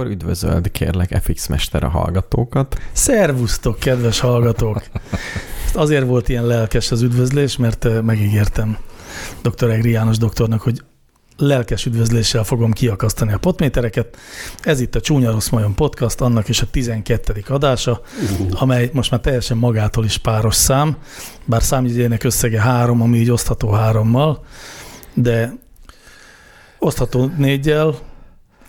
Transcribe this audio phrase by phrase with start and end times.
[0.00, 2.80] akkor üdvözöld kérlek FX Mester a hallgatókat.
[2.92, 4.82] Szervusztok, kedves hallgatók!
[5.64, 8.78] Ezt azért volt ilyen lelkes az üdvözlés, mert megígértem
[9.42, 9.70] dr.
[9.70, 10.82] Egri János doktornak, hogy
[11.36, 14.16] lelkes üdvözléssel fogom kiakasztani a potmétereket.
[14.62, 17.44] Ez itt a Csúnya Rossz Majon Podcast, annak is a 12.
[17.48, 18.00] adása,
[18.40, 18.62] uh.
[18.62, 20.96] amely most már teljesen magától is páros szám,
[21.44, 24.44] bár számjegyének összege három, ami így osztható hárommal,
[25.14, 25.52] de
[26.78, 27.94] osztható négyel,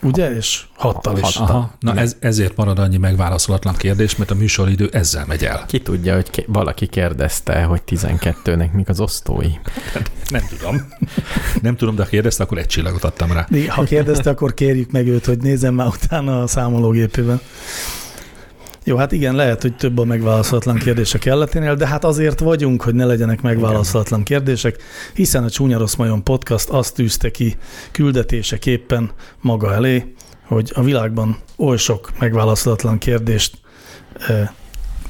[0.01, 0.35] ugye?
[0.35, 1.35] És hattal is.
[1.35, 1.71] Aha.
[1.79, 5.65] Na ez, ezért marad annyi megválaszolatlan kérdés, mert a műsoridő ezzel megy el.
[5.67, 9.51] Ki tudja, hogy ki, valaki kérdezte, hogy 12-nek mik az osztói?
[9.93, 10.87] Nem, nem tudom.
[11.61, 13.47] Nem tudom, de ha kérdezte, akkor egy csillagot adtam rá.
[13.67, 17.41] Ha kérdezte, akkor kérjük meg őt, hogy nézem már utána a számológépében.
[18.83, 22.81] Jó, hát igen, lehet, hogy több a megválaszolatlan kérdés a kelleténél, de hát azért vagyunk,
[22.81, 27.57] hogy ne legyenek megválaszolatlan kérdések, hiszen a Csúnya Rossz Majon podcast azt tűzte ki
[27.91, 30.13] küldetéseképpen maga elé,
[30.47, 33.57] hogy a világban oly sok megválaszolatlan kérdést
[34.27, 34.53] e,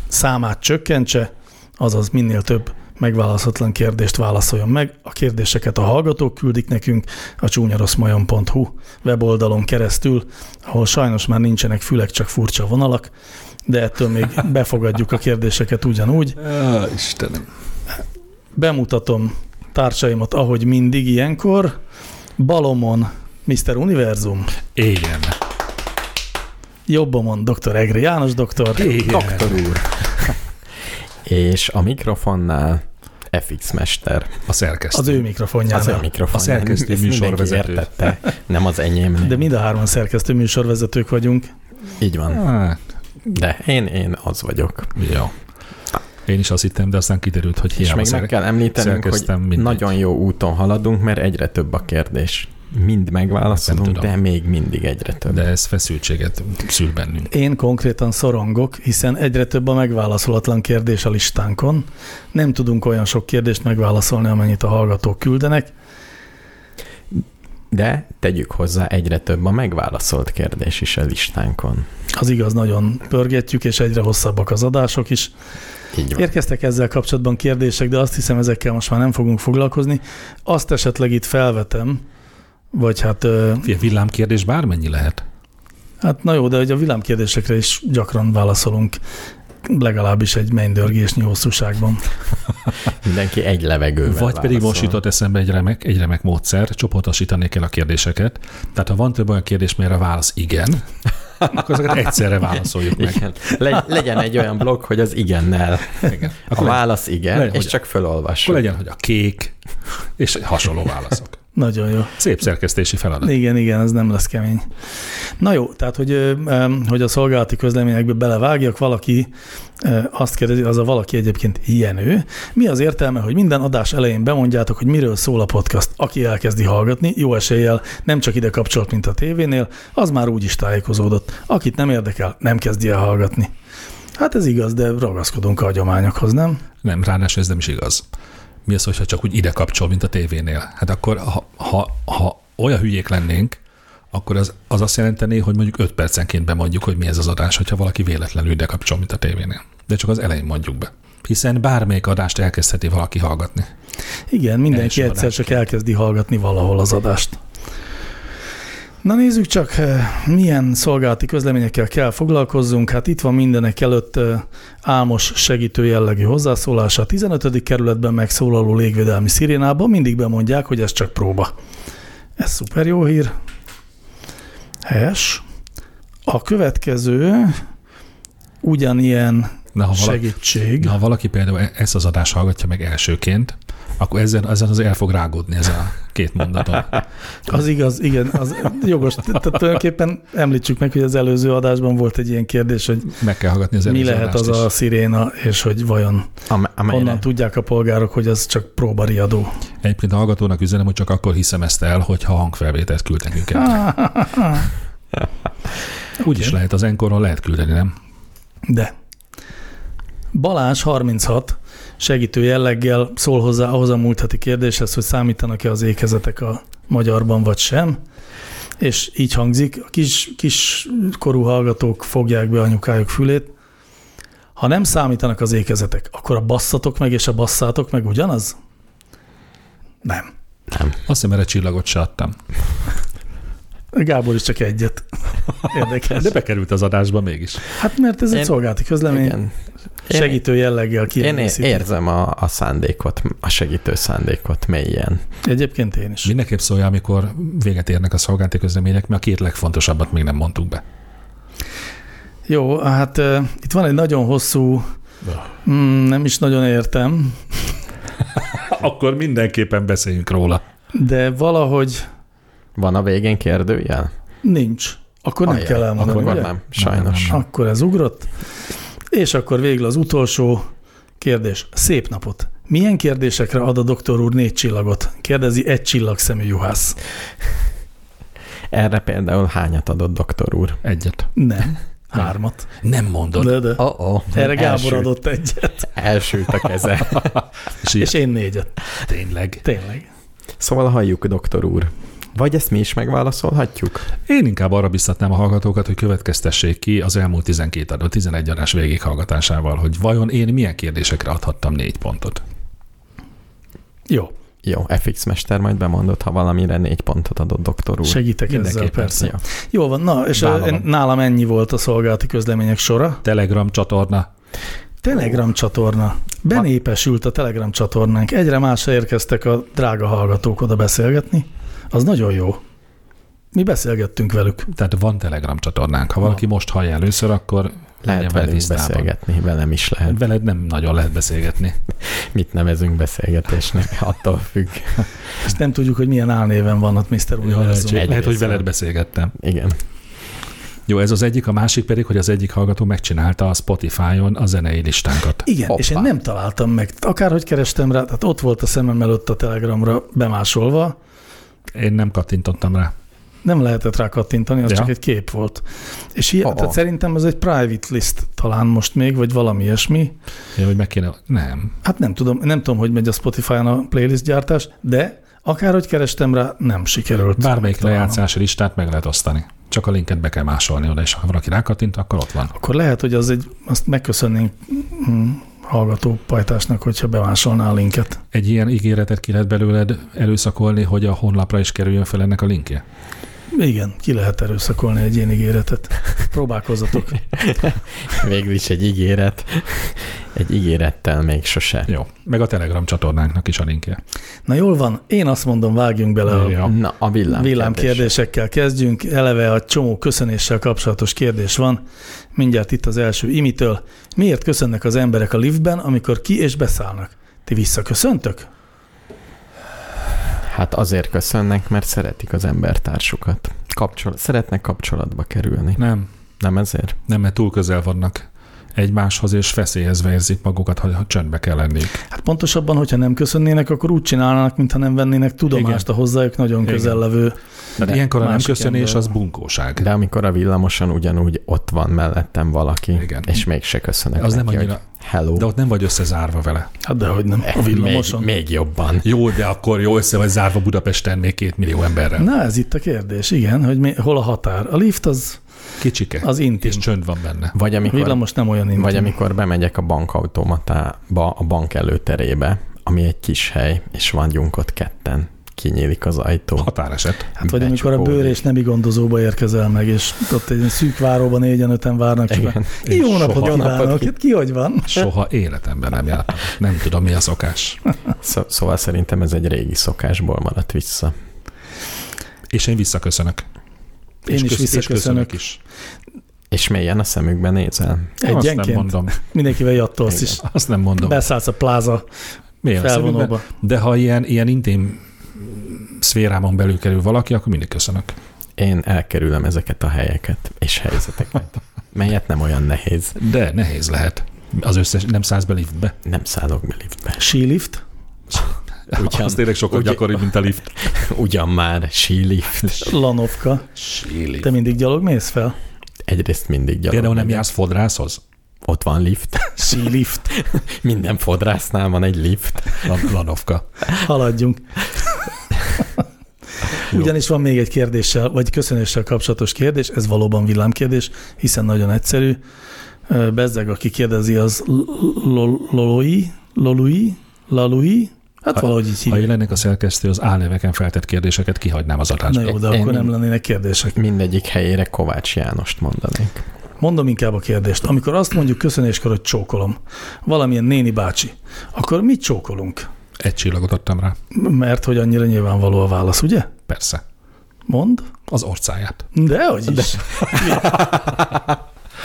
[0.07, 1.33] számát csökkentse,
[1.75, 4.93] azaz minél több megválaszolatlan kérdést válaszoljon meg.
[5.03, 7.05] A kérdéseket a hallgatók küldik nekünk
[7.37, 8.67] a csúnyaroszmajon.hu
[9.03, 10.23] weboldalon keresztül,
[10.65, 13.09] ahol sajnos már nincsenek fülek, csak furcsa vonalak,
[13.65, 16.33] de ettől még befogadjuk a kérdéseket ugyanúgy.
[16.45, 17.47] Á, Istenem.
[18.53, 19.35] Bemutatom
[19.73, 21.79] társaimat, ahogy mindig ilyenkor.
[22.37, 23.09] Balomon
[23.43, 23.75] Mr.
[23.75, 24.45] Univerzum.
[24.73, 25.19] Igen.
[26.85, 27.75] Jobbomon Dr.
[27.75, 28.79] Egri János doktor.
[28.79, 29.07] Igen.
[29.07, 29.79] Doktor úr.
[31.23, 32.83] És a mikrofonnál
[33.31, 34.25] FX Mester.
[34.47, 35.01] A szerkesztő.
[35.01, 35.79] Az ő mikrofonjánál.
[35.79, 36.35] Az ő mikrofon.
[36.35, 37.71] A szerkesztő műsorvezető.
[37.71, 39.25] Értette, nem az enyém.
[39.27, 41.45] De mind a hárman szerkesztő műsorvezetők vagyunk.
[41.99, 42.45] Így van.
[42.45, 42.79] Hát,
[43.23, 44.87] De én, én az vagyok.
[45.13, 45.31] jó.
[46.25, 49.23] Én is azt hittem, de aztán kiderült, hogy És hiába még meg kell említenünk, hogy
[49.27, 49.59] mindegy.
[49.59, 52.47] nagyon jó úton haladunk, mert egyre több a kérdés.
[52.85, 55.33] Mind megválaszolunk, de még mindig egyre több.
[55.33, 57.35] De ez feszültséget szül bennünk.
[57.35, 61.85] Én konkrétan szorongok, hiszen egyre több a megválaszolatlan kérdés a listánkon.
[62.31, 65.73] Nem tudunk olyan sok kérdést megválaszolni, amennyit a hallgatók küldenek.
[67.73, 71.85] De tegyük hozzá, egyre több a megválaszolt kérdés is a listánkon.
[72.19, 75.31] Az igaz, nagyon pörgetjük, és egyre hosszabbak az adások is.
[75.97, 76.21] Így van.
[76.21, 80.01] Érkeztek ezzel kapcsolatban kérdések, de azt hiszem, ezekkel most már nem fogunk foglalkozni.
[80.43, 81.99] Azt esetleg itt felvetem,
[82.69, 83.27] vagy hát,
[83.61, 85.25] Fia, villámkérdés bármennyi lehet.
[85.99, 88.95] hát na jó, de hogy a villámkérdésekre is gyakran válaszolunk,
[89.79, 91.97] legalábbis egy mennydörgésnyi hosszúságban.
[93.05, 94.83] Mindenki egy levegővel Vagy pedig most válaszol.
[94.83, 98.39] jutott eszembe egy remek, egy remek módszer, csoportosítani kell a kérdéseket.
[98.73, 100.83] Tehát ha van több olyan kérdés, melyre a válasz igen,
[101.39, 103.15] akkor azokat egyszerre válaszoljuk meg.
[103.15, 103.33] Igen.
[103.57, 105.79] Le, legyen egy olyan blokk, hogy az igennel.
[106.03, 106.29] Igen.
[106.29, 108.53] A Akkor, legyen, válasz igen, legyen, és hogy- csak akkor fölolvassuk.
[108.55, 109.53] legyen, hogy a kék,
[110.15, 111.27] és hasonló válaszok.
[111.53, 111.99] Nagyon jó.
[112.17, 113.29] Szép szerkesztési feladat.
[113.29, 114.61] Igen, igen, ez nem lesz kemény.
[115.37, 116.37] Na jó, tehát, hogy,
[116.87, 119.27] hogy a szolgálati közleményekbe belevágjak, valaki
[120.11, 122.25] azt kérdezi, az a valaki egyébként Jenő.
[122.53, 125.89] Mi az értelme, hogy minden adás elején bemondjátok, hogy miről szól a podcast?
[125.95, 130.43] Aki elkezdi hallgatni, jó eséllyel nem csak ide kapcsolt, mint a tévénél, az már úgy
[130.43, 131.41] is tájékozódott.
[131.45, 133.49] Akit nem érdekel, nem kezdi el hallgatni.
[134.13, 136.59] Hát ez igaz, de ragaszkodunk a hagyományokhoz, nem?
[136.81, 138.03] Nem, ráadásul ez nem is igaz.
[138.63, 140.71] Mi az, hogyha csak úgy ide kapcsol, mint a tévénél?
[140.75, 143.57] Hát akkor, ha, ha, ha olyan hülyék lennénk,
[144.09, 147.57] akkor az, az azt jelenteni, hogy mondjuk 5 percenként bemondjuk, hogy mi ez az adás,
[147.57, 149.61] hogyha valaki véletlenül ide kapcsol, mint a tévénél.
[149.87, 150.91] De csak az elején mondjuk be.
[151.27, 153.65] Hiszen bármelyik adást elkezdheti valaki hallgatni.
[154.29, 155.35] Igen, mindenki Első egyszer adás.
[155.35, 157.37] csak elkezdi hallgatni valahol az adást.
[159.01, 162.89] Na nézzük csak, eh, milyen szolgálati közleményekkel kell foglalkozzunk.
[162.89, 164.41] Hát itt van mindenek előtt eh,
[164.81, 167.01] Álmos segítő jellegű hozzászólása.
[167.01, 167.63] A 15.
[167.63, 171.55] kerületben megszólaló légvédelmi szirénában mindig bemondják, hogy ez csak próba.
[172.35, 173.31] Ez szuper jó hír.
[174.81, 175.43] Helyes.
[176.23, 177.45] A következő
[178.59, 179.35] ugyanilyen
[179.73, 180.83] Na, ha valaki, segítség.
[180.83, 183.57] na, ha valaki például e- ezt az adást hallgatja meg elsőként,
[184.01, 186.75] akkor ezen, ezen az el fog rágódni ez a két mondaton.
[187.45, 189.15] Az igaz, igen, az jogos.
[189.15, 193.49] Tehát tulajdonképpen említsük meg, hogy az előző adásban volt egy ilyen kérdés, hogy Meg kell
[193.49, 194.55] hallgatni az mi lehet az is.
[194.55, 199.47] a sziréna, és hogy vajon Am- honnan tudják a polgárok, hogy ez csak próbariadó.
[199.81, 203.95] Egyébként a hallgatónak üzenem, hogy csak akkor hiszem ezt el, hogyha hangfelvételt küld nekünk el.
[206.25, 207.93] Úgy is lehet, az enkorról lehet küldeni, nem?
[208.67, 208.93] De
[210.31, 211.57] Balázs 36
[211.97, 217.43] segítő jelleggel szól hozzá ahhoz a múlt heti kérdéshez, hogy számítanak-e az ékezetek a magyarban
[217.43, 217.97] vagy sem.
[218.77, 220.87] És így hangzik, a kis, kis
[221.19, 223.51] korú hallgatók fogják be anyukájuk fülét.
[224.53, 228.57] Ha nem számítanak az ékezetek, akkor a basszatok meg és a basszátok meg ugyanaz?
[230.01, 230.33] Nem.
[230.81, 232.31] Azt hiszem, erre csillagot se adtam.
[233.91, 235.03] Gábor is csak egyet.
[235.77, 236.23] Érdekes.
[236.23, 237.55] De bekerült az adásba mégis.
[237.79, 239.51] Hát mert ez egy Én- szolgálati közlemény, Igen.
[240.07, 241.67] Én, segítő jelleggel én kiegészíti.
[241.67, 245.19] érzem a, a szándékot, a segítő szándékot mélyen.
[245.43, 246.25] Egyébként én is.
[246.25, 247.31] Mindenképp szólja, amikor
[247.63, 250.83] véget érnek a szolgálati közlemények, mert a két legfontosabbat még nem mondtuk be.
[252.45, 254.83] Jó, hát uh, itt van egy nagyon hosszú,
[255.69, 257.33] mm, nem is nagyon értem,
[258.81, 260.61] Akkor mindenképpen beszéljünk róla.
[260.91, 262.05] de valahogy
[262.75, 264.11] Van a végén kérdőjel?
[264.41, 264.93] nincs.
[265.21, 266.41] Akkor nem Ajaj, kell elmondani, Akkor ugye?
[266.41, 267.27] nem, sajnos.
[267.27, 268.27] Nem, Akkor ez ugrott.
[269.09, 270.63] És akkor végül az utolsó
[271.17, 271.67] kérdés.
[271.73, 272.47] Szép napot!
[272.67, 275.09] Milyen kérdésekre ad a doktor úr négy csillagot?
[275.21, 276.95] Kérdezi egy csillagszemű juhász.
[278.69, 280.75] Erre például hányat adott doktor úr?
[280.81, 281.27] Egyet.
[281.33, 281.77] Nem.
[282.09, 282.67] Hármat.
[282.81, 283.45] Nem mondod.
[283.45, 283.73] De, de.
[283.77, 285.89] Oh, oh, Erre Gábor adott egyet.
[285.93, 287.07] Elsült a keze.
[287.83, 288.67] És, És én négyet.
[289.05, 289.59] tényleg.
[289.63, 290.11] Tényleg.
[290.57, 291.89] Szóval halljuk, doktor úr.
[292.35, 293.99] Vagy ezt mi is megválaszolhatjuk?
[294.27, 298.71] Én inkább arra biztatnám a hallgatókat, hogy következtessék ki az elmúlt 12 adó 11 adás
[298.71, 302.41] végighallgatásával, hogy vajon én milyen kérdésekre adhattam négy pontot.
[304.07, 304.31] Jó.
[304.63, 308.05] Jó, FX Mester majd bemondott, ha valamire négy pontot adott doktor úr.
[308.05, 309.25] Segítek ezzel, persze.
[309.25, 309.39] Ja.
[309.69, 310.81] Jó van, na, és Vállalom.
[310.83, 313.19] nálam ennyi volt a szolgálati közlemények sora.
[313.21, 314.33] Telegram csatorna.
[315.01, 316.15] Telegram csatorna.
[316.41, 318.31] Benépesült a Telegram csatornánk.
[318.31, 321.45] Egyre másra érkeztek a drága hallgatók oda beszélgetni.
[321.91, 322.55] Az nagyon jó.
[323.51, 324.65] Mi beszélgettünk velük.
[324.75, 326.11] Tehát van Telegram csatornánk.
[326.11, 327.71] Ha valaki most hallja először, akkor
[328.03, 328.87] Lehet velünk tisztában.
[328.87, 330.17] beszélgetni, velem is lehet.
[330.17, 331.73] Veled nem nagyon lehet beszélgetni.
[332.31, 333.97] Mit nevezünk beszélgetésnek?
[333.99, 334.67] Attól függ.
[335.45, 337.39] Ezt nem tudjuk, hogy milyen álnéven van ott Mr.
[337.39, 339.31] Új Lehet, lehet, hogy veled beszélgettem.
[339.39, 339.71] Igen.
[340.85, 344.45] Jó, ez az egyik, a másik pedig, hogy az egyik hallgató megcsinálta a Spotify-on a
[344.45, 345.43] zenei listánkat.
[345.45, 345.79] Igen, Hoppá.
[345.81, 346.93] és én nem találtam meg.
[346.99, 350.97] Akárhogy kerestem rá, tehát ott volt a szemem előtt a Telegramra bemásolva,
[351.73, 352.93] Én nem kattintottam rá.
[353.41, 354.75] nem lehetett rá kattintani, az Ja.
[354.75, 355.63] csak egy kép volt.
[356.13, 360.11] És ilyen, Oh, tehát szerintem ez egy private list talán most még, vagy valami ilyesmi.
[360.57, 361.13] Ja, hogy meg kéne...
[361.25, 361.71] Nem.
[361.83, 366.33] Hát nem tudom, nem tudom, hogy megy a Spotify-on a playlist gyártás, de akárhogy kerestem
[366.33, 367.37] rá, nem sikerült.
[367.37, 369.45] Bármelyik lejátszási listát meg lehet osztani.
[369.69, 372.49] Csak a linket be kell másolni oda, és ha valaki rákattint, akkor ott van.
[372.53, 374.51] Akkor lehet, hogy az egy, azt megköszönnénk
[375.09, 375.31] mm,
[375.71, 378.19] hallgató pajtásnak, hogyha bemásolná a linket.
[378.29, 382.45] Egy ilyen ígéretet ki lehet belőled előszakolni, hogy a honlapra is kerüljön fel ennek a
[382.45, 382.83] linkje?
[383.59, 385.87] Igen, ki lehet erőszakolni egy ilyen ígéretet.
[386.31, 387.09] Próbálkozzatok.
[388.27, 389.45] Végül is egy ígéret.
[390.33, 391.85] Egy ígérettel még sose.
[391.87, 392.07] Jó.
[392.23, 394.03] Meg a Telegram csatornánknak is a linkje.
[394.45, 396.67] Na jól van, én azt mondom, vágjunk bele a Ja.
[396.67, 397.91] Na, a villám, villám kérdés.
[397.91, 399.03] kérdésekkel kezdjünk.
[399.03, 401.79] Eleve a csomó köszönéssel kapcsolatos kérdés van.
[402.35, 403.83] Mindjárt itt az első imitől.
[404.15, 407.09] Miért köszönnek az emberek a liftben, amikor ki és beszállnak?
[407.43, 408.47] Ti visszaköszöntök?
[410.61, 413.51] Hát azért köszönnek, mert szeretik az embertársukat.
[413.73, 415.75] Kapcsol- szeretnek kapcsolatba kerülni.
[415.77, 416.09] Nem,
[416.39, 416.95] Nem ezért?
[417.05, 418.29] nem, mert túl közel vannak
[418.75, 421.89] egymáshoz, és feszélyezve érzik magukat, ha csöndbe kell lenniük.
[422.09, 426.61] Hát pontosabban, hogyha nem köszönnének, akkor úgy csinálnának, mintha nem vennének tudomást a hozzájuk nagyon
[426.61, 426.73] Igen.
[426.73, 427.27] közel levő.
[427.27, 429.79] Tehát De ilyenkor a nem köszönés ember- az bunkóság.
[429.81, 433.23] De amikor a villamoson ugyanúgy ott van mellettem valaki, Igen.
[433.27, 435.37] és mégse köszönök Az nem neki, annyira, hogy hello.
[435.37, 436.69] de ott nem vagy összezárva vele.
[436.81, 438.23] Hát dehogy nem, a még, villamoson.
[438.23, 438.99] még jobban.
[439.03, 442.23] Jó, de akkor jó össze vagy zárva Budapesten még két millió emberrel.
[442.23, 444.67] Na, ez itt a kérdés, igen, hogy mi, hol a határ.
[444.71, 445.39] A lift az,
[445.81, 446.19] Kicsike.
[446.23, 446.69] az intim.
[446.69, 447.51] és csönd van benne.
[447.53, 448.81] Vagy A amikor, villamos nem olyan intim.
[448.81, 454.73] vagy amikor bemegyek a bankautomatába, a bank előterébe, ami egy kis hely, és vagyunk ott
[454.73, 455.27] ketten.
[455.55, 456.55] Kinyílik az ajtó.
[456.57, 457.29] Határeset.
[457.33, 461.39] Hát vagy amikor a bőr és nemi gondozóba érkezel meg, és ott egy szűk váróban
[461.39, 462.35] négyen öten várnak.
[462.37, 462.53] Igen.
[462.85, 464.03] a- Jó napot kívánok!
[464.03, 464.83] Hát ki hogy van?
[464.85, 466.35] Soha életemben nem jártam.
[466.59, 467.81] Nem tudom, mi a szokás.
[468.19, 471.13] Szó, szóval szerintem ez egy régi szokásból maradt vissza.
[472.49, 473.43] És én visszaköszönök.
[474.27, 475.33] Én és is kösz- visszaköszönök.
[475.33, 475.59] is.
[476.49, 477.99] És mélyen a szemükbe nézel?
[478.15, 479.05] Azt nem Egyenként mondom.
[479.31, 480.37] mindenkivel jattolsz is.
[480.51, 481.09] Azt nem mondom.
[481.09, 482.03] Beszállsz a pláza
[482.63, 482.87] szemükbe?
[482.89, 483.41] felvonóba.
[483.59, 484.99] De ha ilyen, ilyen intim
[485.99, 488.03] szférámon belül kerül valaki, akkor mindig köszönök.
[488.55, 491.61] Én elkerülem ezeket a helyeket és helyzeteket,
[491.93, 493.11] melyet nem olyan nehéz.
[493.31, 494.23] De nehéz lehet.
[494.61, 495.95] Az összes, nem szállsz be liftbe.
[496.03, 497.15] Nem szállok be liftbe.
[497.19, 497.85] Sílift.
[498.99, 500.71] Ugyan- az tényleg sokkal ugyan- gyakoribb, mint a lift.
[501.15, 502.89] Ugyan már sílift.
[502.91, 503.61] Lanovka.
[504.41, 505.55] Te mindig gyalog mész fel?
[506.05, 506.91] Egyrészt mindig gyalog.
[506.91, 508.21] Például nem jársz fodrászhoz?
[508.65, 509.37] Ott van lift.
[509.55, 510.21] Sílift.
[510.81, 512.63] Minden fodrásznál van egy lift.
[512.87, 513.69] Lan- Lanovka.
[514.05, 514.57] Haladjunk.
[516.93, 522.37] Ugyanis van még egy kérdéssel, vagy köszönéssel kapcsolatos kérdés, ez valóban villámkérdés, hiszen nagyon egyszerű.
[523.33, 524.63] Bezzeg, aki kérdezi, az
[525.71, 527.13] Loloi, Lolui,
[527.47, 528.09] Lalui,
[528.41, 532.09] Hát Ha- valahogy így Ha én lennék a szerkesztő, az álneveken feltett kérdéseket kihagynám az
[532.09, 532.41] Na adásba.
[532.41, 533.95] jó, de Én- akkor nem lennének kérdések.
[533.95, 536.43] Mindegyik helyére Kovács Jánost mondanék.
[536.79, 537.83] Mondom inkább a kérdést.
[537.83, 539.77] Amikor azt mondjuk köszönéskor, hogy csókolom,
[540.23, 541.31] valamilyen néni bácsi,
[541.71, 542.89] akkor mit csókolunk?
[543.17, 544.15] Egy csillagot adtam rá.
[544.49, 546.45] Mert hogy annyira nyilvánvaló a válasz, ugye?
[546.65, 547.03] Persze.
[547.65, 548.01] Mond?
[548.25, 549.05] Az orcáját.
[549.13, 549.95] De hogy is.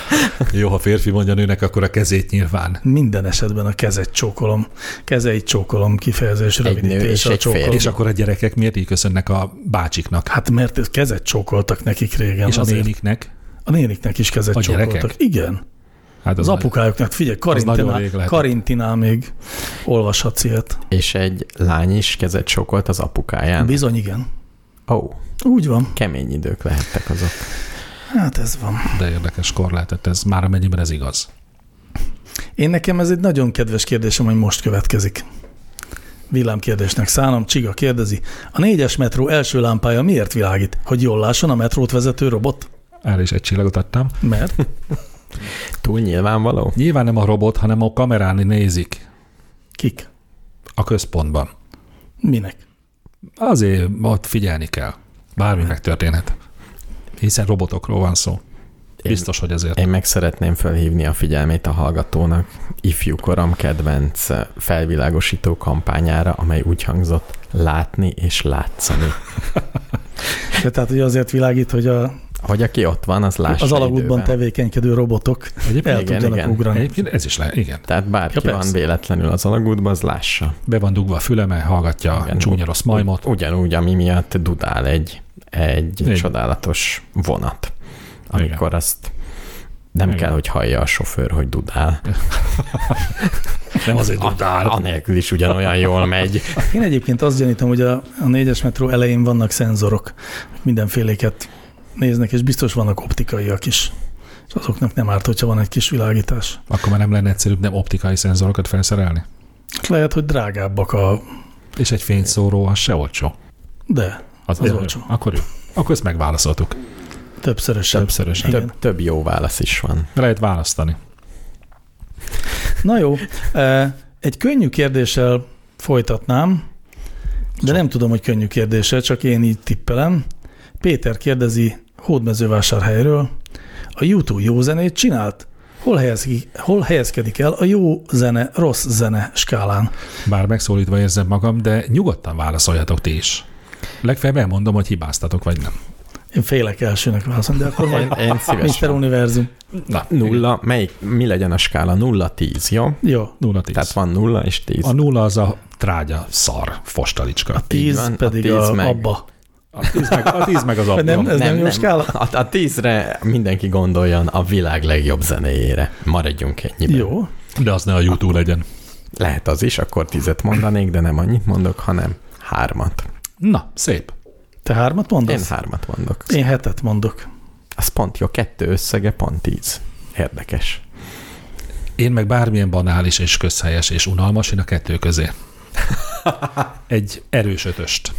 [0.52, 2.78] Jó, ha férfi mondja nőnek, akkor a kezét nyilván.
[2.82, 4.66] Minden esetben a kezet csókolom.
[5.04, 7.72] Kezeit csókolom kifejezés rövidítés a csókolom.
[7.72, 10.28] És akkor a gyerekek miért így köszönnek a bácsiknak?
[10.28, 12.48] Hát mert kezet csókoltak nekik régen.
[12.48, 13.30] és a néniknek?
[13.64, 14.92] A néniknek is kezet A csókoltak.
[14.92, 15.14] gyerekek?
[15.18, 15.66] Igen.
[16.25, 18.26] Hát Az apukájuknak, figyelj, Karintinál.
[18.26, 19.32] Karintinál még
[19.84, 20.78] olvashatsz ilyet.
[20.88, 23.66] És egy lány is kezet sokolt az apukáján.
[23.66, 24.26] Bizony, igen.
[24.88, 25.12] Ó, oh,
[25.44, 25.90] Úgy van.
[25.94, 27.28] kemény idők lehettek azok.
[28.16, 28.75] Hát ez van.
[28.99, 31.28] De érdekes korlátot, ez már amennyiben ez igaz.
[32.54, 35.25] Én nekem ez egy nagyon kedves kérdésem, hogy most következik.
[36.28, 38.20] Villámkérdésnek szánom, Csiga kérdezi.
[38.52, 40.78] A négyes metró első lámpája miért világít?
[40.85, 42.70] Hogy jól lásson a metrót vezető robot?
[43.02, 44.06] Erre is egy csillagot adtam.
[44.20, 44.54] Mert?
[45.80, 46.73] Túl nyilvánvaló?
[46.75, 49.08] Nyilván nem a robot, hanem a kamerán nézik
[49.73, 50.08] Kik?
[50.75, 51.49] a központban.
[52.20, 52.56] Minek?
[53.37, 54.94] Azért ott figyelni kell.
[55.37, 56.37] Bármi megtörténhet.
[57.20, 58.40] Hiszen robotokról van szó.
[59.02, 59.78] Biztos, hogy ezért.
[59.78, 62.46] Én meg szeretném felhívni a figyelmét a hallgatónak
[62.80, 69.06] ifjúkorom kedvenc felvilágosító kampányára, amely úgy hangzott látni és látszani.
[70.62, 74.04] De tehát ugye azért világít, hogy a, Hogy aki ott van, az lássa az alagútban
[74.04, 74.25] időben.
[74.25, 76.50] tevékenykedő robotok Egyébként, el igen, tudjanak igen.
[76.50, 76.78] ugrani.
[76.78, 77.78] egyébként ez is le, igen.
[77.85, 78.78] Tehát bárki Ja, ja, van persze.
[78.78, 80.54] véletlenül az alagútban, az lássa.
[80.64, 83.25] Be van dugva a füleme, hallgatja Igen, a csúnya rossz majmot.
[83.26, 85.20] Ugyanúgy, ami miatt dudál egy,
[85.56, 86.14] egy Igen.
[86.14, 87.72] csodálatos vonat.
[88.28, 89.12] Amikor azt
[89.92, 90.20] nem Igen.
[90.20, 92.00] kell, hogy hallja a sofőr, hogy dudál.
[93.86, 94.68] Nem azért A, dudál.
[94.68, 96.42] anélkül is ugyanolyan jól megy.
[96.75, 100.12] Én egyébként azt gyanítom, hogy a, a négyes metró elején vannak szenzorok,
[100.62, 101.48] mindenféléket
[101.94, 103.92] néznek, és biztos vannak optikaiak is.
[104.48, 106.60] És azoknak nem árt, hogyha van egy kis világítás.
[106.68, 109.25] Akkor már nem lenne egyszerűbb nem optikai szenzorokat felszerelni?
[109.76, 111.20] Hát Lehet, hogy drágábbak a...
[111.76, 113.34] És egy fényszóró, az se olcsó.
[113.86, 115.00] De Az, Az olcsó.
[115.08, 115.40] Akkor jó.
[115.74, 116.76] Akkor ezt megválaszoltuk.
[117.40, 118.00] többszörösebb.
[118.00, 118.48] Többszörösen.
[118.48, 118.60] Igen.
[118.60, 120.06] Több, több jó válasz is van.
[120.14, 120.96] Lehet választani.
[122.82, 123.16] Na jó,
[124.20, 125.44] egy könnyű kérdéssel
[125.76, 126.62] folytatnám,
[127.62, 130.24] de nem tudom, hogy könnyű kérdése, csak én így tippelem.
[130.80, 133.28] Péter kérdezi Hódmezővásárhelyről,
[133.90, 135.46] a YouTube jó zenét csinált?
[135.82, 139.90] Hol helyezkedik, hol helyezkedik el a jó zene, rossz zene skálán?
[140.26, 143.44] Bár megszólítva érzem magam, de nyugodtan válaszoljatok ti is.
[144.06, 145.72] Legfeljebb elmondom, hogy hibáztatok, vagy nem.
[146.34, 148.40] Én félek elsőnek válaszolni, de akkor Én, majd én Mr.
[148.40, 148.90] szívesen.
[148.90, 149.48] Univerzum.
[149.86, 151.94] Na, Nulla, melyik, mi legyen a skála?
[151.94, 152.96] Nulla, tíz, jó?
[153.00, 153.75] Jó, Nulla tíz.
[153.75, 154.84] Tehát van nulla és tíz.
[154.86, 157.60] A nulla az a trágya szar fostalicska.
[157.66, 158.86] tíz van, a pedig tíz a, meg.
[158.86, 159.25] abba.
[159.70, 161.30] A tíz meg, a tíz meg az Vagy nem, abban.
[161.30, 162.02] ez nem, jó skála?
[162.02, 165.92] A, a tízre mindenki gondoljon a világ legjobb zenéjére.
[166.04, 166.96] Maradjunk ennyiben.
[166.96, 167.28] Jó,
[167.62, 168.64] De az ne a YouTube legyen.
[169.18, 173.04] Lehet az is, akkor tízet mondanék, de nem annyit mondok, hanem hármat.
[173.38, 174.12] Na, szép.
[174.62, 175.49] te hármat Én mondasz?
[175.49, 176.25] hármat mondok.
[176.28, 177.26] Én hetet mondok.
[177.76, 179.81] Az pont jó, kettő összege pont tíz.
[180.19, 180.81] Érdekes.
[181.95, 185.31] Én meg bármilyen banális és közhelyes és unalmas, én a kettő közé.
[186.87, 188.12] Egy erős ötöst.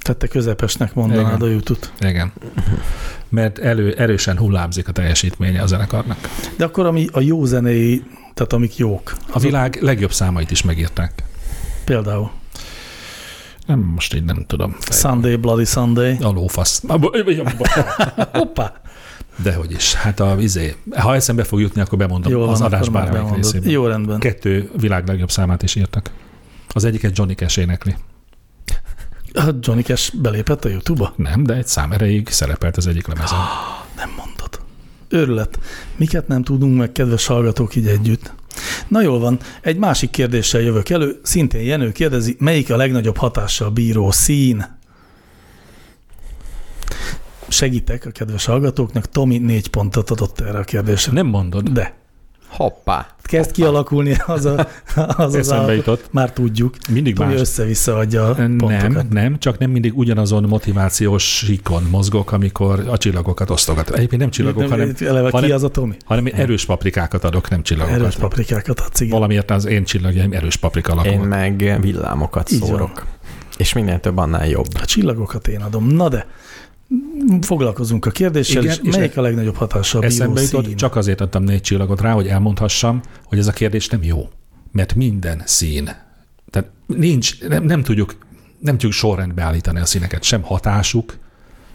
[0.00, 1.48] Tehát te közepesnek mondanád Igen.
[1.48, 2.32] a youtube Igen.
[3.28, 6.18] Mert elő, erősen hullámzik a teljesítménye a zenekarnak.
[6.56, 8.02] De akkor ami a jó zenéi,
[8.34, 9.16] tehát amik jók.
[9.30, 11.22] A világ legjobb számait is megírták.
[11.84, 12.30] Például
[13.68, 14.76] Nem, most így nem tudom.
[14.90, 16.16] Sunday, Bloody Sunday.
[16.20, 16.82] A lófasz.
[18.32, 18.80] Hoppá!
[19.42, 19.94] Dehogy is.
[19.94, 23.70] Hát a izé, ha eszembe fog jutni, akkor bemondom Jó az adás bármelyik részében.
[23.70, 24.18] Jó rendben.
[24.18, 26.10] Kettő világ legjobb számát is írtak.
[26.68, 27.96] Az egyiket Johnny Cash énekli.
[29.32, 31.12] A Johnny Cash belépett a YouTube-ba?
[31.16, 33.38] Nem, de egy szám erejéig szerepelt az egyik lemezen.
[33.96, 34.60] Nem mondod.
[35.08, 35.58] Őrület.
[35.96, 38.32] Miket nem tudunk meg, kedves hallgatók, így együtt?
[38.88, 41.20] Na jól van, egy másik kérdéssel jövök elő.
[41.22, 44.76] Szintén Jenő kérdezi, melyik a legnagyobb hatással bíró szín?
[47.48, 51.12] Segítek a kedves hallgatóknak, Tomi négy pontot adott erre a kérdésre.
[51.12, 51.68] Nem mondod.
[51.68, 51.97] De
[52.48, 53.06] Hoppá!
[53.28, 54.68] kezd kialakulni az a,
[55.16, 56.08] az, az állapot.
[56.10, 56.74] Már tudjuk.
[56.90, 57.40] Mindig Tomi más.
[57.40, 59.08] össze-vissza adja a Nem, pontokat.
[59.08, 63.90] nem, csak nem mindig ugyanazon motivációs síkon mozgok, amikor a csillagokat osztogat.
[63.90, 65.96] Egyébként nem csillagok, Nem, hanem, eleve hanem- ki az a Tomi?
[66.04, 68.00] hanem én erős paprikákat adok, nem csillagokat.
[68.00, 69.12] Erős paprikákat adsz, igen.
[69.14, 71.14] Valamiért az én csillagjaim erős paprika alakúak.
[71.14, 72.68] Én meg villámokat Így van.
[72.68, 73.06] szórok.
[73.56, 74.66] És minél több, annál jobb.
[74.82, 75.86] A csillagokat én adom.
[75.86, 76.26] Na de,
[77.40, 80.76] foglalkozunk a kérdéssel, Igen, és és melyik a legnagyobb hatással bíró Eszembe jutott, szín?
[80.76, 84.28] csak azért adtam négy csillagot rá, hogy elmondhassam, hogy ez a kérdés nem jó.
[84.72, 85.84] Mert minden szín,
[86.50, 88.16] tehát nincs, nem, nem tudjuk
[88.58, 91.18] nem tudjuk sorrendbe állítani a színeket, sem hatásuk,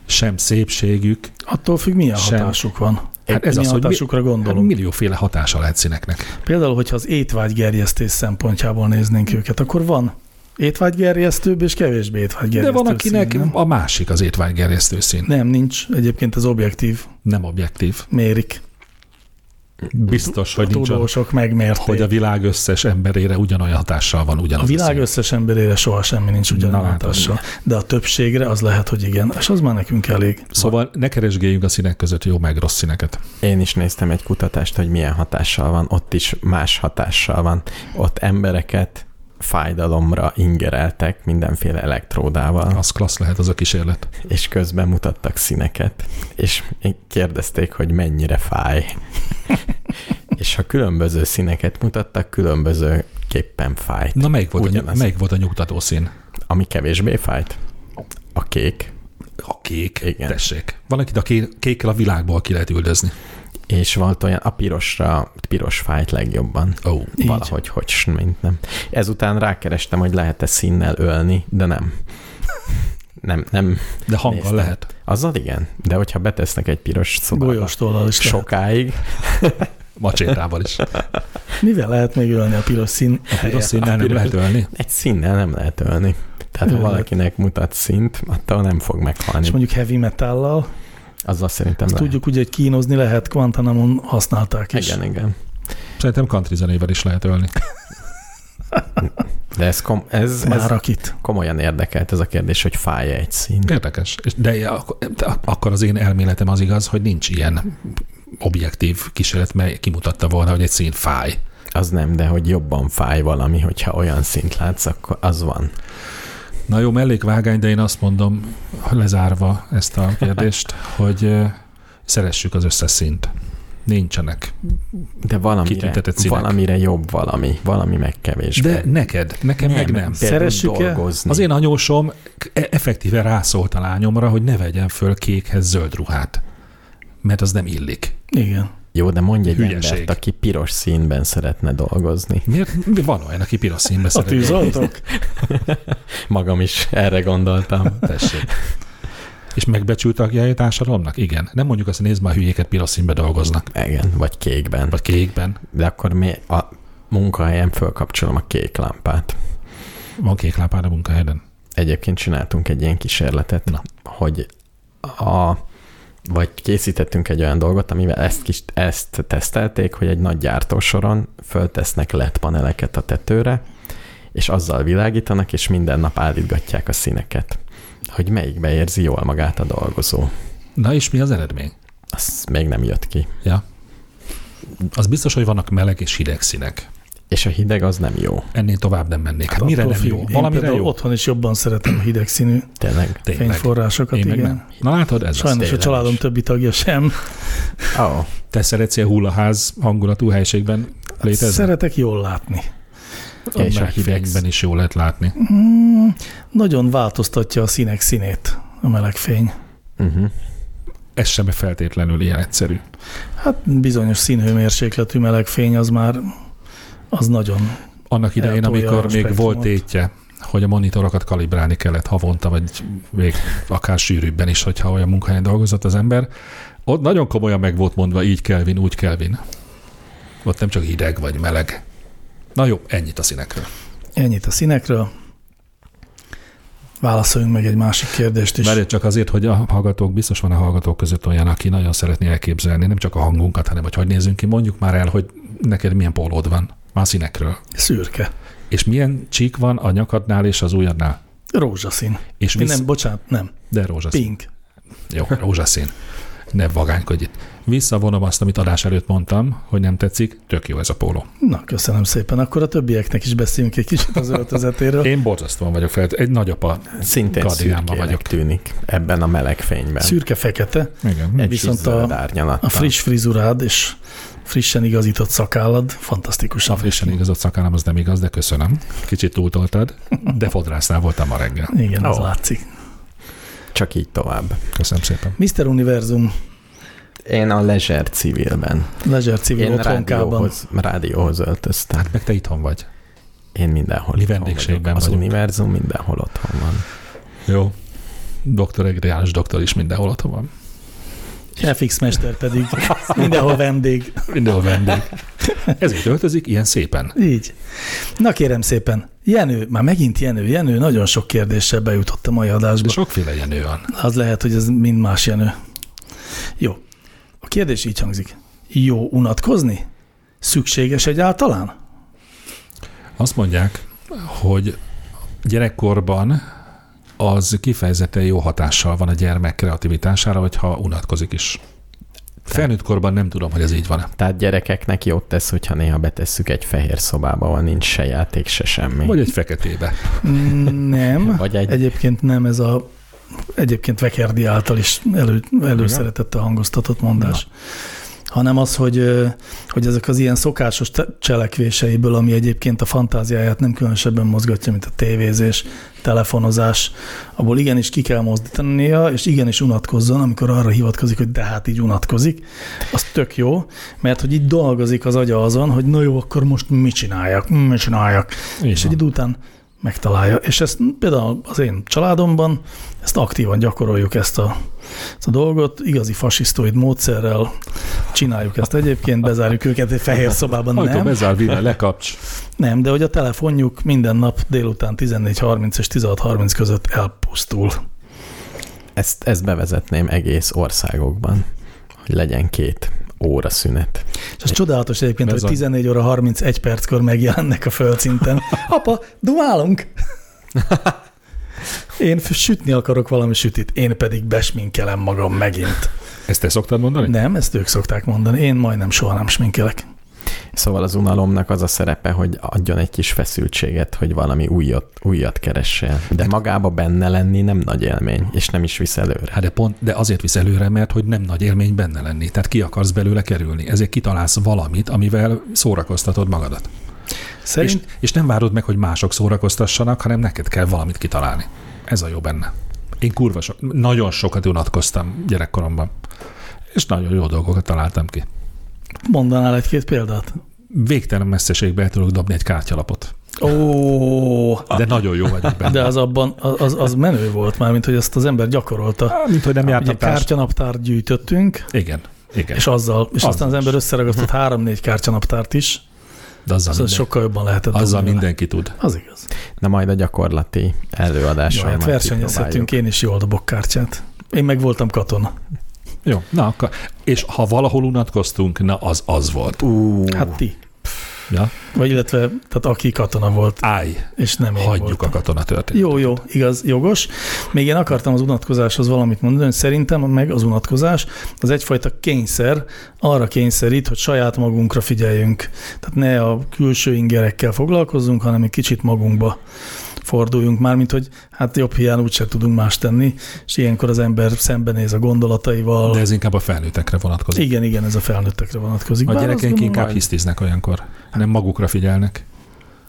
[0.06, 1.32] sem szépségük.
[1.46, 2.40] Attól függ, milyen Sem.
[2.40, 3.02] hatásuk van.
[3.28, 6.40] Hát ez az, hogy mi, hatásukra hát millióféle hatása lehet színeknek.
[6.44, 10.14] Például, hogyha az étvágygerjesztés szempontjából néznénk őket, akkor van
[10.56, 13.50] étvágygerjesztőbb és kevésbé De étvágygerjesztő van, akinek szín, nem?
[13.54, 15.24] a másik az étvágygerjesztő szín.
[15.28, 15.86] nem, nincs.
[15.96, 17.06] Egyébként ez objektív.
[17.22, 18.02] Nem objektív.
[18.10, 18.62] Mérik.
[19.94, 21.86] Biztos, A hogy nincs, a- tudósok megmérték.
[21.86, 25.02] hogy a világ összes emberére ugyanolyan hatással van ugyanaz a világ szín.
[25.02, 27.02] összes emberére soha semmi nincs ugyanolyan látod.
[27.02, 27.40] hatással.
[27.64, 29.34] De a többségre az lehet, hogy igen.
[29.40, 30.44] És az már nekünk elég.
[30.52, 33.20] Szóval ne keresgéljünk a színek között jó meg rossz színeket.
[33.40, 35.86] Én is néztem egy kutatást, hogy milyen hatással van.
[35.90, 37.62] Ott is más hatással van.
[37.96, 39.06] Ott embereket
[39.44, 44.08] fájdalomra ingereltek mindenféle elektródával, Az klassz lehet az a kísérlet.
[44.28, 46.04] és közben mutattak színeket,
[46.36, 46.64] és
[47.08, 48.86] kérdezték, hogy mennyire fáj.
[50.36, 54.16] és ha különböző színeket mutattak, különböző képpen fájt.
[54.16, 56.10] Na melyik volt, a, melyik volt a nyugtató szín?
[56.48, 57.58] Ami kevésbé fájt?
[58.34, 58.92] A kék,
[59.38, 60.02] A kék.
[60.06, 60.28] Igen.
[60.28, 60.80] Tessék.
[60.88, 63.12] Valakit a ké- kékkel a világból ki lehet üldözni.
[63.68, 66.74] És volt olyan, a pirosra, piros fájt legjobban.
[66.86, 66.92] Ó.
[66.92, 67.02] Oh.
[67.16, 67.28] Így.
[67.28, 68.60] Valahogy, hogy s, mint nem.
[68.90, 71.94] Ezután rákerestem, hogy lehet-e színnel ölni, de nem.
[73.22, 73.78] Nem, nem.
[74.08, 74.56] De hanggal Néztem.
[74.58, 74.96] lehet.
[75.06, 78.94] Azzal igen, de hogyha betesznek egy piros szobába is sokáig,
[80.00, 80.76] Macsétával is.
[81.62, 84.68] Mivel lehet még ölni a piros szín A piros színnel nem piros- lehet ölni.
[84.74, 86.16] egy színnel nem lehet ölni.
[86.52, 89.46] Tehát ha valakinek mutat színt, attól nem fog meghalni.
[89.46, 90.68] És mondjuk heavy metállal,
[91.26, 92.10] Azzal szerintem azt lehet.
[92.10, 94.88] tudjuk ugye, hogy kínozni lehet, Guantanamon használták is.
[94.88, 95.36] Igen, igen.
[95.98, 97.48] Szerintem country zenével is lehet ölni.
[99.58, 101.16] De ez, kom- ez, ez Már akit.
[101.22, 103.62] komolyan érdekelt ez a kérdés, hogy fáj egy szín.
[103.70, 104.16] Érdekes.
[104.38, 107.78] De ak- de akkor az én elméletem az igaz, hogy nincs ilyen
[108.40, 111.38] objektív kísérlet, mely kimutatta volna, hogy egy szín fáj.
[111.70, 115.70] Az nem, de hogy jobban fáj valami, hogyha olyan szint látsz, akkor az van.
[116.66, 118.56] Na jó, mellékvágány, de én azt mondom,
[118.92, 121.36] lezárva ezt a kérdést, hogy
[122.06, 123.30] szeressük az összes szint.
[123.84, 124.54] Nincsenek.
[125.24, 125.94] De valamire,
[126.28, 128.70] valamire jobb valami, valami meg kevésbé.
[128.72, 129.92] De neked, nekem meg nem.
[129.92, 130.84] Például Szeressük-e?
[130.84, 131.30] dolgozni.
[131.30, 132.12] Az én anyósom
[132.54, 136.42] e- effektíve rászólt a lányomra, hogy ne vegyen föl kékhez zöld ruhát,
[137.22, 138.16] mert az nem illik.
[138.30, 138.70] Igen.
[138.96, 139.92] Jó, de mondj egy Hülyeség.
[139.92, 142.42] embert, aki piros színben szeretne dolgozni.
[142.46, 142.72] Miért?
[143.06, 144.28] Van olyan, aki piros színbe A szeret.
[144.30, 145.00] tűzoltók?
[146.28, 148.00] Magam is erre gondoltam.
[148.00, 148.46] Tessék.
[149.56, 151.18] És megbecsült tagjai a társadalomnak?
[151.18, 151.50] Igen.
[151.54, 153.70] Nem mondjuk azt, hogy nézd már, a hülyéket piros színbe dolgoznak.
[153.86, 154.90] Igen, vagy kékben.
[154.90, 155.58] Vagy kékben.
[155.72, 156.60] De akkor mi a
[157.10, 159.36] munkahelyen fölkapcsolom a kék lámpát.
[160.18, 161.42] Van kék lámpád a munkahelyen.
[161.74, 163.82] Egyébként csináltunk egy ilyen kísérletet, Na.
[164.04, 164.46] hogy
[165.18, 165.52] a
[166.30, 172.12] vagy készítettünk egy olyan dolgot, amivel ezt, kis, ezt tesztelték, hogy egy nagy gyártósoron föltesznek
[172.12, 173.62] LED paneleket a tetőre,
[174.32, 177.60] és azzal világítanak, és minden nap állítgatják a színeket,
[178.08, 180.30] hogy melyikbe érzi jól magát a dolgozó.
[180.74, 181.72] Na és mi az eredmény?
[182.10, 183.28] Az még nem jött ki.
[183.44, 183.64] Ja.
[184.94, 186.90] Az biztos, hogy vannak meleg és hideg színek.
[187.34, 189.52] És a hideg az nem jó, Ennél tovább nem mennék.
[189.52, 190.24] Hát mire Attól nem jó?
[190.32, 190.86] Valamire jó?
[190.88, 193.20] otthon is jobban szeretem a hideg színű tényleg.
[193.24, 193.48] Tényleg.
[193.48, 194.50] fényforrásokat, Én meg igen.
[194.50, 194.66] nem.
[194.80, 195.78] Na látod, ez Sajnos az.
[195.78, 196.18] a családom is.
[196.20, 197.12] többi tagja sem.
[198.00, 200.88] Oh, Te szeretsz ilyen hullaház hangulatú helyiségben
[201.22, 201.48] létezni?
[201.54, 202.62] Szeretek jól látni.
[203.54, 205.34] A És a meleg hideg- fényben is jól lehet látni.
[205.54, 206.08] Mm,
[206.52, 209.52] nagyon változtatja a színek színét a meleg fény.
[210.00, 210.30] uh-huh.
[211.14, 212.80] Ez sem feltétlenül ilyen egyszerű.
[213.36, 216.16] Hát bizonyos színhőmérsékletű meleg fény az már
[217.18, 222.64] az nagyon Annak idején, amikor még volt tétje, hogy a monitorokat kalibrálni kellett havonta, vagy
[223.10, 223.34] még
[223.68, 226.28] akár sűrűbben is, hogyha olyan munkahelyen dolgozott az ember,
[226.84, 229.40] ott nagyon komolyan meg volt mondva, így Kelvin, úgy Kelvin.
[230.44, 231.84] Ott nem csak hideg vagy meleg.
[232.54, 233.66] Na jó, ennyit a színekről.
[234.14, 235.10] ennyit a színekről.
[237.02, 238.66] Válaszoljunk meg egy másik kérdést is.
[238.66, 242.28] Várj csak azért, hogy a hallgatók, biztos van a hallgatók között olyan, aki nagyon szeretné
[242.28, 244.46] elképzelni, nem csak a hangunkat, hanem hogy hogy nézünk ki.
[244.46, 245.26] Mondjuk már el, hogy
[245.62, 246.70] neked milyen pólód van.
[246.94, 247.58] Már színekről.
[247.76, 248.32] Szürke.
[248.68, 251.22] És milyen csík van a nyakadnál és az ujjadnál.
[251.52, 252.18] Rózsaszín.
[252.38, 252.76] És Mi visz...
[252.78, 253.52] nem, bocsánat, nem.
[253.70, 254.22] De rózsaszín.
[254.22, 254.44] Pink.
[255.10, 255.88] Jó, rózsaszín.
[256.52, 257.34] Ne vagánykodj itt.
[257.64, 261.26] Visszavonom azt, amit adás előtt mondtam, hogy nem tetszik, tök jó ez a póló.
[261.40, 262.40] Na, köszönöm szépen.
[262.40, 265.06] Akkor a többieknek is beszéljünk egy kicsit az öltözetéről.
[265.06, 266.08] Én borzasztóan vagyok fel.
[266.08, 268.22] Egy nagyapa Szintén kardigánban vagyok.
[268.22, 270.02] tűnik ebben a meleg fényben.
[270.04, 271.34] Szürke-fekete, Igen.
[271.38, 273.96] Egy viszont a- a friss frizurád és
[274.44, 276.76] frissen igazított szakállad fantasztikusan.
[276.76, 278.78] A frissen igazott szakállam az nem igaz, de köszönöm.
[279.06, 279.96] Kicsit túltoltad,
[280.38, 281.70] de fodrásznál voltam ma reggel.
[281.78, 282.22] Igen, az Ó.
[282.22, 282.60] látszik.
[283.72, 284.58] Csak így tovább.
[284.74, 285.34] Köszönöm szépen.
[285.38, 285.66] Mr.
[285.68, 286.34] Univerzum,
[287.30, 288.86] Én a Leisure civilben.
[289.06, 290.30] Leisure civil Én otthonkában.
[290.30, 292.02] rádióhoz, rádióhoz öltöztem.
[292.12, 292.86] Meg te itthon vagy.
[293.54, 294.98] Én mindenhol Mi itthon vendégségben vagyok.
[294.98, 295.22] Az vagyunk.
[295.24, 296.74] univerzum mindenhol otthon van.
[297.46, 297.72] Jó.
[298.44, 300.50] Doktor Egriális doktor is mindenhol otthon van.
[301.56, 302.66] FX mester pedig
[303.16, 304.14] mindenhol vendég.
[304.34, 305.02] Mindenhol vendég.
[305.80, 307.14] Ezért öltözik ilyen szépen.
[307.20, 307.54] Így.
[308.18, 312.88] Na kérem szépen, Jenő, már megint Jenő, Jenő nagyon sok kérdéssel bejutott a mai adásba.
[312.88, 313.86] De sokféle jenő van.
[314.02, 315.54] Az lehet, hogy ez mind más Jenő.
[316.58, 316.78] Jó.
[317.40, 318.38] A kérdés így hangzik.
[318.68, 319.86] Jó unatkozni?
[320.40, 321.76] Szükséges egyáltalán?
[323.18, 323.88] Azt mondják,
[324.26, 324.78] hogy
[325.44, 326.42] gyerekkorban
[327.28, 331.60] az kifejezetten jó hatással van a gyermek kreativitására, hogyha unatkozik is.
[332.44, 334.06] Felnőtt korban nem tudom, hogy ez így van.
[334.16, 338.66] Tehát gyerekeknek jót tesz, hogyha néha betesszük egy fehér szobába, ahol nincs se játék, se
[338.66, 339.06] semmi.
[339.06, 339.94] Vagy egy feketébe.
[340.90, 341.36] Nem.
[341.38, 342.90] Vagy egy- Egyébként nem ez a
[343.56, 347.48] egyébként Vekerdi által is elő, előszeretettel hangoztatott mondás.
[348.34, 349.26] Hanem az, hogy,
[349.70, 354.90] hogy ezek az ilyen szokásos cselekvéseiből, ami egyébként a fantáziáját nem különösebben mozgatja, mint a
[354.96, 355.66] tévézés,
[356.02, 356.92] telefonozás,
[357.36, 361.82] abból igenis ki kell mozdítania, és igenis unatkozzon, amikor arra hivatkozik, hogy de hát így
[361.82, 362.46] unatkozik.
[362.94, 363.66] Az tök jó,
[364.02, 367.80] mert hogy így dolgozik az agya azon, hogy na jó, akkor most mit csináljak, mit
[367.80, 368.32] csináljak.
[368.64, 369.38] Így És egy idő után
[369.84, 370.36] megtalálja.
[370.36, 372.62] És ezt például az én családomban,
[373.02, 374.56] ezt aktívan gyakoroljuk ezt a,
[375.18, 377.52] ezt a dolgot, igazi fasisztoid módszerrel
[378.14, 382.18] csináljuk ezt egyébként, bezárjuk őket egy fehér szobában, Ajtó nem, bezár, vile, lekapcs.
[382.56, 387.72] nem, de hogy a telefonjuk minden nap délután 14.30 és 16.30 között elpusztul.
[388.94, 391.46] Ezt, ezt bevezetném egész országokban,
[392.06, 392.92] hogy legyen két
[393.28, 394.06] óra szünet.
[394.38, 398.42] És ez csodálatos egyébként, Ez hogy a- 14 óra 31 perckor megjelennek a földszinten.
[398.70, 399.88] Apa, dumálunk!
[402.00, 405.90] Én sütni akarok valami sütit, én pedig besminkelem magam megint.
[406.26, 407.08] Ezt te szoktad mondani?
[407.08, 408.40] Nem, ezt ők szokták mondani.
[408.42, 409.86] Én majdnem soha nem sminkelek.
[410.54, 415.40] Szóval az unalomnak az a szerepe, hogy adjon egy kis feszültséget, hogy valami újat, újat
[415.40, 416.00] keressél.
[416.10, 419.32] De magába benne lenni nem nagy élmény, és nem is visz előre.
[419.32, 422.30] Hát de, pont, de azért visz előre, mert hogy nem nagy élmény benne lenni.
[422.30, 423.70] Tehát ki akarsz belőle kerülni.
[423.70, 426.70] Ezért kitalálsz valamit, amivel szórakoztatod magadat.
[427.44, 431.46] És, Szerint és nem várod meg, hogy mások szórakoztassanak, hanem neked kell valamit kitalálni.
[431.86, 432.54] Ez a jó benne.
[433.00, 435.90] Én kurva so, nagyon sokat unatkoztam gyerekkoromban.
[436.74, 438.24] És nagyon jó dolgokat találtam ki.
[439.12, 440.34] Mondanál egy-két példát?
[440.68, 443.16] Végtelen messzeségbe el tudok dobni egy kártyalapot.
[443.42, 445.72] Ó, De nagyon jó vagyok benne.
[445.72, 449.06] de az abban, az, az menő volt már, mint hogy ezt az ember gyakorolta.
[449.12, 450.14] Á, Mint hogy nem Ugye jártam társ.
[450.18, 452.00] kártyanaptárt gyűjtöttünk, Igen,
[452.34, 452.58] igen.
[452.58, 455.82] és azzal, és Azzal aztán az ember összeragasztott három-négy kártyanaptárt is,
[456.44, 458.74] De azzal, az minden, sokkal jobban lehetett azzal dobni mindenki tud.
[458.80, 459.28] Az igaz.
[459.60, 464.04] De majd a gyakorlati előadással Jó, hát versenyezhetünk, én is jól dobok kártyát.
[464.32, 465.34] Én meg voltam katona.
[466.04, 466.70] Jó, na akkor.
[467.04, 469.62] És ha valahol unatkoztunk, na az az volt.
[469.62, 470.58] Ú, Hát ti.
[471.30, 471.50] Ja?
[471.76, 475.08] Vagy illetve, tehát aki katona volt, Állj, és nem én hagyjuk voltam.
[475.08, 475.78] a katona történetet.
[475.90, 477.08] Jó, jó, igaz, jogos.
[477.52, 481.06] Még én akartam az unatkozáshoz valamit mondani, hogy szerintem meg az unatkozás
[481.40, 482.64] az egyfajta kényszer,
[483.00, 485.50] arra kényszerít, hogy saját magunkra figyeljünk.
[485.80, 489.38] Tehát ne a külső ingerekkel foglalkozzunk, hanem egy kicsit magunkba
[490.04, 493.14] forduljunk már, mint hogy hát jobb hiány úgyse tudunk más tenni,
[493.46, 495.94] és ilyenkor az ember szembenéz a gondolataival.
[495.94, 497.44] De ez inkább a felnőttekre vonatkozik.
[497.44, 499.10] Igen, igen, ez a felnőttekre vonatkozik.
[499.10, 500.80] A Bár gyerekeink inkább gondolom, hisztiznek olyankor,
[501.14, 502.26] nem magukra figyelnek.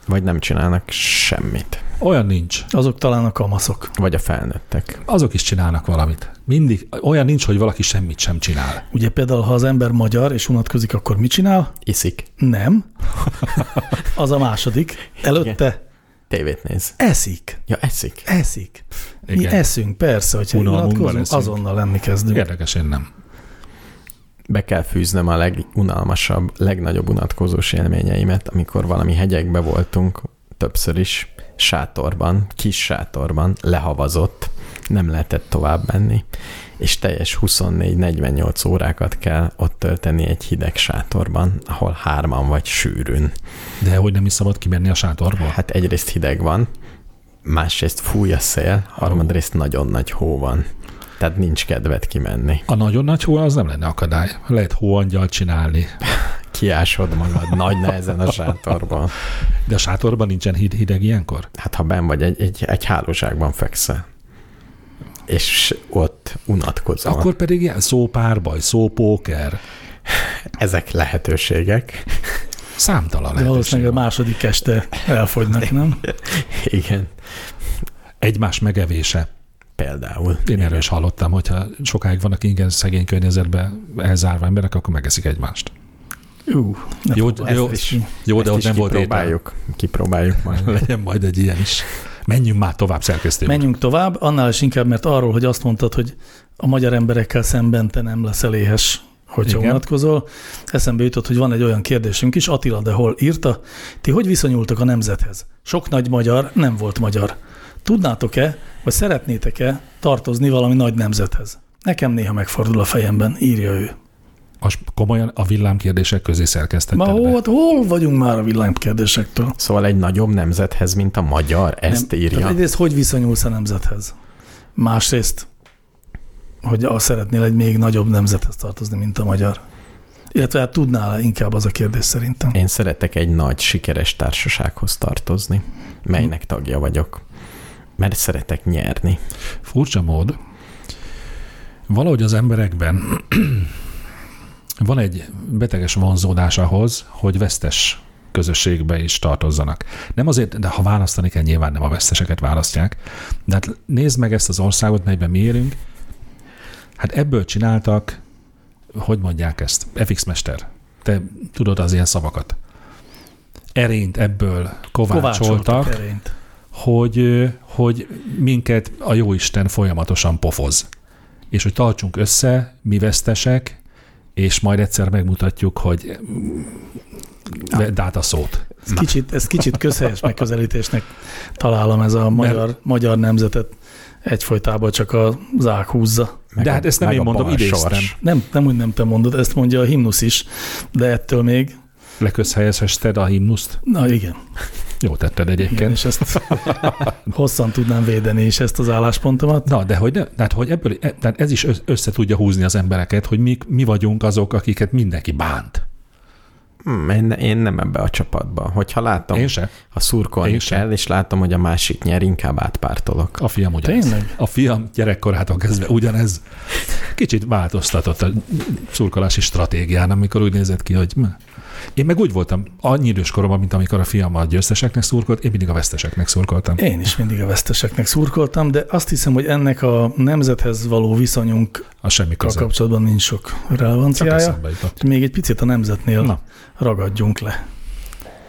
[0.07, 1.83] vagy nem csinálnak semmit.
[1.98, 2.64] Olyan nincs.
[2.68, 3.90] Azok talán a kamaszok.
[3.96, 5.03] Vagy a felnőttek.
[5.05, 6.31] Azok is csinálnak valamit.
[6.44, 8.88] Mindig olyan nincs, hogy valaki semmit sem csinál.
[8.92, 11.72] Ugye például, ha az ember magyar és unatkozik, akkor mit csinál?
[11.85, 12.85] Iszik, Nem.
[14.16, 15.11] Az a második.
[15.22, 15.83] Előtte
[16.36, 16.94] tévét néz.
[16.96, 17.60] eszik.
[17.66, 18.22] Ja, eszik.
[18.24, 18.84] Eszik.
[19.26, 19.52] Mi Igen.
[19.54, 21.40] eszünk, persze, hogyha Unalmunkban unatkozunk, eszünk.
[21.40, 22.36] azonnal lenni kezdünk.
[22.36, 23.08] Érdekes, én nem.
[24.48, 30.22] Be kell fűznöm a legunalmasabb, legnagyobb unatkozós élményeimet, amikor valami hegyekbe voltunk,
[30.56, 34.50] többször is, sátorban, kis sátorban, lehavazott,
[34.88, 36.24] nem lehetett tovább menni,
[36.76, 43.32] és teljes 24-48 órákat kell ott tölteni egy hideg sátorban, ahol hárman vagy sűrűn.
[43.78, 45.46] De hogy nem is szabad kimenni a sátorból?
[45.46, 46.68] Hát egyrészt hideg van,
[47.42, 50.64] másrészt fúj a szél, harmadrészt nagyon nagy hó van.
[51.18, 52.62] Tehát nincs kedved kimenni.
[52.66, 54.30] A nagyon nagy hó az nem lenne akadály.
[54.46, 55.87] Lehet hóangyal csinálni.
[56.50, 59.08] Kiásod magad nagy nehezen a sátorban.
[59.64, 61.48] De a sátorban nincsen hid- hideg ilyenkor?
[61.54, 64.06] Hát ha ben vagy, egy, egy, egy hálózsákban fekszel,
[65.26, 67.12] és ott unatkozol.
[67.12, 69.60] Akkor pedig ilyen szópárbaj, szópóker.
[70.58, 72.04] Ezek lehetőségek.
[72.76, 74.24] Számtalan De valószínűleg a lehetőség.
[74.24, 75.98] második este elfogynak, nem?
[76.64, 77.08] Igen,
[78.18, 79.28] Egymás megevése.
[79.76, 80.38] például.
[80.46, 85.72] Én erről is hallottam, hogyha sokáig vannak ingyen szegény környezetben elzárva emberek, akkor megeszik egymást.
[86.46, 87.96] Ú, ne Jó, jó, is.
[88.24, 89.02] Jó, de ott is nem volt étel.
[89.02, 89.52] kipróbáljuk.
[89.76, 90.62] Kipróbáljuk majd.
[90.80, 91.82] Legyen majd egy ilyen is.
[92.26, 93.46] Menjünk már tovább, szerkesztő.
[93.46, 96.14] Menjünk tovább, annál is inkább, mert arról, hogy azt mondtad, hogy
[96.56, 99.70] a magyar emberekkel szemben te nem leszel éhes, hogyha Igen.
[99.70, 100.28] unatkozol.
[100.66, 103.60] Eszembe jutott, hogy van egy olyan kérdésünk is, Attila de hol írta,
[104.00, 105.46] ti hogy viszonyultok a nemzethez?
[105.62, 107.37] Sok nagy magyar nem volt magyar.
[107.82, 111.58] Tudnátok-e, vagy szeretnétek-e tartozni valami nagy nemzethez?
[111.82, 113.90] Nekem néha megfordul a fejemben, írja ő.
[114.64, 119.53] Most komolyan a villámkérdések közé szerkesztetted Ma hol, hol vagyunk már a villámkérdésektől?
[119.57, 122.20] Szóval egy nagyobb nemzethez, mint a magyar, ezt Nem.
[122.20, 122.48] írja.
[122.48, 124.14] Egyrészt, hogy viszonyulsz a nemzethez?
[124.74, 125.46] Másrészt,
[126.62, 129.61] hogy azt szeretnél egy még nagyobb nemzethez tartozni, mint a magyar.
[130.29, 132.50] Illetve hát tudnál inkább az a kérdés szerintem.
[132.55, 135.62] Én szeretek egy nagy, sikeres társasághoz tartozni,
[136.03, 137.20] melynek tagja vagyok.
[137.96, 139.18] Mert szeretek nyerni.
[139.61, 140.37] Furcsa mód.
[141.87, 143.20] Valahogy az emberekben
[144.78, 149.84] van egy beteges vonzódás ahhoz, hogy vesztes közösségbe is tartozzanak.
[150.14, 152.96] Nem azért, de ha választani kell, nyilván nem a veszteseket választják.
[153.44, 155.76] De hát nézd meg ezt az országot, melyben mi élünk.
[156.96, 158.20] Hát ebből csináltak,
[158.96, 159.87] hogy mondják ezt?
[159.94, 160.68] FX Mester.
[161.02, 162.56] Te tudod az ilyen szavakat.
[163.72, 166.34] Erényt ebből kovácsoltak, erényt.
[166.70, 168.08] hogy, hogy
[168.38, 170.88] minket a jóisten folyamatosan pofoz.
[171.48, 173.82] És hogy tartsunk össze, mi vesztesek,
[174.34, 176.18] és majd egyszer megmutatjuk, hogy
[177.70, 178.66] vedd át a szót.
[178.86, 181.02] Ez kicsit, ez kicsit közhelyes megközelítésnek
[181.54, 183.66] találom ez a magyar, magyar nemzetet
[184.22, 186.42] egyfolytában csak a zák húzza.
[186.54, 188.02] Meg De hát ezt nem én mondom, idéztem.
[188.20, 190.46] Nem, nem úgy nem te mondod, ezt mondja a himnusz is,
[190.92, 191.76] de ettől még,
[192.18, 193.80] Leközhelyezhested a himnuszt?
[193.82, 194.36] na igen,
[195.04, 195.90] Jó tetted igen egyébként.
[195.92, 196.40] és ezt
[197.30, 199.64] hosszan tudnám védeni is ezt az álláspontomat.
[199.68, 202.64] Na, de hogy, ne, tehát, hogy ebből, e- tehát ez is össz- össze tudja húzni
[202.64, 205.86] az embereket, hogy mi, mi vagyunk azok, akiket mindenki bánt.
[206.84, 208.70] Hmm, én, én nem ebbe a csapatba.
[208.74, 209.70] Hogyha látom, Én se.
[209.88, 213.40] ha szurkolni Én kell, és látom, hogy a másik nyer, inkább átpártolok.
[213.40, 214.04] A fiam ugyanez.
[214.04, 214.34] Tényleg?
[214.36, 216.42] A fiam gyerekkorától kezdve ugyanez.
[217.14, 218.31] Kicsit változtatott a
[218.90, 221.14] szurkolási stratégián, amikor úgy nézett ki, hogy
[221.94, 225.50] én meg úgy voltam, annyi idős koromban, mint amikor a fiam a győzteseknek szurkolt, én
[225.50, 226.77] mindig a veszteseknek szurkoltam.
[226.77, 231.85] Én is mindig a veszteseknek szurkoltam, de azt hiszem, hogy ennek a nemzethez való viszonyunkkal
[232.00, 232.59] A semmi köze.
[232.59, 234.61] kapcsolatban nincs sok Csak relevanciája.
[235.07, 236.40] Még egy picit a nemzetnél Na,
[236.79, 237.66] ragadjunk le.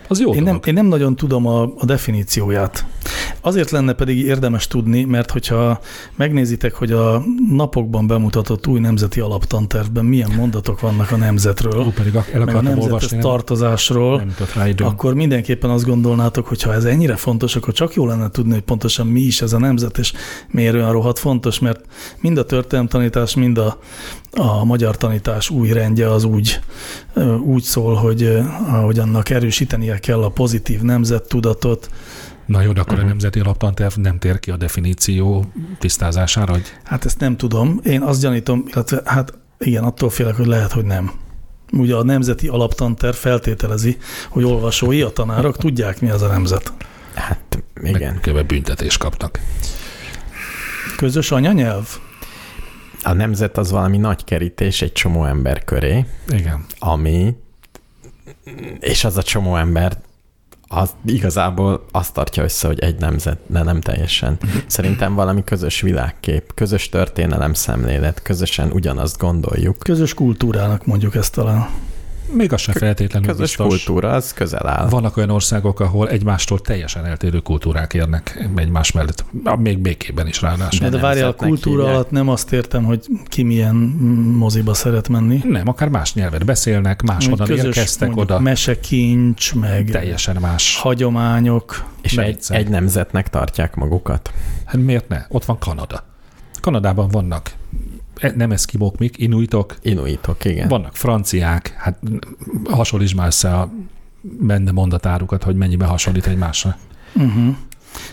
[0.08, 2.86] Az jó Én nem, én nem nagyon tudom a, a definícióját.
[3.42, 5.80] Azért lenne pedig érdemes tudni, mert hogyha
[6.16, 12.16] megnézitek, hogy a napokban bemutatott új nemzeti alaptantervben milyen mondatok vannak a nemzetről, Ó, pedig
[12.16, 14.24] el meg a nemzethez olvasni, nem, tartozásról,
[14.56, 14.88] nem időm.
[14.88, 18.64] akkor mindenképpen azt gondolnátok, hogy ha ez ennyire fontos, akkor csak jó lenne tudni, hogy
[18.64, 20.14] pontosan mi is ez a nemzet, és
[20.50, 21.82] miért olyan rohadt fontos, mert
[22.20, 23.80] mind a történelemtanítás, mind a,
[24.36, 26.60] a magyar tanítás új rendje az úgy,
[27.44, 28.40] úgy szól, hogy,
[28.84, 31.90] hogy annak erősítenie kell a pozitív nemzettudatot.
[32.46, 33.08] Na jó, de akkor a Mhm.
[33.08, 35.46] nemzeti alaptanterv nem tér ki a definíció
[35.80, 37.80] tisztázására, hogy Hát ezt nem tudom.
[37.84, 41.12] Én azt gyanítom, illetve hát igen, attól félek, hogy lehet, hogy nem.
[41.72, 43.98] Ugye a nemzeti alaptanterv feltételezi,
[44.30, 46.74] hogy olvasói, a tanárok tudják, mi az a nemzet.
[47.14, 48.20] Hát igen.
[48.24, 48.48] meg kb.
[48.48, 49.40] büntetést kapnak.
[50.98, 51.88] Közös anyanyelv?
[53.08, 56.66] A nemzet az valami nagy kerítés egy csomó ember köré, Igen.
[56.80, 57.36] ami,
[58.80, 59.98] és az a csomó ember
[60.68, 64.38] az igazából azt tartja össze, hogy egy nemzet, de nem teljesen.
[64.68, 69.78] Szerintem valami közös világkép, közös történelem szemlélet, közösen ugyanazt gondoljuk.
[69.80, 71.70] Közös kultúrának mondjuk ezt talán.
[72.34, 73.68] Még az sem feltétlenül Közös biztos.
[73.68, 74.90] kultúra, az közel áll.
[74.90, 79.26] Vannak olyan országok, ahol egymástól teljesen eltérő kultúrák érnek egymás mellett.
[79.58, 80.80] Még békében is ráadásul.
[80.80, 81.96] De, de várjál, a kultúra hívják.
[81.96, 83.76] alatt nem azt értem, hogy ki milyen
[84.38, 85.42] moziba szeret menni.
[85.44, 88.40] Nem, akár más nyelvet beszélnek, máshonnan Közös, érkeztek mondjuk oda.
[88.40, 90.78] Mesekincs, meg Teljesen más.
[90.78, 91.84] hagyományok.
[92.02, 94.32] És egy, egy nemzetnek tartják magukat.
[94.66, 95.26] Hát miért ne?
[95.30, 96.04] Ott van Kanada.
[96.62, 97.52] Kanadában vannak
[98.34, 100.68] nem eszkimók, mik, inuitok, Inuitok, igen.
[100.68, 102.00] vannak franciák, hát
[102.70, 103.72] hasonlítsd már össze a
[104.22, 106.78] benne mondatárukat, hogy mennyiben hasonlít egymásra.
[107.14, 107.56] Uh-huh.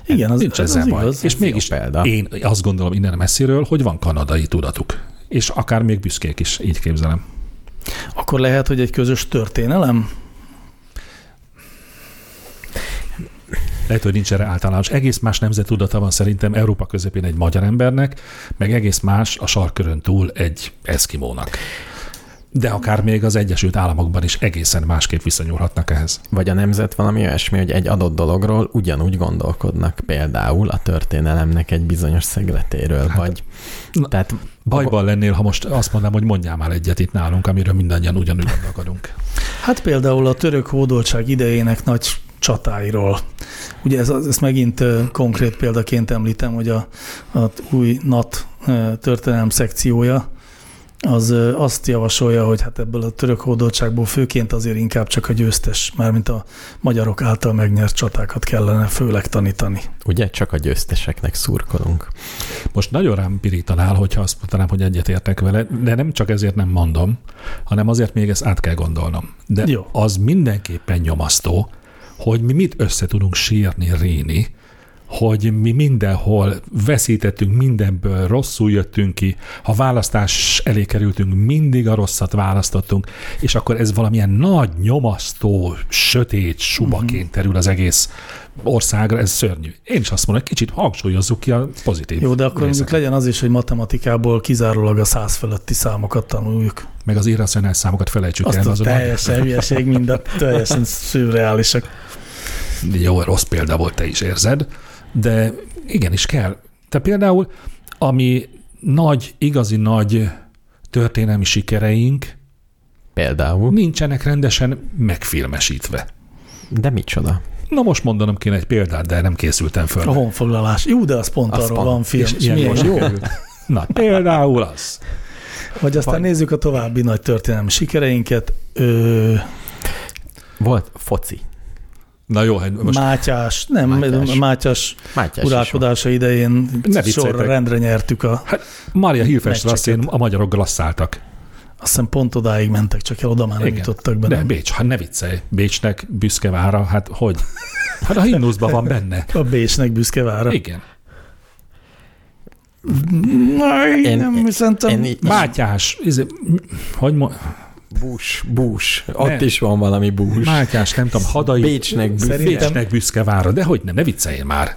[0.07, 1.03] Igen, az, Nincs ez ezzel az baj.
[1.03, 1.25] igaz.
[1.25, 2.03] És mégis példa.
[2.05, 5.01] én azt gondolom innen messziről, hogy van kanadai tudatuk.
[5.29, 7.25] És akár még büszkék is, így képzelem.
[8.15, 10.11] Akkor lehet, hogy egy közös történelem?
[13.93, 14.91] Lehet, hogy nincs erre általános.
[14.91, 18.21] Egész más nemzetudata van szerintem Európa közepén egy magyar embernek,
[18.57, 21.51] meg egész más a sarkörön túl egy eszkimónak.
[22.51, 26.21] De akár még az Egyesült Államokban is egészen másképp viszonyulhatnak ehhez.
[26.31, 31.83] Vagy a nemzet valami olyasmi, hogy egy adott dologról ugyanúgy gondolkodnak, például a történelemnek egy
[31.83, 33.43] bizonyos szegletéről, Hát, vagy
[33.93, 37.75] na, tehát Bajban lennél, ha most azt mondanám, hogy mondjál már egyet itt nálunk, amiről
[37.75, 39.15] mindannyian ugyanúgy gondolkodunk.
[39.63, 42.07] Hát például a török hódoltság idejének nagy
[42.43, 43.19] csatáiról.
[43.85, 46.87] Ugye ez, ezt megint konkrét példaként említem, hogy a,
[47.35, 48.47] a új NAT
[49.01, 50.31] történelem szekciója
[51.09, 55.93] az azt javasolja, hogy hát ebből a török hódoltságból főként azért inkább csak a győztes,
[55.97, 56.45] mármint a
[56.81, 59.81] magyarok által megnyert csatákat kellene főleg tanítani.
[60.05, 62.09] Ugye csak a győzteseknek szurkolunk.
[62.73, 66.69] Most nagyon rám pirítanál, hogyha azt mondanám, hogy egyetértek vele, de nem csak ezért nem
[66.69, 67.19] mondom,
[67.65, 69.35] hanem azért még ezt át kell gondolnom.
[69.47, 69.87] De Jó.
[69.93, 71.71] az mindenképpen nyomasztó,
[72.23, 74.47] hogy mi mit össze tudunk sírni, ríni,
[75.13, 76.55] hogy mi mindenhol
[76.87, 83.07] veszítettünk mindenből, rosszul jöttünk ki, ha választás elé kerültünk, mindig a rosszat választottunk,
[83.41, 88.11] és akkor ez valamilyen nagy, nyomasztó, sötét subaként terül az egész
[88.63, 89.75] országra, ez szörnyű.
[89.85, 93.13] Én is azt mondom, hogy kicsit hangsúlyozzuk ki a pozitív Jó, de akkor mondjuk legyen
[93.13, 96.87] az is, hogy matematikából kizárólag a száz feletti számokat tanuljuk.
[97.05, 98.67] Meg az irracionális számokat felejtsük Azt el.
[98.67, 101.89] a azon teljesen hülyeség, mind teljesen szürreálisak.
[102.93, 104.67] jó, rossz példa volt, te is érzed,
[105.13, 105.53] de
[105.87, 106.57] igenis kell.
[106.89, 107.51] Te például,
[107.99, 108.49] ami
[108.81, 110.29] nagy, igazi nagy
[110.91, 112.27] történelmi sikereink
[113.15, 113.71] Például.
[113.73, 116.07] nincsenek rendesen megfilmesítve.
[116.69, 117.41] De micsoda?
[117.69, 120.09] Na most mondanom kéne egy példát, de nem készültem föl.
[120.09, 120.87] A honfoglalás.
[120.87, 121.89] Jó, de az pont Az arról pont.
[121.89, 122.23] van film.
[122.23, 122.99] És És ilyen milyen jó.
[123.67, 124.99] Na, például az.
[125.81, 128.53] Vagy aztán Vagy- nézzük a további nagy történelmi sikereinket.
[128.73, 129.35] Ö,
[130.59, 131.41] Volt foci.
[132.33, 134.35] Na jó, hát most Mátyás, nem, Mátyás.
[134.35, 138.61] Mátyás, Mátyás uralkodása idején Ne sorra rendre nyertük a, hát
[138.93, 139.71] Mária Hilfest Meccseket.
[139.97, 141.21] rasszén a magyarok glasszáltak.
[141.79, 143.79] azt hiszem pont odáig mentek, csak el oda már nem Igen.
[143.79, 144.29] jutottak be.
[144.29, 144.47] De nem?
[144.47, 145.41] Bécs, hát ne viccelj.
[145.49, 147.37] Bécsnek büszke vára, hát hogy?
[148.01, 149.25] Hát a himnuszban van benne.
[149.33, 150.53] A Bécsnek büszke vára.
[150.53, 150.83] Igen.
[153.57, 154.91] Na, én, Én- nem szerintem.
[154.91, 156.27] Én így, Mátyás, izé,
[156.97, 157.35] hogy mo-
[158.01, 159.05] bús, bús.
[159.13, 159.45] Ott Ne.
[159.45, 160.45] is van valami bús.
[160.45, 162.13] Mátyás, nem tudom, hadai, Bécsnek.
[162.19, 164.77] Szerintem- Bécsnek büszke vára, de hogy nem, ne vicceljél már.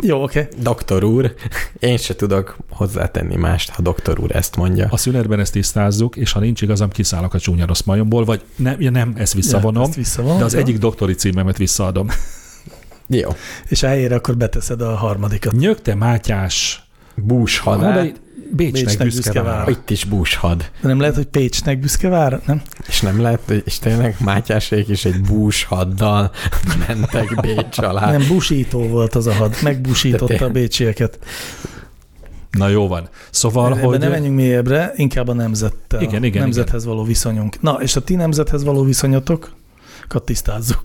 [0.00, 0.40] Jó, oké.
[0.40, 0.62] Okay.
[0.62, 1.34] Doktor úr,
[1.78, 4.86] én se tudok hozzátenni mást, ha doktor úr ezt mondja.
[4.90, 8.80] A szünetben ezt tisztázzuk, és ha nincs igazam, kiszállok a csúnya rossz majomból, vagy nem,
[8.80, 10.58] ja nem, ezt visszavonom, ezt visszavonom, de az jó.
[10.58, 12.08] egyik doktori címemet visszaadom.
[13.06, 13.30] Jó.
[13.68, 15.52] És a helyére akkor beteszed a harmadikat.
[15.52, 18.12] Nyögte Mátyás, Bús hadár.
[18.54, 19.56] Bécsnek, Bécsnek büszke, büszke vára.
[19.56, 19.70] vára.
[19.70, 20.70] Itt is bús had.
[20.80, 22.40] De nem lehet, hogy Pécsnek büszke vára?
[22.46, 22.62] Nem?
[22.88, 26.30] És nem lehet, és tényleg Mátyásék is egy bús haddal
[26.86, 28.10] mentek Bécs alá.
[28.10, 29.56] Nem, busító volt az a had.
[29.62, 31.18] Megbusította a bécsieket.
[32.50, 33.08] Na jó van.
[33.30, 33.98] Szóval, hogy...
[33.98, 36.02] ne menjünk mélyebbre, inkább a nemzettel.
[36.02, 37.60] Igen, igen, nemzethez való viszonyunk.
[37.60, 40.80] Na, és a ti nemzethez való viszonyotokat tisztázzuk.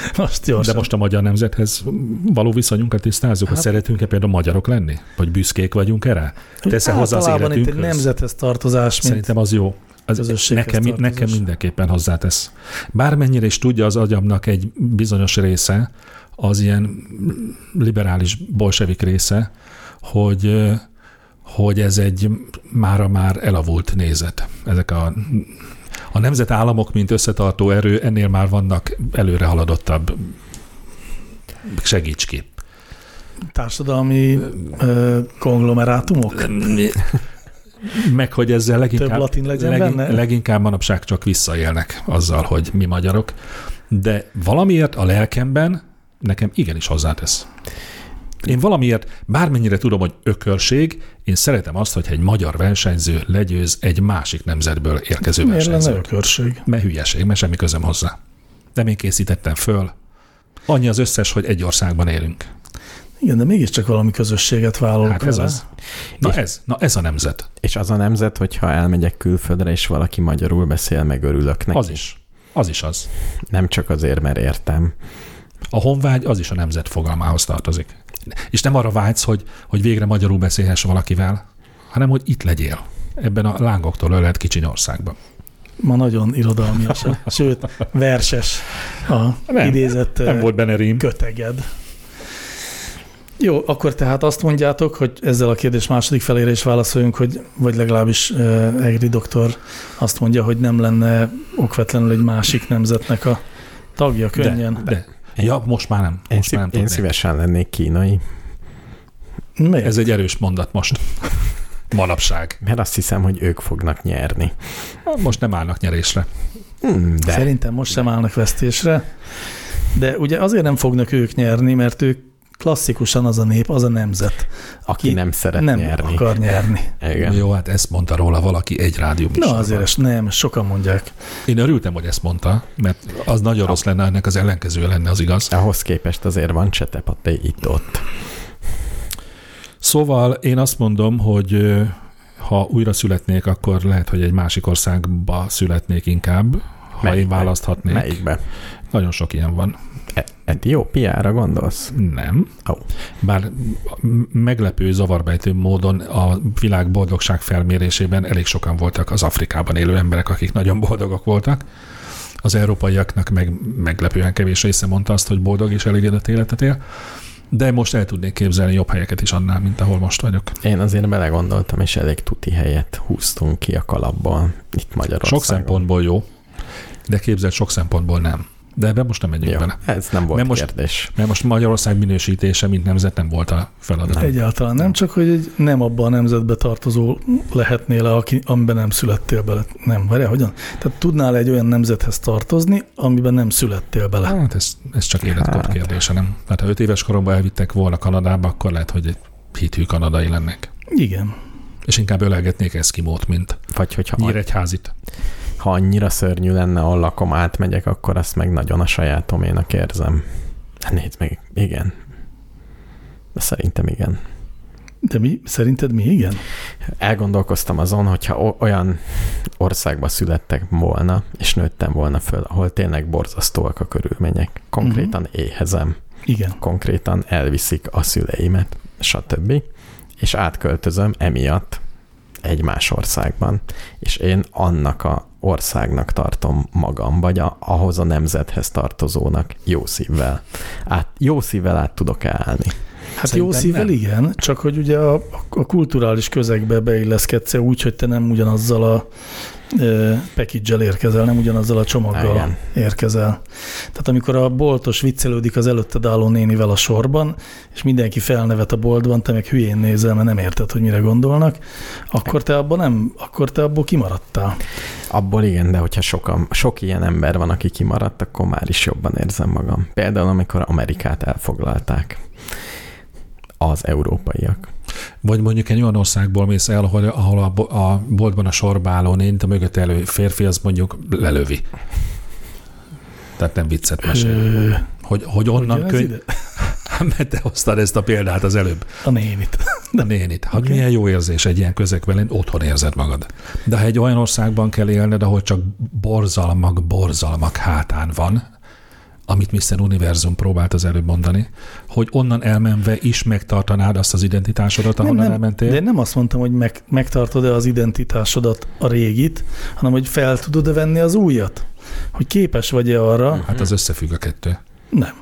[0.16, 0.72] Most gyorsan.
[0.72, 1.84] De most a magyar nemzethez
[2.22, 4.94] való viszonyunkat tisztázzuk, hogy Hát- szeretünk-e például magyarok lenni?
[5.16, 6.32] Vagy büszkék vagyunk erre?
[6.60, 7.94] Tesz-e hozzá az Általában itt egy életünkhöz?
[7.94, 9.74] nemzethez tartozás, Szerintem az jó.
[10.06, 10.98] Az nekem, tartozás.
[10.98, 12.50] nekem mindenképpen hozzátesz.
[12.90, 15.90] Bármennyire is tudja az agyamnak egy bizonyos része,
[16.36, 16.96] az ilyen
[17.78, 19.50] liberális bolsevik része,
[20.00, 20.70] hogy,
[21.42, 22.28] hogy ez egy
[22.70, 24.48] mára már elavult nézet.
[24.66, 25.12] Ezek a,
[26.12, 30.14] a nemzetállamok, mint összetartó erő, ennél már vannak előre haladottabb
[31.82, 32.44] segíts ki.
[33.52, 34.38] társadalmi
[34.78, 36.44] ö, konglomerátumok.
[38.14, 40.12] Meg hogy ezzel leginkább, Több latin legyen benne?
[40.12, 43.32] leginkább manapság csak visszaélnek azzal, hogy mi magyarok,
[43.88, 45.82] de valamiért a lelkemben
[46.18, 47.46] nekem igenis hozzátesz.
[48.46, 54.00] Én valamiért, bármennyire tudom, hogy ökörség, én szeretem azt, hogy egy magyar versenyző legyőz egy
[54.00, 56.06] másik nemzetből érkező Miért versenyzőt.
[56.06, 56.62] ökörség?
[56.64, 58.18] Mert hülyeség, mert semmi közöm hozzá.
[58.74, 59.90] Nem én készítettem föl.
[60.66, 62.44] Annyi az összes, hogy egy országban élünk.
[63.18, 65.48] Igen, de mégiscsak valami közösséget vállalok Hát ez vele.
[65.48, 65.64] az.
[66.18, 67.50] Na És- ez, na ez a nemzet.
[67.60, 71.78] És az a nemzet, hogyha elmegyek külföldre, és valaki magyarul beszél, meg örülök neki.
[71.78, 72.20] Az is.
[72.52, 73.08] Az is az.
[73.48, 74.92] Nem csak azért, mert értem.
[75.70, 77.96] A honvágy az is a nemzet fogalmához tartozik.
[78.50, 81.48] És nem arra vágysz, hogy, hogy végre magyarul beszélhess valakivel,
[81.90, 82.78] hanem hogy itt legyél.
[83.14, 85.16] Ebben a lángoktól ölelt kicsiny országban.
[85.76, 88.58] Ma nagyon irodalmias, sőt, verses
[89.08, 90.98] a Nem, idézett Nem volt benne rím.
[90.98, 91.64] köteged.
[93.42, 97.74] Jó, akkor tehát azt mondjátok, hogy ezzel a kérdés második felére is válaszoljunk, hogy vagy
[97.74, 98.30] legalábbis
[98.80, 99.56] Egri doktor
[99.98, 103.40] azt mondja, hogy nem lenne okvetlenül egy másik nemzetnek a
[103.94, 104.80] tagja könnyen.
[104.84, 105.06] De, de.
[105.36, 106.20] Ja, most már nem.
[106.28, 106.98] Én, Most szív, már nem én tudnék.
[106.98, 108.20] szívesen lennék kínai,
[109.56, 109.86] Miért?
[109.86, 111.00] Ez egy erős mondat most.
[111.96, 112.58] Manapság.
[112.64, 114.52] mert azt hiszem, hogy ők fognak nyerni.
[115.22, 116.26] Most nem állnak nyerésre.
[116.80, 119.16] Hmm, de Szerintem most sem állnak vesztésre,
[119.94, 122.18] de ugye azért nem fognak ők nyerni, mert ők
[122.60, 124.46] klasszikusan az a nép, az a nemzet,
[124.84, 126.14] Aki nem szeret nem nyerni.
[126.14, 126.80] akar nyerni.
[127.02, 127.32] Igen.
[127.32, 131.12] Jó, hát ezt mondta róla valaki egy rádió Na azért ezt nem, sokan mondják.
[131.46, 135.20] Én örültem, hogy ezt mondta, mert az nagyon rossz lenne, ennek az ellenkezője lenne az
[135.20, 135.48] igaz.
[135.52, 138.00] Ahhoz képest azért van csetepaté itt-ott.
[139.78, 141.76] Szóval én azt mondom, hogy
[142.38, 147.20] ha újra születnék, akkor lehet, hogy egy másik országba születnék inkább, ha Melyikbe?
[147.36, 147.94] én választhatnék.
[147.94, 148.40] Melyikbe?
[148.90, 149.76] Nagyon sok ilyen van.
[150.14, 151.92] E- Etiópiára gondolsz?
[152.14, 152.50] Nem.
[152.70, 152.74] Ó.
[153.20, 153.50] Bár
[154.32, 160.52] meglepő, zavarbejtő módon a világ boldogság felmérésében elég sokan voltak az Afrikában élő emberek, akik
[160.52, 161.64] nagyon boldogok voltak.
[162.36, 166.82] Az európaiaknak meg meglepően kevés része mondta azt, hogy boldog és elégedett életet él.
[167.48, 170.42] De most el tudnék képzelni jobb helyeket is annál, mint ahol most vagyok.
[170.62, 175.40] Én azért belegondoltam, és elég tuti helyet húztunk ki a kalapból itt Magyarországon.
[175.40, 176.24] Sok szempontból jó,
[177.08, 178.46] de képzeld, sok szempontból nem.
[178.80, 179.78] De ebben most nem megyünk Jó, bele.
[179.84, 181.10] ez nem volt Mert most- kérdés.
[181.16, 184.14] Mert most Magyarország minősítése, mint nemzet nem volt a feladat.
[184.14, 184.24] Nem.
[184.24, 187.18] Egyáltalán nem, csak hogy egy nem abban a nemzetbe tartozó
[187.52, 189.64] lehetnél, aki, amiben nem születtél bele.
[189.84, 190.52] Nem, várjál, hogyan?
[190.78, 194.26] Tehát tudnál egy olyan nemzethez tartozni, amiben nem születtél bele.
[194.26, 195.72] Hát ez, ez csak életkor Hát.
[195.72, 196.36] kérdése, nem?
[196.44, 199.18] Tehát ha öt éves koromban elvittek volna Kanadába, akkor lehet, hogy egy
[199.58, 200.70] hithű kanadai lennek.
[200.88, 201.34] Igen.
[201.84, 204.94] És inkább ölelgetnék eszkimót, mint Vagy hogyha nyíregyházit.
[205.60, 210.22] Ha annyira szörnyű lenne, ahol lakom, átmegyek, akkor azt meg nagyon a sajátoménak érzem.
[210.80, 211.92] Hát Nézd meg, igen.
[213.32, 214.18] De szerintem igen.
[215.00, 215.40] De mi?
[215.44, 216.02] Szerinted mi?
[216.02, 216.34] Igen?
[216.98, 218.98] Elgondolkoztam azon, hogyha olyan
[219.56, 224.60] országba születtek volna, és nőttem volna föl, ahol tényleg borzasztóak a körülmények.
[224.70, 225.40] Konkrétan uh-huh.
[225.40, 226.52] éhezem, Igen.
[226.58, 229.62] konkrétan elviszik a szüleimet, stb.
[230.20, 231.80] És átköltözöm emiatt
[232.42, 233.60] egy más országban,
[233.98, 240.42] és én annak a országnak tartom magam, vagy a, ahhoz a nemzethez tartozónak jó szívvel.
[240.84, 242.66] Át, jó szívvel át tudok állni.
[243.16, 243.94] Hát Szerintem jó szívvel nem.
[243.94, 249.08] igen, csak hogy ugye a, a kulturális közegbe beilleszkedsz úgy, hogy te nem ugyanazzal a
[250.34, 252.56] package érkezel, nem ugyanazzal a csomaggal Igen.
[252.74, 253.40] érkezel.
[253.80, 257.34] Tehát amikor a boltos viccelődik az előtted álló nénivel a sorban,
[257.74, 261.58] és mindenki felnevet a boltban, te meg hülyén nézel, mert nem érted, hogy mire gondolnak,
[262.10, 264.56] akkor te abból nem, akkor te abból kimaradtál.
[265.10, 269.12] Abból igen, de hogyha sokan, sok ilyen ember van, aki kimaradt, akkor már is jobban
[269.18, 269.88] érzem magam.
[269.94, 272.18] Például, amikor Amerikát elfoglalták
[273.58, 274.68] az európaiak.
[275.20, 279.14] Vagy mondjuk egy olyan országból mész el, ahol, ahol a, a boltban a sorba álló
[279.14, 281.60] nént, a mögött elő férfi, az mondjuk lelövi.
[283.36, 284.86] Tehát nem viccet mesél.
[285.02, 286.04] Hogy, hogy onnan könyv...
[286.04, 286.18] ide?
[287.16, 288.86] Mert te hoztad ezt a példát az előbb.
[289.04, 289.56] A nénit.
[289.92, 290.44] A nénit.
[290.44, 290.70] Hát okay.
[290.70, 293.26] milyen jó érzés egy ilyen közegben lenni, otthon érzed magad.
[293.64, 295.60] De ha egy olyan országban kell élned, ahol csak
[296.00, 298.58] borzalmak, borzalmak hátán van,
[299.30, 299.80] amit Mr.
[299.80, 301.48] Univerzum próbált az előbb mondani,
[301.88, 305.68] hogy onnan elmenve is megtartanád azt az identitásodat, ahonnan nem, nem, elmentél.
[305.68, 310.38] De én nem azt mondtam, hogy meg, megtartod-e az identitásodat, a régit, hanem hogy fel
[310.38, 311.66] tudod-e venni az újat.
[312.12, 313.42] Hogy képes vagy-e arra.
[313.46, 314.58] Hát az összefügg a kettő.
[314.88, 315.14] Nem.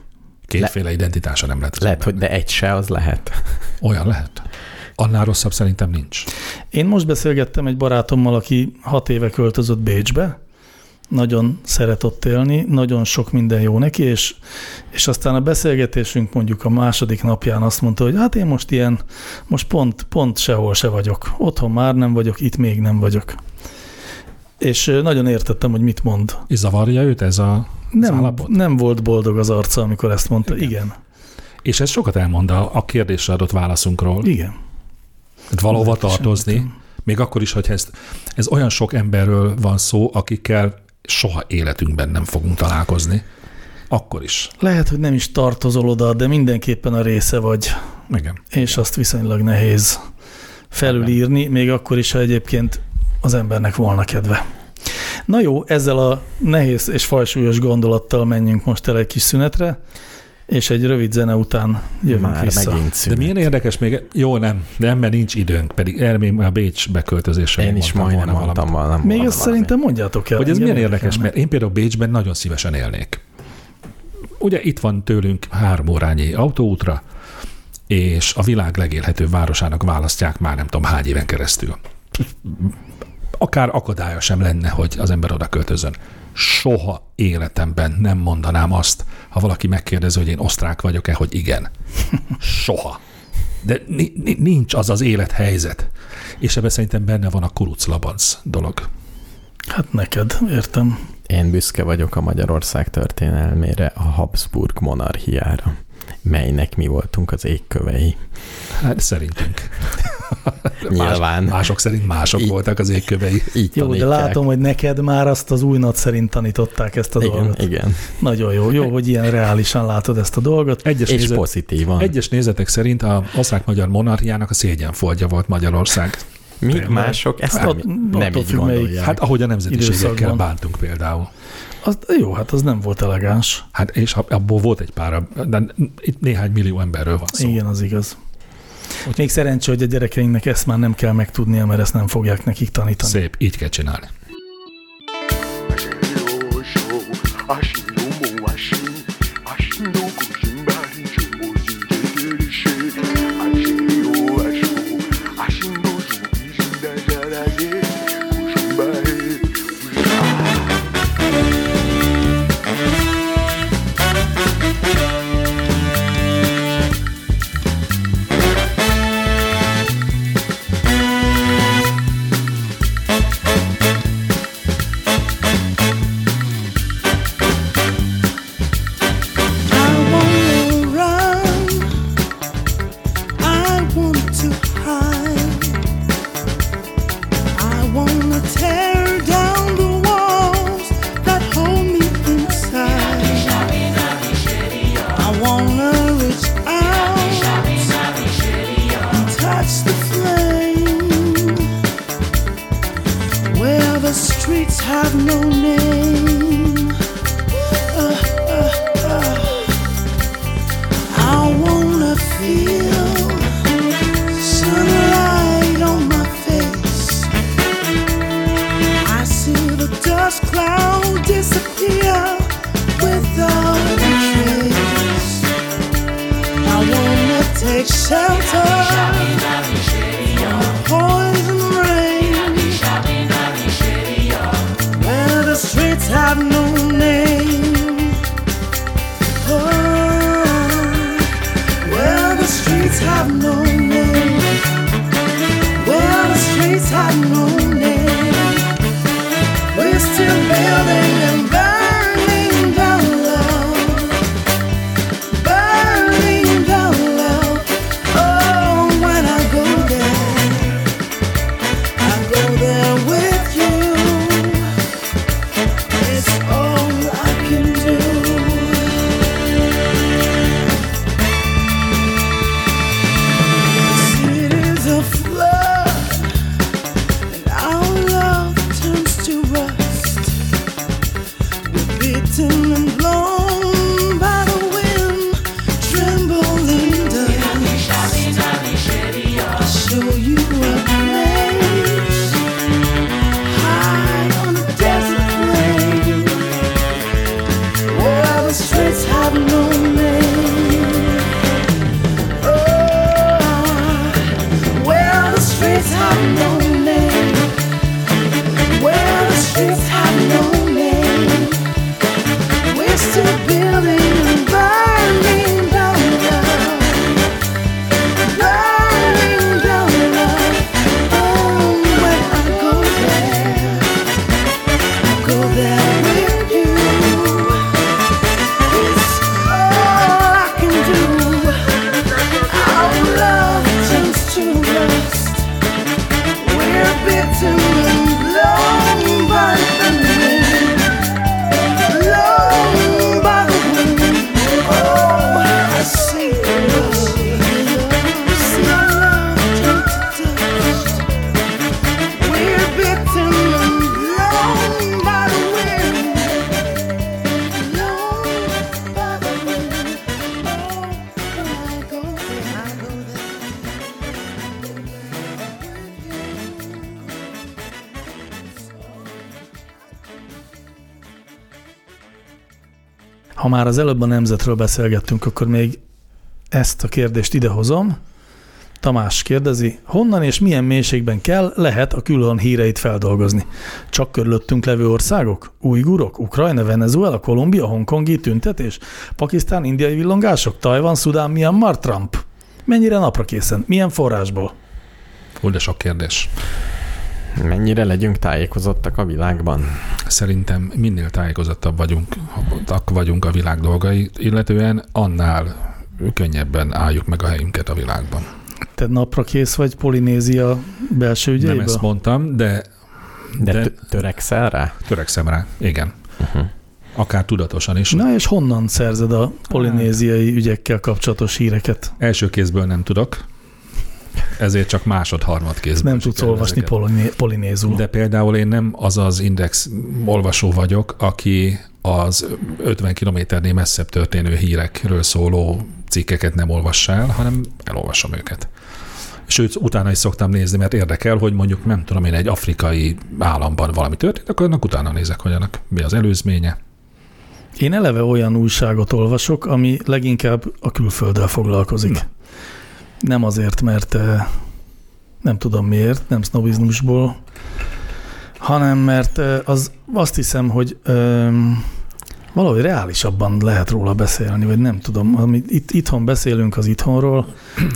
[0.46, 1.78] Kétféle identitása nem lehet.
[1.78, 3.30] Lehet, hogy de egy se, az lehet.
[3.88, 4.42] Olyan lehet.
[4.94, 6.24] Annál rosszabb szerintem nincs.
[6.70, 10.38] Én most beszélgettem egy barátommal, aki hat éve költözött Bécsbe,
[11.08, 14.34] nagyon szeret ott élni, nagyon sok minden jó neki, és,
[14.90, 18.98] és aztán a beszélgetésünk mondjuk a második napján azt mondta, hogy hát én most ilyen,
[19.46, 21.34] most pont, pont sehol se vagyok.
[21.38, 23.34] Otthon már nem vagyok, itt még nem vagyok.
[24.58, 26.36] És nagyon értettem, hogy mit mond.
[26.46, 28.48] És zavarja őt ez a, az Nem, állapot?
[28.48, 30.56] nem volt boldog az arca, amikor ezt mondta.
[30.56, 30.68] Igen.
[30.68, 30.94] Igen.
[31.62, 34.26] És ez sokat elmond a, a kérdésre adott válaszunkról.
[34.26, 34.54] Igen.
[35.50, 36.76] Hát valahova tartozni, sem
[37.08, 37.90] még akkor is, hogy ez,
[38.34, 40.74] ez olyan sok emberről van szó, akikkel
[41.08, 43.22] soha életünkben nem fogunk találkozni.
[43.88, 44.48] Akkor is.
[44.58, 47.72] Lehet, hogy nem is tartozol oda, de mindenképpen a része vagy,
[48.14, 48.38] Igen.
[48.50, 50.00] és azt viszonylag nehéz
[50.68, 52.80] felülírni, még akkor is, ha egyébként
[53.20, 54.46] az embernek volna kedve.
[55.24, 59.80] Na jó, ezzel a nehéz és fajsúlyos gondolattal menjünk most el egy kis szünetre,
[60.48, 62.70] és egy rövid zene után jövünk Már vissza.
[62.70, 66.50] megint De milyen érdekes még, jó nem, de nem, mert nincs időnk, pedig még a
[66.50, 69.04] Bécs beköltözésre Én is mondtam majdnem volna mondtam valamit.
[69.04, 69.14] volna.
[69.20, 70.36] Még ezt szerintem mondjátok el.
[70.36, 71.22] Hogy ez milyen érdekes, érdekelne.
[71.24, 73.20] mert én például Bécsben nagyon szívesen élnék.
[74.38, 77.02] Ugye itt van tőlünk három órányi autóútra,
[77.86, 81.76] és a világ legélhetőbb városának választják már nem tudom hány éven keresztül.
[83.38, 85.94] Akár akadálya sem lenne, hogy az ember oda költözön.
[86.32, 91.68] Soha életemben nem mondanám azt, ha valaki megkérdezi, hogy én osztrák vagyok-e, hogy igen.
[92.38, 93.00] Soha.
[93.62, 95.90] De ni- ni- nincs az az élethelyzet.
[96.38, 98.88] És ebben szerintem benne van a kuruclabanc dolog.
[99.68, 100.98] Hát neked, értem.
[101.26, 105.74] Én büszke vagyok a Magyarország történelmére, a Habsburg monarchiára.
[106.22, 108.16] Melynek mi voltunk az égkövei.
[108.82, 109.60] Hát szerintünk.
[110.88, 111.42] Nyilván.
[111.42, 112.48] Más, mások szerint mások Így.
[112.48, 113.42] voltak az égkövei.
[113.54, 114.08] Így Jó, de tanítják.
[114.08, 117.62] látom, hogy neked már azt az új nat szerint tanították ezt a igen, dolgot.
[117.62, 117.94] igen.
[118.18, 118.70] Nagyon jó.
[118.70, 120.86] Jó, hogy ilyen reálisan látod ezt a dolgot.
[120.86, 122.00] Egyes, És nézet, pozitívan.
[122.00, 126.18] egyes nézetek szerint a osztrák-magyar monarchiának a szégyenfoltja volt Magyarország.
[126.58, 126.88] Tényleg.
[126.88, 129.04] mások ezt Hát nem, nem így gondolják.
[129.04, 131.28] Hát ahogy a nemzetiségekkel bántunk például.
[131.82, 133.64] Az, jó, hát az nem volt elegáns.
[133.72, 135.62] Hát és abból volt egy pár, de
[136.00, 137.48] itt néhány millió emberről van szó.
[137.48, 138.16] Igen, az igaz.
[139.16, 142.68] Még szerencsé, hogy a gyerekeinknek ezt már nem kell megtudnia, mert ezt nem fogják nekik
[142.68, 143.10] tanítani.
[143.10, 144.06] Szép, így kell csinálni.
[147.48, 147.58] 阿
[373.78, 375.78] az előbb a nemzetről beszélgettünk, akkor még
[376.48, 377.96] ezt a kérdést idehozom.
[378.80, 383.46] Tamás kérdezi, honnan és milyen mélységben kell, lehet a külön híreit feldolgozni?
[383.90, 385.52] Csak körülöttünk levő országok?
[385.60, 388.78] Ujgurok, Ukrajna, Venezuela, Kolumbia, Hongkongi tüntetés,
[389.16, 392.24] Pakisztán, indiai villongások, Tajvan, Szudán, Myanmar, Trump?
[392.64, 393.64] Mennyire napra készen?
[393.66, 394.52] Milyen forrásból?
[395.40, 396.28] Hú, de sok kérdés.
[397.42, 399.64] Mennyire legyünk tájékozottak a világban?
[400.08, 402.06] Szerintem minél tájékozottabb vagyunk,
[402.84, 405.76] vagyunk a világ dolgai, illetően annál
[406.14, 408.22] könnyebben álljuk meg a helyünket a világban.
[408.74, 410.58] Te napra kész vagy Polinézia
[410.98, 411.62] belső Nem ügyeiből?
[411.64, 412.62] ezt mondtam, de,
[413.38, 414.74] De, de de törekszel rá?
[414.88, 415.46] törekszem rá.
[415.58, 415.92] Igen.
[416.20, 416.42] Uh-huh.
[416.94, 417.92] Akár tudatosan is.
[417.92, 421.92] Na és honnan szerzed a polinéziai ügyekkel kapcsolatos híreket?
[421.98, 423.24] Első kézből nem tudok,
[424.38, 425.90] ezért csak másod-harmad kézből.
[425.90, 427.74] Nem tudsz olvasni poliné- polinézul.
[427.76, 429.70] De például én nem az az index
[430.04, 432.26] olvasó vagyok, aki az
[432.58, 438.48] 50 kilométernél messzebb történő hírekről szóló cikkeket nem olvassa el, hanem elolvasom őket.
[439.26, 443.70] Sőt, utána is szoktam nézni, mert érdekel, hogy mondjuk nem tudom én, egy afrikai államban
[443.74, 446.58] valami történt, akkor annak utána nézek, hogy annak mi az előzménye.
[447.58, 452.06] Én eleve olyan újságot olvasok, ami leginkább a külfölddel foglalkozik.
[453.00, 453.96] Nem azért, mert
[455.22, 457.16] nem tudom miért, nem sznobizmusból,
[458.38, 460.78] hanem mert az, azt hiszem, hogy
[462.32, 465.16] valahogy reálisabban lehet róla beszélni, vagy nem tudom.
[465.16, 467.26] Amit itt, itthon beszélünk az itthonról,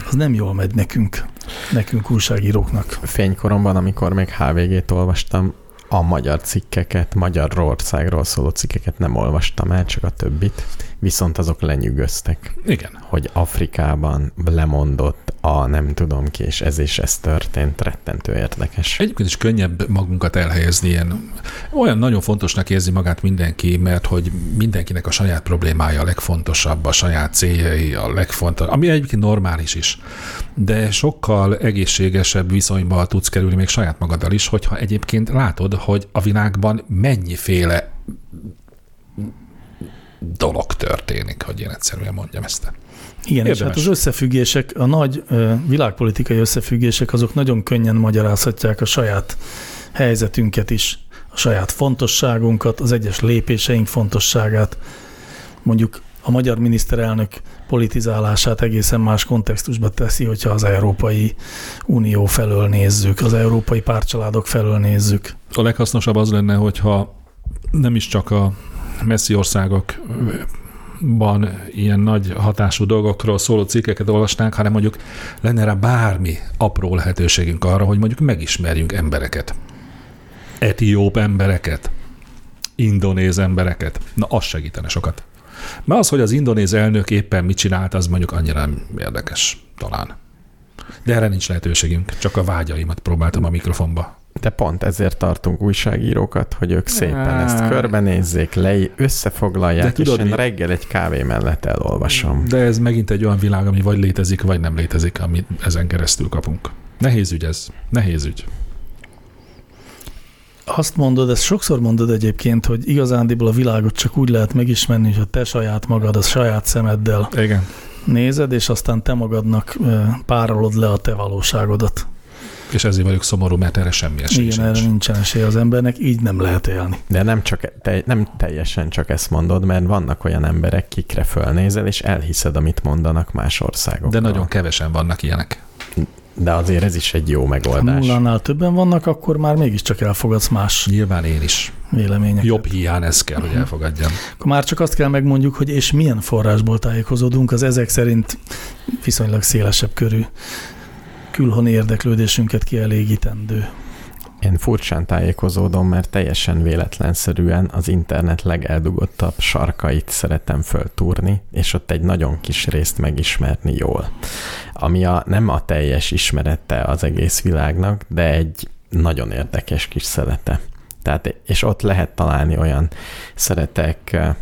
[0.08, 1.24] az nem jól megy nekünk,
[1.72, 2.98] nekünk újságíróknak.
[3.02, 5.52] Fénykoromban, amikor még HVG-t olvastam,
[5.88, 10.66] a magyar cikkeket, magyar országról szóló cikkeket nem olvastam el, csak a többit,
[11.02, 12.98] viszont azok lenyűgöztek, Igen.
[13.00, 18.98] hogy Afrikában lemondott a nem tudom ki, és ez és ez történt, rettentő érdekes.
[18.98, 21.32] Egyébként is könnyebb magunkat elhelyezni ilyen.
[21.72, 26.92] Olyan nagyon fontosnak érzi magát mindenki, mert hogy mindenkinek a saját problémája a legfontosabb, a
[26.92, 29.98] saját céljai a legfontosabb, ami egyébként normális is.
[30.54, 36.20] De sokkal egészségesebb viszonyba tudsz kerülni még saját magaddal is, hogyha egyébként látod, hogy a
[36.20, 37.90] világban mennyiféle
[40.36, 42.72] dolog történik, hogy én egyszerűen mondjam ezt.
[43.24, 43.76] Igen, és hát Érdemes.
[43.76, 45.22] az összefüggések, a nagy
[45.66, 49.36] világpolitikai összefüggések, azok nagyon könnyen magyarázhatják a saját
[49.92, 50.98] helyzetünket is,
[51.28, 54.78] a saját fontosságunkat, az egyes lépéseink fontosságát.
[55.62, 57.30] Mondjuk a magyar miniszterelnök
[57.68, 61.34] politizálását egészen más kontextusba teszi, hogyha az Európai
[61.86, 65.34] Unió felől nézzük, az európai pártcsaládok felől nézzük.
[65.52, 67.14] A leghasznosabb az lenne, hogyha
[67.70, 68.52] nem is csak a
[69.04, 70.00] messzi országokban
[71.70, 74.96] ilyen nagy hatású dolgokról szóló cikkeket olvasnánk, hanem mondjuk
[75.40, 79.54] lenne rá bármi apró lehetőségünk arra, hogy mondjuk megismerjünk embereket.
[80.58, 81.90] Etióp embereket,
[82.74, 84.00] indonéz embereket.
[84.14, 85.22] Na, az segítene sokat.
[85.84, 90.16] Mert az, hogy az indonéz elnök éppen mit csinált, az mondjuk annyira nem érdekes talán.
[91.04, 96.54] De erre nincs lehetőségünk, csak a vágyaimat próbáltam a mikrofonba De pont ezért tartunk újságírókat,
[96.58, 100.36] hogy ők szépen ezt körbenézzék, le, összefoglalják, De tudod és én mi?
[100.36, 102.44] reggel egy kávé mellett elolvasom.
[102.48, 106.28] De ez megint egy olyan világ, ami vagy létezik, vagy nem létezik, amit ezen keresztül
[106.28, 106.70] kapunk.
[106.98, 107.66] Nehéz ügy ez.
[107.90, 108.44] Nehéz ügy.
[110.64, 115.28] Azt mondod, ezt sokszor mondod egyébként, hogy igazándiból a világot csak úgy lehet megismerni, hogy
[115.28, 117.66] te saját magad, a saját szemeddel Igen.
[118.04, 119.76] nézed, és aztán te magadnak
[120.26, 122.06] párolod le a te valóságodat.
[122.74, 126.20] És ezért vagyok szomorú, mert erre semmi esély Igen, erre nincsen esély az embernek, így
[126.20, 126.96] nem lehet élni.
[127.08, 131.86] De nem, csak, te, nem teljesen csak ezt mondod, mert vannak olyan emberek, kikre fölnézel,
[131.86, 134.10] és elhiszed, amit mondanak más országokról.
[134.10, 135.62] De nagyon kevesen vannak ilyenek.
[136.34, 138.06] De azért ez is egy jó Ha megoldás.
[138.06, 141.72] nullánál többen vannak, akkor már mégiscsak elfogadsz más Nyilván én is.
[141.90, 142.44] véleményeket.
[142.44, 144.10] Jobb hiány ez kell, hogy elfogadjam.
[144.34, 148.38] Akkor már csak azt kell megmondjuk, hogy és milyen forrásból tájékozódunk, az ezek szerint
[149.04, 150.24] viszonylag szélesebb körű
[151.32, 153.68] külhoni érdeklődésünket kielégítendő.
[154.40, 162.00] Én furcsán tájékozódom, mert teljesen véletlenszerűen az internet legeldugottabb sarkait szeretem föltúrni, és ott egy
[162.00, 164.08] nagyon kis részt megismerni jól.
[164.72, 170.60] Ami a, nem a teljes ismerete az egész világnak, de egy nagyon érdekes kis szelete.
[171.02, 172.88] Tehát, és ott lehet találni olyan
[173.34, 174.34] szeretek eh,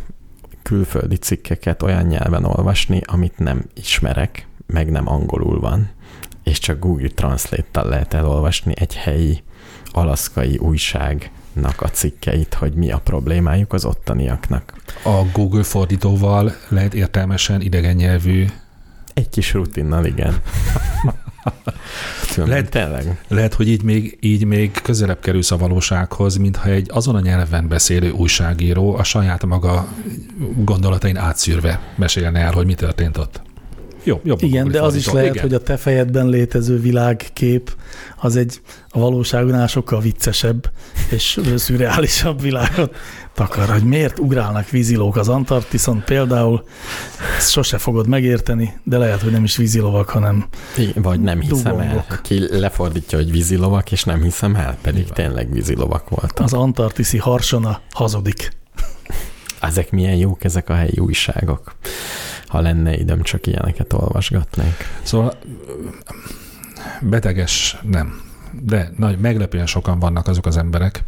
[0.63, 5.89] külföldi cikkeket olyan nyelven olvasni, amit nem ismerek, meg nem angolul van,
[6.43, 9.43] és csak Google Translate-tal lehet elolvasni egy helyi
[9.91, 14.73] alaszkai újságnak a cikkeit, hogy mi a problémájuk az ottaniaknak.
[15.03, 18.45] A Google fordítóval lehet értelmesen idegen nyelvű,
[19.13, 20.41] Egy kis rutinnal, igen.
[22.35, 23.21] Lehet, Lehet- tényleg.
[23.27, 27.67] lehet, hogy így még, így még közelebb kerülsz a valósághoz, mintha egy azon a nyelven
[27.67, 29.87] beszélő újságíró a saját maga
[30.55, 33.41] gondolatain átszűrve mesélne el, hogy mi történt ott.
[34.03, 34.41] Jó, jobb.
[34.41, 35.41] a Igen, de az is lehet, Igen.
[35.41, 37.75] hogy a te fejedben létező világkép
[38.17, 40.71] az egy a valóságnál sokkal viccesebb
[41.09, 42.95] és szürreálisabb világot
[43.33, 46.63] takar, hogy miért ugrálnak vízilók az Antarktiszon például,
[47.37, 50.45] ezt sose fogod megérteni, de lehet, hogy nem is vízilovak, hanem
[50.77, 51.87] Igen, Vagy nem hiszem el.
[51.87, 52.19] Dugongok.
[52.23, 56.39] Ki lefordítja, hogy vízilovak, és nem hiszem el, pedig tényleg vízilovak voltak.
[56.39, 58.51] az antarktiszi harsona hazudik.
[59.61, 61.75] Ezek milyen jók, ezek a helyi újságok.
[62.51, 64.75] Ha lenne időm, csak ilyeneket olvasgatnék.
[65.03, 65.33] Szóval
[67.01, 68.21] beteges nem,
[68.61, 71.03] de nagy, meglepően sokan vannak azok az emberek,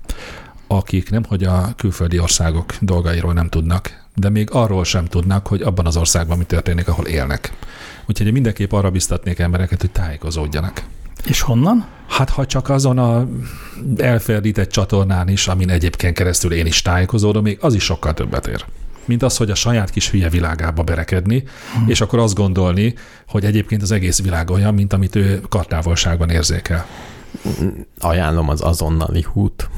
[0.68, 5.62] akik nem, hogy a külföldi országok dolgairól nem tudnak, de még arról sem tudnak, hogy
[5.62, 7.54] abban az országban mi történik, ahol élnek.
[8.06, 10.84] Úgyhogy én mindenképp arra biztatnék embereket, hogy tájékozódjanak.
[11.26, 11.86] És honnan?
[12.08, 13.28] Hát ha csak azon a
[13.98, 18.66] elferdített csatornán is, amin egyébként keresztül én is tájékozódom, még az is sokkal többet ér.
[19.06, 21.44] Mint az, hogy a saját kis hülye világába berekedni,
[21.74, 21.90] hmm.
[21.90, 22.94] és akkor azt gondolni,
[23.28, 26.86] hogy egyébként az egész világ olyan, mint amit ő kartávolságban érzékel.
[28.00, 29.70] Ajánlom az azonnali hút,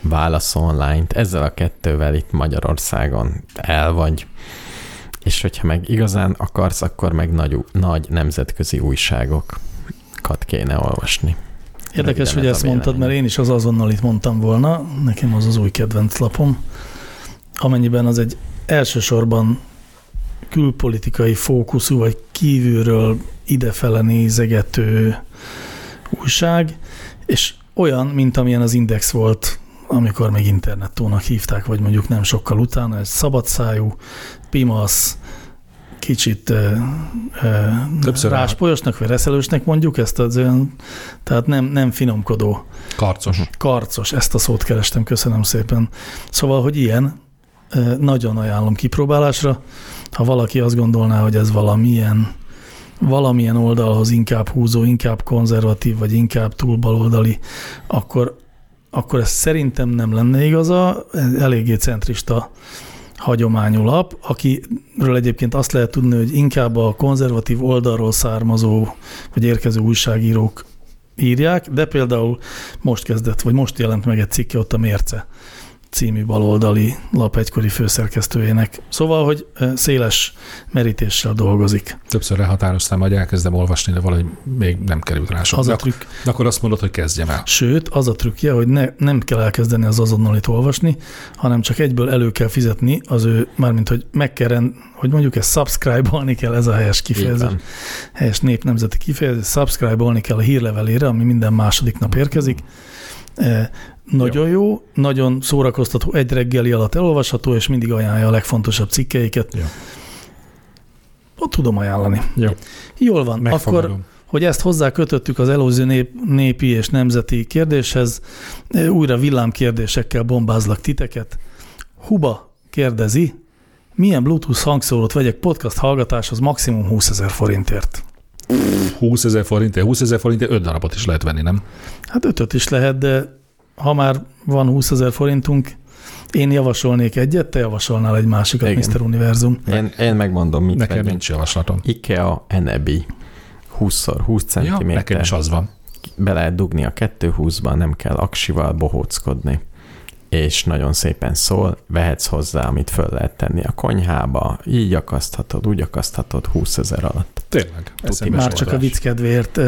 [0.00, 4.26] válasz online Ezzel a kettővel itt Magyarországon el vagy.
[5.24, 11.36] És hogyha meg igazán akarsz, akkor meg nagy, nagy nemzetközi újságokat kéne olvasni.
[11.94, 15.34] Érdekes, Röviden hogy ez ezt mondtad, mert én is az azonnal itt mondtam volna, nekem
[15.34, 16.58] az az új kedvenc lapom,
[17.54, 19.60] amennyiben az egy elsősorban
[20.48, 25.18] külpolitikai fókuszú, vagy kívülről idefele nézegető
[26.10, 26.78] újság,
[27.26, 32.58] és olyan, mint amilyen az Index volt, amikor még internettónak hívták, vagy mondjuk nem sokkal
[32.58, 33.96] utána, ez szabadszájú,
[34.50, 35.18] pimasz,
[35.98, 36.52] kicsit
[38.00, 40.74] Többször ráspolyosnak, vagy reszelősnek mondjuk ezt az olyan,
[41.22, 42.64] tehát nem, nem finomkodó,
[42.96, 43.40] Karcos.
[43.58, 45.88] karcos, ezt a szót kerestem, köszönöm szépen.
[46.30, 47.20] Szóval, hogy ilyen,
[47.98, 49.62] nagyon ajánlom kipróbálásra,
[50.10, 52.28] ha valaki azt gondolná, hogy ez valamilyen
[52.98, 57.38] valamilyen oldalhoz inkább húzó, inkább konzervatív, vagy inkább túl baloldali,
[57.86, 58.36] akkor,
[58.90, 62.50] akkor ez szerintem nem lenne igaza, ez eléggé centrista
[63.16, 68.86] hagyományú lap, akiről egyébként azt lehet tudni, hogy inkább a konzervatív oldalról származó,
[69.34, 70.64] vagy érkező újságírók
[71.16, 72.38] írják, de például
[72.80, 75.26] most kezdett, vagy most jelent meg egy cikke ott a Mérce
[75.94, 78.80] című baloldali lap egykori főszerkesztőjének.
[78.88, 80.34] Szóval, hogy széles
[80.72, 81.98] merítéssel dolgozik.
[82.08, 84.26] Többször elhatároztam, hogy elkezdem olvasni, de valahogy
[84.58, 85.58] még nem került rá sok.
[85.58, 86.02] Az a trükk.
[86.24, 87.42] de akkor azt mondod, hogy kezdjem el.
[87.46, 90.96] Sőt, az a trükkje, hogy ne, nem kell elkezdeni az azonnalit olvasni,
[91.34, 95.36] hanem csak egyből elő kell fizetni az ő, mármint, hogy meg kell, rend, hogy mondjuk
[95.36, 97.60] ezt subscribe-olni kell, ez a helyes kifejezés, van.
[98.12, 102.58] helyes népnemzeti kifejezés, subscribe-olni kell a hírlevelére, ami minden második nap érkezik.
[104.10, 104.62] Nagyon jó.
[104.62, 109.54] jó, nagyon szórakoztató, egy reggeli alatt elolvasható, és mindig ajánlja a legfontosabb cikkeiket.
[109.54, 109.62] Jó.
[111.38, 112.20] Ott tudom ajánlani.
[112.34, 112.50] Jó.
[112.98, 114.04] Jól van, akkor Megfogadom.
[114.26, 118.20] hogy ezt hozzá kötöttük az előző nép, népi és nemzeti kérdéshez,
[118.88, 121.38] újra villámkérdésekkel bombázlak titeket.
[121.96, 123.34] Huba kérdezi,
[123.94, 128.04] milyen Bluetooth hangszórót vegyek podcast hallgatáshoz maximum 20 ezer forintért?
[128.98, 131.62] 20 ezer forintért, 20 ezer forintért 5 darabot is lehet venni, nem?
[132.02, 133.42] Hát ötöt is lehet, de
[133.76, 135.70] ha már van 20 ezer forintunk,
[136.32, 138.90] én javasolnék egyet, te javasolnál egy másikat, Igen.
[138.90, 139.00] Mr.
[139.00, 139.58] Univerzum.
[139.68, 141.10] Én, én megmondom, mit Nekem vegyünk.
[141.10, 141.78] nincs javaslatom.
[141.82, 143.06] IKEA Enebi
[143.80, 144.86] 20x20 Ja, cm.
[144.86, 145.68] nekem is az van.
[146.16, 149.60] Be lehet dugni a 220-ba, nem kell aksival bohóckodni.
[150.28, 155.80] És nagyon szépen szól, vehetsz hozzá, amit föl lehet tenni a konyhába, így akaszthatod, úgy
[155.80, 157.33] akaszthatod 20 ezer alatt.
[157.62, 157.92] Tényleg.
[158.30, 159.60] Már csak a vicc kedvéért,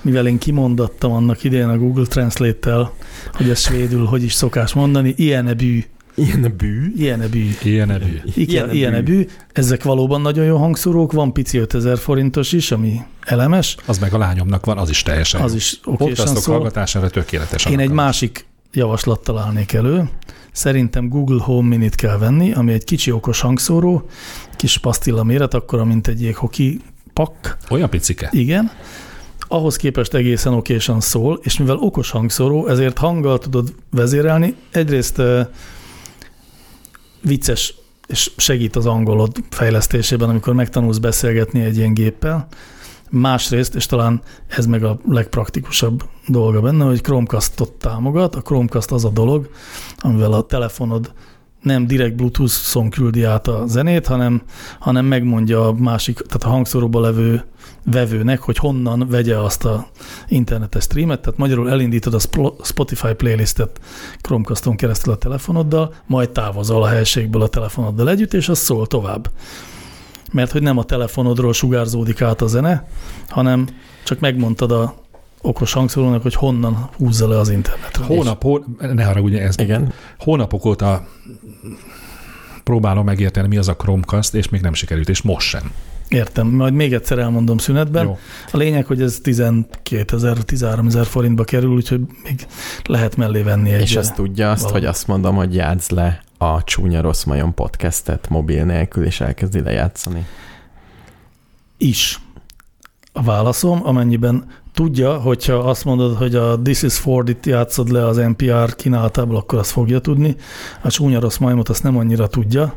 [0.00, 2.92] mivel én kimondattam annak idején a Google Translate-tel,
[3.32, 5.84] hogy ez svédül hogy is szokás mondani, ilyen bű,
[6.14, 6.92] Ilyen a bű.
[6.96, 7.50] ilyen bű.
[7.62, 8.22] Ilyen evő.
[8.34, 9.26] Igen, ilyen bű.
[9.52, 14.18] Ezek valóban nagyon jó hangszórók, van pici 5000 forintos is, ami elemes, Az meg a
[14.18, 15.56] lányomnak van, az is teljesen az jó.
[15.56, 16.54] is okésan szól.
[16.54, 17.64] hallgatására tökéletes.
[17.64, 20.08] Én egy másik javaslattal állnék elő.
[20.52, 24.08] Szerintem Google Home Minit kell venni, ami egy kicsi okos hangszóró,
[24.56, 26.80] kis pasztilla méret, akkor, mint egy jéghoki
[27.18, 27.56] pak.
[27.70, 28.28] Olyan picike.
[28.32, 28.70] Igen.
[29.48, 34.54] Ahhoz képest egészen okésan szól, és mivel okos hangszóró, ezért hanggal tudod vezérelni.
[34.70, 35.40] Egyrészt uh,
[37.22, 37.74] vicces,
[38.06, 42.46] és segít az angolod fejlesztésében, amikor megtanulsz beszélgetni egy ilyen géppel.
[43.10, 48.34] Másrészt, és talán ez meg a legpraktikusabb dolga benne, hogy Chromecastot támogat.
[48.34, 49.50] A Chromecast az a dolog,
[49.98, 51.12] amivel a telefonod
[51.62, 54.42] nem direkt Bluetooth-on küldi át a zenét, hanem,
[54.78, 57.44] hanem megmondja a másik, tehát a hangszóróba levő
[57.84, 59.88] vevőnek, hogy honnan vegye azt a
[60.28, 62.18] internetes streamet, tehát magyarul elindítod a
[62.62, 63.80] Spotify playlistet
[64.20, 69.30] Chromecaston keresztül a telefonoddal, majd távozol a helységből a telefonoddal együtt, és az szól tovább.
[70.32, 72.88] Mert hogy nem a telefonodról sugárzódik át a zene,
[73.28, 73.68] hanem
[74.04, 74.94] csak megmondtad a
[75.40, 78.04] okos hangszórónak, hogy honnan húzza le az internetre.
[78.04, 81.06] Hónap, hó, ne haragudj, ez Igen, hónapok óta
[82.64, 85.72] próbálom megérteni, mi az a Chromecast, és még nem sikerült, és most sem.
[86.08, 88.04] Értem, majd még egyszer elmondom szünetben.
[88.04, 88.18] Jó.
[88.52, 92.46] A lényeg, hogy ez 12 ezer, 13 ezer forintba kerül, úgyhogy még
[92.84, 93.80] lehet mellé venni egy...
[93.80, 94.80] és azt tudja azt, valami.
[94.80, 99.60] hogy azt mondom, hogy játsz le a Csúnya Rossz Majom podcastet mobil nélkül, és elkezdi
[99.60, 100.26] lejátszani.
[101.76, 102.20] is.
[103.12, 104.44] A válaszom, amennyiben
[104.78, 109.58] tudja, hogyha azt mondod, hogy a This is Ford-it játszod le az NPR kínálatából, akkor
[109.58, 110.36] azt fogja tudni.
[110.82, 112.74] A csúnya rossz majmot azt nem annyira tudja,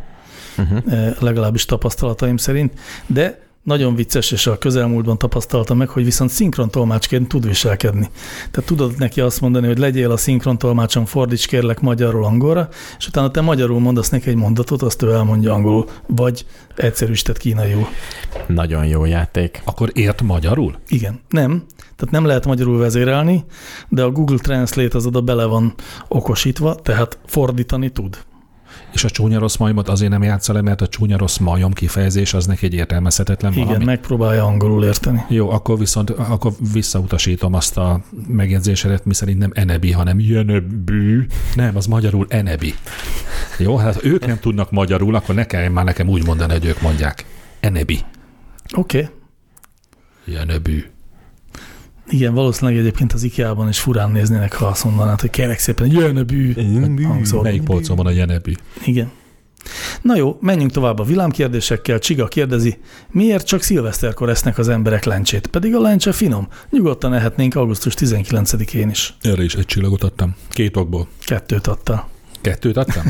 [0.57, 1.15] Uh-huh.
[1.19, 2.73] legalábbis tapasztalataim szerint,
[3.07, 8.09] de nagyon vicces, és a közelmúltban tapasztaltam meg, hogy viszont szinkrontolmácsként tud viselkedni.
[8.51, 13.31] Tehát tudod neki azt mondani, hogy legyél a szinkrontolmácson, fordíts kérlek magyarul angolra, és utána
[13.31, 16.45] te magyarul mondasz neki egy mondatot, azt ő elmondja angolul, vagy
[16.75, 17.87] egyszerűsített kínaiul.
[18.47, 19.61] Nagyon jó játék.
[19.65, 20.75] Akkor ért magyarul?
[20.87, 21.63] Igen, nem.
[21.95, 23.43] Tehát nem lehet magyarul vezérelni,
[23.89, 25.73] de a Google Translate az oda bele van
[26.07, 28.17] okosítva, tehát fordítani tud.
[28.93, 32.33] És a csúnya rossz majmot azért nem játsza le, mert a csúnya rossz majom kifejezés
[32.33, 33.85] az neki egy értelmezhetetlen Igen, valami.
[33.85, 35.25] megpróbálja angolul érteni.
[35.29, 41.25] Jó, akkor viszont akkor visszautasítom azt a megjegyzésedet, mi szerint nem enebi, hanem jönöbű.
[41.55, 42.73] Nem, az magyarul enebi.
[43.57, 46.65] Jó, hát ha ők nem tudnak magyarul, akkor ne kelljen már nekem úgy mondani, hogy
[46.65, 47.25] ők mondják.
[47.59, 47.99] Enebi.
[48.75, 48.97] Oké.
[48.99, 49.09] Okay.
[50.25, 50.85] Jönöbű.
[52.11, 56.17] Igen, valószínűleg egyébként az IKEA-ban is furán néznének, ha azt mondanád, hogy kérek szépen, jön
[56.17, 56.53] a bű.
[57.03, 57.41] hangzol.
[57.41, 58.53] Melyik polcon van a jenebű?
[58.85, 59.11] Igen.
[60.01, 61.99] Na jó, menjünk tovább a villámkérdésekkel.
[61.99, 62.77] Csiga kérdezi,
[63.09, 65.47] miért csak szilveszterkor esznek az emberek lencsét?
[65.47, 66.47] Pedig a lencse finom.
[66.69, 69.13] Nyugodtan ehetnénk augusztus 19-én is.
[69.21, 70.35] Erre is egy csillagot adtam.
[70.49, 71.07] Két okból.
[71.25, 72.09] Kettőt adta.
[72.41, 73.03] Kettőt adtam?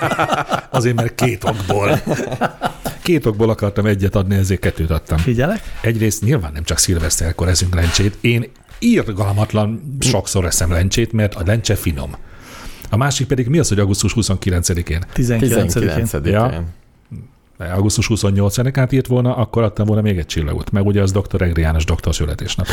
[0.70, 2.00] Azért, mert két okból.
[3.02, 5.18] Két okból akartam egyet adni, ezért kettőt adtam.
[5.18, 5.60] Figyelek?
[5.80, 8.16] Egyrészt nyilván nem csak szilveszterkor eszünk lencsét.
[8.20, 12.16] Én irgalmatlan sokszor eszem lencsét, mert a lencse finom.
[12.90, 15.04] A másik pedig mi az, hogy augusztus 29-én?
[15.14, 15.70] 19-én.
[15.70, 16.32] 19-én.
[16.32, 16.64] Ja.
[17.58, 20.70] Augusztus 28-án írt volna, akkor adtam volna még egy csillagot.
[20.70, 21.42] Meg ugye az dr.
[21.42, 22.66] Egri János doktor születésnap.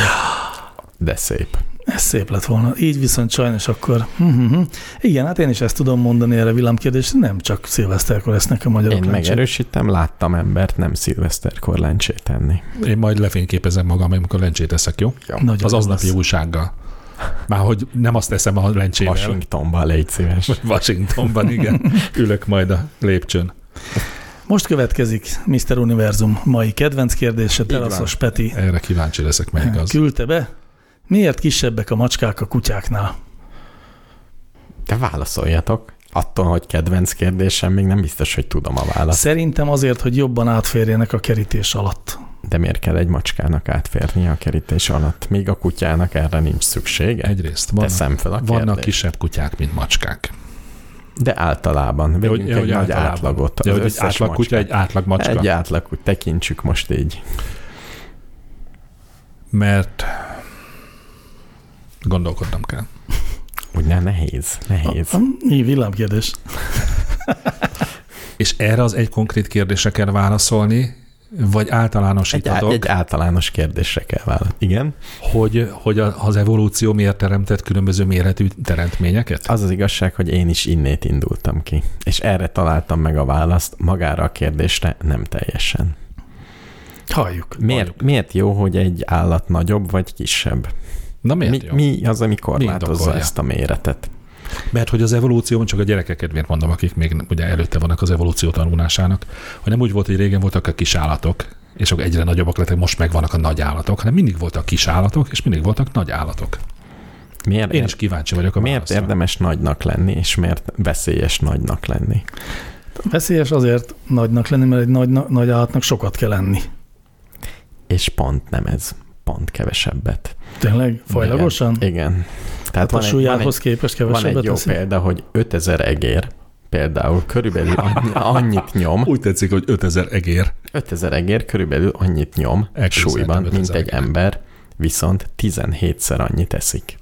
[0.97, 1.57] De szép.
[1.95, 2.73] Ez szép lett volna.
[2.77, 4.05] Így viszont sajnos akkor...
[4.17, 4.61] Mhm.
[5.01, 8.97] Igen, hát én is ezt tudom mondani erre villámkérdésre, nem csak szilveszterkor esznek a magyarok
[8.97, 9.29] Én lencsét.
[9.29, 12.61] megerősítem, láttam embert nem szilveszterkor lencsét tenni.
[12.85, 15.13] Én majd lefényképezem magam, amikor lencsét eszek, jó?
[15.27, 16.15] Nagyon Az aznapi lesz.
[16.15, 16.73] újsággal.
[17.47, 19.13] Már hogy nem azt eszem a lencsével.
[19.13, 20.49] Washingtonban légy szíves.
[20.67, 21.93] Washingtonban, igen.
[22.15, 23.53] Ülök majd a lépcsőn.
[24.47, 25.77] Most következik Mr.
[25.77, 27.65] Univerzum mai kedvenc kérdése.
[27.65, 29.89] Teraszos Peti Erre kíváncsi leszek, melyik az.
[29.89, 30.49] küldte be.
[31.09, 33.15] Miért kisebbek a macskák a kutyáknál?
[34.85, 35.93] De válaszoljatok.
[36.11, 39.19] Attól, hogy kedvenc kérdésem, még nem biztos, hogy tudom a választ.
[39.19, 42.19] Szerintem azért, hogy jobban átférjenek a kerítés alatt.
[42.49, 45.29] De miért kell egy macskának átférnie a kerítés alatt?
[45.29, 47.23] Míg a kutyának erre nincs szüksége?
[47.23, 48.83] Egyrészt vannak, Teszem fel a vannak kérdést.
[48.85, 50.33] kisebb kutyák, mint macskák.
[51.21, 52.11] De általában.
[52.11, 53.11] Ja, Vegyünk egy nagy általában.
[53.11, 53.65] átlagot.
[53.65, 54.59] Ja, hogy egy átlag kutya, macskát.
[54.59, 55.29] egy átlag macska.
[55.29, 57.21] Egy átlag, úgy tekintsük most így.
[59.49, 60.03] Mert
[62.01, 62.85] gondolkodnom kell.
[63.75, 65.17] Úgy ne, nehéz, nehéz.
[65.39, 66.31] Mi villámkérdés?
[68.37, 70.95] És erre az egy konkrét kérdésre kell válaszolni,
[71.29, 74.55] vagy Egy, általánosítatok, egy általános kérdésre kell válaszolni.
[74.57, 74.93] Igen?
[75.19, 79.47] hogy, hogy az evolúció miért teremtett különböző méretű teremtményeket?
[79.47, 81.83] Az az igazság, hogy én is innét indultam ki.
[82.03, 85.95] És erre találtam meg a választ, magára a kérdésre nem teljesen.
[87.07, 87.57] Halljuk.
[87.59, 90.67] Miért, miért jó, hogy egy állat nagyobb vagy kisebb?
[91.21, 91.73] Na miért Mi, jó?
[91.73, 94.09] mi az, ami korlátozza ezt a méretet?
[94.71, 98.11] Mert hogy az evolúció, csak a gyerekek kedvéért mondom, akik még ugye előtte vannak az
[98.11, 99.25] evolúció tanulásának,
[99.59, 101.45] hogy nem úgy volt, hogy régen voltak a kis állatok,
[101.77, 104.87] és akkor egyre nagyobbak lettek, most meg vannak a nagy állatok, hanem mindig voltak kis
[104.87, 106.57] állatok, és mindig voltak nagy állatok.
[107.47, 108.99] Miért, Én is kíváncsi vagyok a miért válaszra.
[109.01, 112.21] érdemes nagynak lenni, és miért veszélyes nagynak lenni?
[113.11, 116.59] Veszélyes azért nagynak lenni, mert egy nagy, nagy állatnak sokat kell enni.
[117.87, 118.95] És pont nem ez,
[119.29, 120.35] pont kevesebbet.
[120.59, 121.01] Tényleg?
[121.05, 121.75] Fajlagosan?
[121.79, 121.89] Igen.
[121.89, 122.25] Igen.
[122.71, 124.71] Tehát a van egy, van súlyához egy, képest van kevesebbet egy jó eszik?
[124.71, 126.27] példa, hogy 5000 egér
[126.69, 130.53] például körülbelül annyi, annyit nyom, Úgy tetszik, hogy 5000 egér.
[130.71, 134.41] 5000 egér körülbelül annyit nyom Elképzelhetem súlyban, 5000 mint egy ember,
[134.75, 136.97] viszont 17-szer annyit eszik.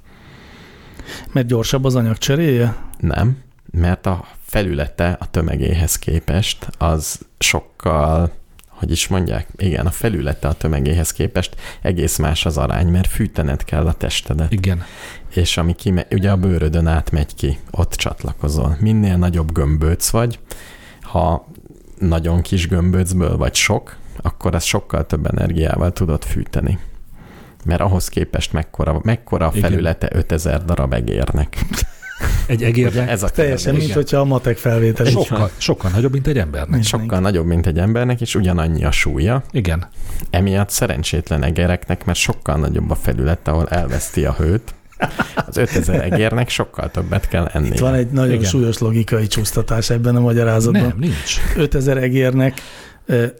[1.32, 2.76] Mert gyorsabb az anyag cseréje?
[3.00, 3.38] Nem,
[3.72, 8.32] mert a felülete a tömegéhez képest az sokkal,
[8.78, 13.64] hogy is mondják, igen, a felülete a tömegéhez képest egész más az arány, mert fűtened
[13.64, 14.84] kell a testedet, Igen.
[15.34, 18.78] és ami kime, ugye a bőrödön átmegy ki, ott csatlakozol.
[18.80, 20.40] Minél nagyobb gömböc vagy,
[21.02, 21.48] ha
[22.00, 26.80] nagyon kis gömböcből vagy sok, akkor ez sokkal több energiával tudod fűteni.
[27.66, 29.70] Mert ahhoz képest mekkora, mekkora a Igen.
[29.70, 31.58] felülete 5000 darab egérnek.
[32.46, 35.06] Egy egérnek Ez a Teljesen, mint hogyha a matek felvétel.
[35.06, 36.84] sokkal, sokkal nagyobb, mint egy embernek.
[36.84, 39.44] Sokkal nagyobb, mint egy embernek, és ugyanannyi a súlya.
[39.52, 39.88] Igen.
[40.30, 44.74] Emiatt szerencsétlen egereknek, mert sokkal nagyobb a felület, ahol elveszti a hőt,
[45.48, 47.68] Az 5000 egérnek sokkal többet kell enni.
[47.68, 48.50] Itt van egy nagyon Igen.
[48.50, 50.82] Súlyos logikai csúsztatás ebben a magyarázatban.
[50.82, 51.38] Nem, nincs.
[51.56, 52.62] 5000 egérnek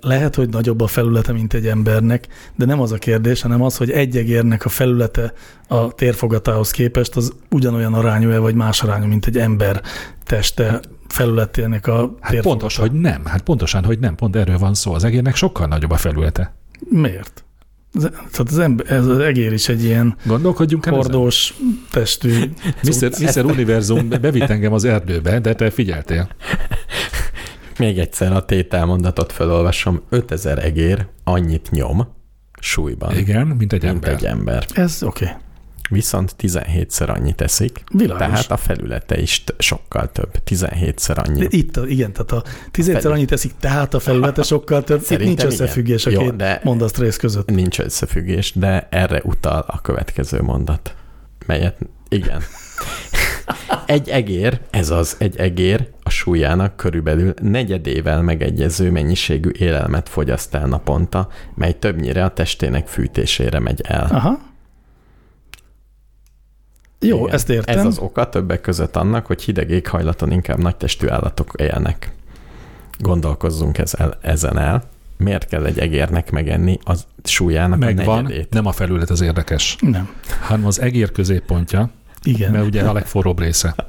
[0.02, 3.78] lehet, hogy nagyobb a felülete, mint egy embernek, de nem az a kérdés, hanem az,
[3.78, 5.34] hogy egy egérnek a felülete
[5.68, 9.82] a térfogatához képest az ugyanolyan arányú-e, vagy más arányú, mint egy ember
[10.24, 12.42] teste felületének a Hát térfogata.
[12.50, 13.26] pontos, hogy nem.
[13.26, 14.16] Hát pontosan, hogy nem.
[14.16, 14.94] Pont erről van szó.
[14.94, 16.56] Az egérnek sokkal nagyobb a felülete.
[16.90, 17.42] Miért?
[18.02, 21.04] Tehát az, ember, ez az egér is egy ilyen Gondolkodjunk el ezen.
[21.04, 21.54] hordós
[21.92, 22.30] testű
[22.88, 23.10] Mr.
[23.22, 23.46] Mr.
[23.46, 26.28] Univerzum bevitt engem az erdőbe, de te figyeltél.
[27.78, 30.02] Még egyszer a tételmondatot felolvasom.
[30.10, 32.08] 5000 egér annyit nyom
[32.60, 34.14] súlyban, Igen, mint egy mint ember.
[34.14, 34.66] egy ember.
[34.74, 35.24] Ez oké.
[35.26, 35.36] Okay.
[35.90, 38.28] Viszont 17-szer annyit eszik, Világos.
[38.28, 40.32] tehát a felülete is sokkal több.
[40.46, 41.40] 17-szer annyi.
[41.40, 45.00] De itt, a, igen, tehát a tízegyszer Felül- annyit teszik, tehát a felülete sokkal több.
[45.00, 45.52] Itt Szerintem nincs igen.
[45.54, 47.50] összefüggés a Jó, két de- mondat rész között.
[47.50, 50.96] Nincs összefüggés, de erre utal a következő mondat,
[51.46, 51.78] melyet
[52.10, 52.42] igen.
[53.86, 60.68] Egy egér, ez az egy egér a súlyának körülbelül negyedével megegyező mennyiségű élelmet fogyaszt el
[60.68, 64.08] naponta, mely többnyire a testének fűtésére megy el.
[64.12, 64.40] Aha.
[67.00, 67.34] Jó, Igen.
[67.34, 67.78] ezt értem.
[67.78, 72.12] Ez az oka többek között annak, hogy hideg éghajlaton inkább nagy testű állatok élnek.
[73.00, 74.84] Gondolkozzunk ezzel, ezen el.
[75.18, 78.54] Miért kell egy egérnek megenni az súlyának a Megvan, negyedét?
[78.54, 80.10] nem a felület az érdekes, Nem.
[80.42, 81.90] hanem az egér középpontja,
[82.24, 82.52] Igen.
[82.52, 83.76] mert ugye a legforróbb része.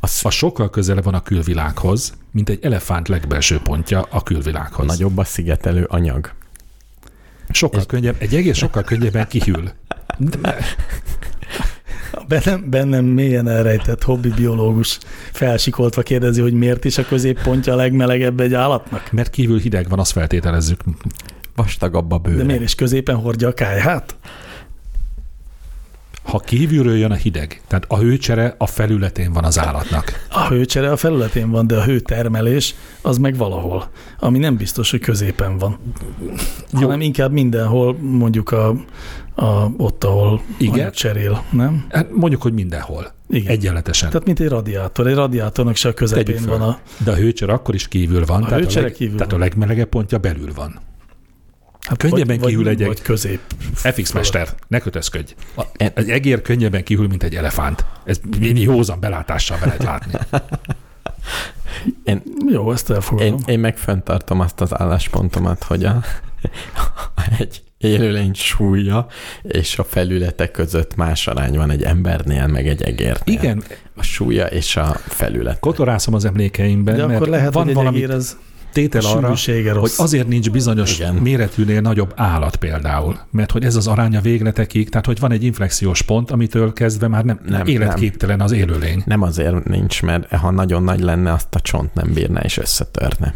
[0.00, 4.86] Az A sokkal közelebb van a külvilághoz, mint egy elefánt legbelső pontja a külvilághoz.
[4.86, 6.32] nagyobb a szigetelő anyag.
[7.48, 9.72] Sokkal könnyebb, egy egér sokkal könnyebben kihűl.
[10.18, 10.56] De,
[12.28, 14.98] Bennem, bennem mélyen elrejtett hobbi biológus
[15.32, 19.12] felsikoltva kérdezi, hogy miért is a középpontja a legmelegebb egy állatnak?
[19.12, 20.80] mert kívül hideg van, azt feltételezzük.
[21.54, 22.36] Vastagabb a bőre.
[22.36, 24.16] De miért is középen hordja a kájhát?
[26.28, 30.26] Ha kívülről jön a hideg, tehát a hőcsere a felületén van az állatnak.
[30.30, 35.00] A hőcsere a felületén van, de a hőtermelés az meg valahol, ami nem biztos, hogy
[35.00, 35.78] középen van.
[36.72, 36.80] Jó.
[36.80, 38.68] Hanem inkább mindenhol, mondjuk a,
[39.34, 40.92] a, ott, ahol Igen.
[40.92, 41.86] cserél, nem?
[41.88, 43.12] Hát mondjuk, hogy mindenhol.
[43.28, 43.50] Igen.
[43.50, 44.10] Egyenletesen.
[44.10, 45.06] Tehát mint egy radiátor.
[45.06, 46.78] Egy radiátornak se a közepén van a...
[47.04, 48.42] De a hőcsere akkor is kívül van.
[48.42, 49.40] A tehát hőcsere leg, kívül Tehát van.
[49.40, 50.80] a legmelegebb pontja belül van.
[51.88, 53.40] Hát Könnyebben vagy, kihűl vagy, egy- vagy közép.
[53.74, 55.34] FX mester, ne kötözködj.
[55.56, 57.84] A- En- Egy egér könnyebben kihűl, mint egy elefánt.
[58.04, 60.12] Ez mi józan belátással be lehet látni.
[62.04, 63.34] Én, Jó, ezt elfogadom.
[63.34, 66.00] én, én meg fenntartom azt az álláspontomat, hogy a,
[67.38, 69.06] egy élőlény súlya
[69.42, 73.16] és a felülete között más arány van egy embernél, meg egy egérnél.
[73.24, 73.62] Igen,
[73.96, 75.58] A súlya és a felület.
[75.58, 78.36] kotorászom az emlékeimben, De mert akkor lehet, van hogy egy valami egér az
[78.72, 81.14] tétel arra, sűrűsége hogy azért nincs bizonyos Igen.
[81.14, 86.02] Méretűnél nagyobb állat például, mert hogy ez az aránya végletekig, tehát hogy van egy inflexiós
[86.02, 89.02] pont, amitől kezdve már nem, Nem, nem életképtelen az élőlény.
[89.06, 93.34] Nem azért nincs, mert ha nagyon nagy lenne, azt a csont nem bírná és összetörne.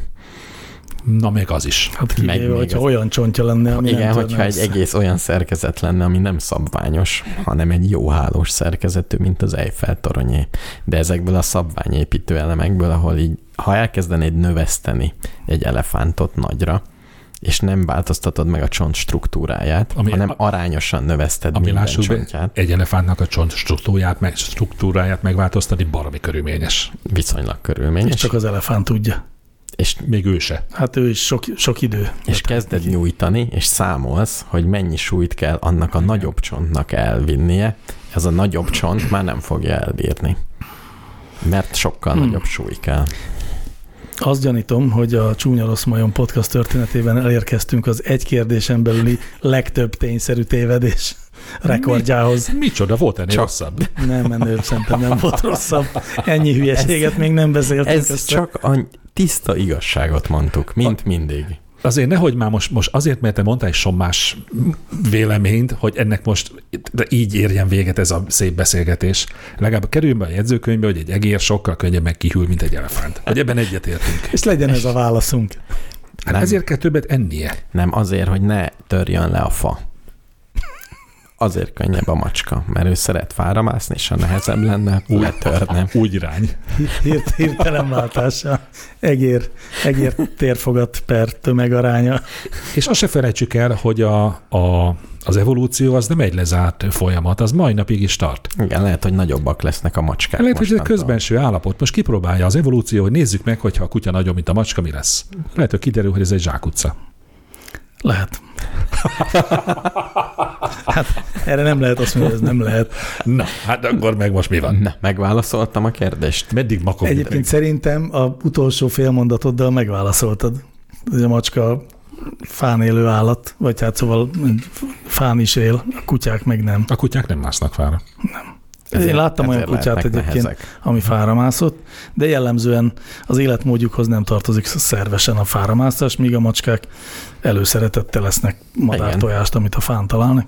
[1.18, 1.90] Na még az is.
[1.94, 4.94] Hát meg kivéve, még hogyha az- olyan csontja lenne, ami Igen, nem hogyha egy egész
[4.94, 10.48] olyan szerkezet lenne, ami nem szabványos, hanem egy jó hálós szerkezetű, mint az Eiffel toronyé.
[10.84, 15.12] De ezekből a szabványépítő elemekből, ahol így, ha elkezdenéd növeszteni
[15.46, 16.82] egy elefántot nagyra,
[17.40, 22.14] és nem változtatod meg a csont struktúráját, Ami- hanem arányosan növeszted Ami minden lássuk be,
[22.14, 26.92] csontját, egy elefántnak a csont struktúráját, meg, struktúráját megváltoztatni baromi körülményes.
[27.02, 29.24] viszonylag És körülményes, csak az elefánt tudja.
[29.76, 30.66] és, Még ő se.
[30.72, 32.10] Hát ő is sok, sok idő.
[32.24, 37.76] és kezded nyújtani, és számolsz, hogy mennyi súlyt kell annak a nagyobb csontnak elvinnie,
[38.14, 40.36] ez a nagyobb csont már nem fogja elbírni.
[41.50, 42.24] Mert sokkal Hmm.
[42.24, 43.04] nagyobb súly kell.
[44.16, 49.94] Azt gyanítom, hogy a Csúnya Rossz Majom podcast történetében elérkeztünk az egy kérdésen belüli legtöbb
[49.94, 51.16] tényszerű tévedés
[51.60, 52.48] rekordjához.
[52.58, 53.88] Micsoda, volt ennél Csak- rosszabb.
[54.06, 55.86] Nem menőbb, szerintem nem volt rosszabb.
[56.24, 57.96] Ennyi hülyeséget még nem beszéltünk.
[57.96, 58.26] Ez össze.
[58.26, 58.78] csak a
[59.12, 61.44] tiszta igazságot mondtuk, mint mindig.
[61.82, 64.36] Azért nehogy már most, most azért, mert te mondtál egy sommás
[65.10, 66.52] véleményt, hogy ennek most
[66.92, 69.26] de így érjen véget ez a szép beszélgetés.
[69.58, 73.20] Legalább kerüljön be a jegyzőkönyvbe, hogy egy egér sokkal könnyebben kihűl, mint egy elefánt.
[73.24, 74.28] Hogy ebben egyetértünk.
[74.32, 75.52] És legyen ez a válaszunk.
[76.24, 76.42] Hát Nem.
[76.42, 77.54] ezért kell többet ennie.
[77.70, 79.78] Nem azért, hogy ne törjön le a fa.
[81.42, 85.86] Azért könnyebb a macska, mert ő szeret fára mászni, és ha nehezebb lenne, letörne.
[85.94, 86.50] Úgy irány.
[87.02, 88.60] Hirt, hirtelen váltása.
[89.00, 89.50] Egér,
[89.84, 92.20] egér térfogat per tömegaránya.
[92.74, 97.40] És azt se felejtsük el, hogy a, a, az evolúció az nem egy lezárt folyamat,
[97.40, 98.48] az mai napig is tart.
[98.58, 101.06] Igen, lehet, hogy nagyobbak lesznek a macskák Lehet, hogy ez egy mostantól.
[101.06, 101.80] közbenső állapot.
[101.80, 104.90] Most kipróbálja az evolúció, hogy nézzük meg, hogyha a kutya nagyobb, mint a macska, mi
[104.90, 105.24] lesz.
[105.54, 106.96] Lehet, hogy kiderül, hogy ez egy zsákutca.
[108.00, 108.40] Lehet.
[110.86, 111.06] hát
[111.44, 112.92] erre nem lehet azt mondani, hogy ez nem lehet.
[113.24, 114.74] Na, hát akkor meg most mi van?
[114.74, 116.52] Na, megválaszoltam a kérdést.
[116.52, 117.08] Meddig makog?
[117.08, 120.62] Egyébként szerintem a utolsó félmondatoddal megválaszoltad.
[121.12, 121.82] Ez a macska
[122.40, 124.30] fán élő állat, vagy hát szóval
[125.04, 126.84] fán is él, a kutyák meg nem.
[126.88, 128.00] A kutyák nem másznak fára.
[128.90, 130.78] Én láttam olyan ezért kutyát lehetnek egyébként, nehezek.
[130.82, 131.78] ami fára mászott,
[132.14, 132.92] de jellemzően
[133.26, 136.86] az életmódjukhoz nem tartozik szervesen a fáramászás, míg a macskák
[137.42, 140.46] előszeretettel lesznek madártojást, amit a fán találni.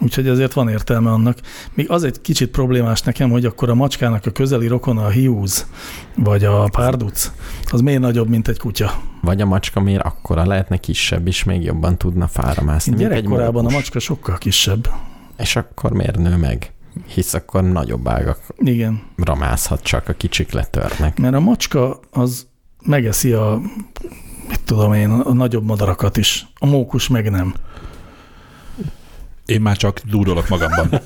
[0.00, 1.38] Úgyhogy ezért van értelme annak.
[1.74, 5.66] Még az egy kicsit problémás nekem, hogy akkor a macskának a közeli rokona a hiúz,
[6.14, 7.32] vagy a párduc,
[7.70, 8.92] az miért nagyobb, mint egy kutya?
[9.22, 12.96] Vagy a macska miért akkora lehetne kisebb is, még jobban tudna fára mászni.
[12.96, 14.90] Gyerekkorában a macska sokkal kisebb.
[15.38, 16.72] És akkor miért nő meg?
[17.06, 19.02] Hisz akkor nagyobb ágakra Igen,
[19.38, 21.18] mászhat, csak a kicsik letörnek.
[21.18, 22.46] mert a macska az
[22.84, 23.60] megeszi a,
[24.66, 26.46] tudom én, a nagyobb madarakat is.
[26.58, 27.54] A mókus meg nem.
[29.46, 30.88] Én már csak dúdolok magamban.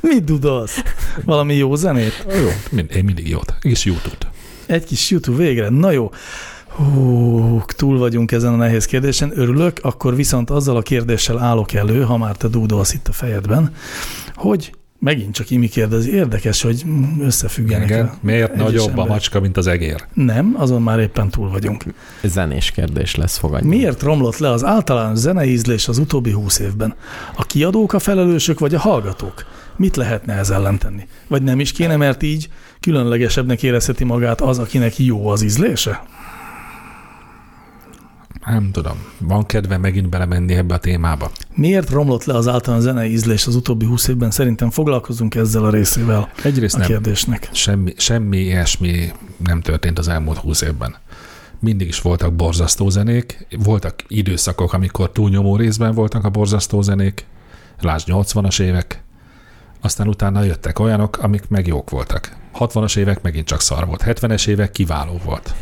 [0.00, 0.82] Mit dudolsz?
[1.24, 2.26] Valami jó zenét?
[2.28, 3.54] Jó, én mindig jót.
[3.60, 4.30] És YouTube.
[4.66, 5.68] Egy kis YouTube végre.
[5.68, 6.10] Na jó.
[6.68, 12.02] Hú, túl vagyunk ezen a nehéz kérdésen, örülök, akkor viszont azzal a kérdéssel állok elő,
[12.02, 13.74] ha már te dúdolsz itt a fejedben,
[14.34, 16.84] hogy megint csak Imi kérdezi, érdekes, hogy
[17.20, 17.88] összefüggenek.
[17.88, 18.06] Igen.
[18.06, 19.10] a Miért nagyobb a emberek.
[19.10, 20.04] macska, mint az egér?
[20.14, 21.84] Nem, azon már éppen túl vagyunk.
[22.22, 23.74] Zenés kérdés lesz, fogadjunk.
[23.74, 26.94] Miért romlott le az általános zeneízlés az utóbbi húsz évben?
[27.36, 29.44] A kiadók a felelősök, vagy a hallgatók?
[29.76, 31.06] Mit lehetne ez ellen tenni?
[31.28, 32.48] Vagy nem is kéne, mert így
[32.80, 36.02] különlegesebbnek érezheti magát az, akinek jó az ízlése?
[38.46, 39.04] Nem tudom.
[39.18, 41.30] Van kedve megint belemenni ebbe a témába?
[41.54, 44.30] Miért romlott le az általános zenei ízlés az utóbbi húsz évben?
[44.30, 46.86] Szerintem foglalkozunk ezzel a részével Egyrészt a nem.
[46.86, 47.48] kérdésnek.
[47.52, 50.96] Semmi, semmi ilyesmi nem történt az elmúlt húsz évben.
[51.58, 57.24] Mindig is voltak borzasztó zenék, voltak időszakok, amikor túlnyomó részben voltak a borzasztó zenék,
[57.80, 59.02] lásd 80-as évek,
[59.80, 62.36] aztán utána jöttek olyanok, amik meg jók voltak.
[62.58, 65.54] 60-as évek megint csak szar volt, 70-es évek kiváló volt.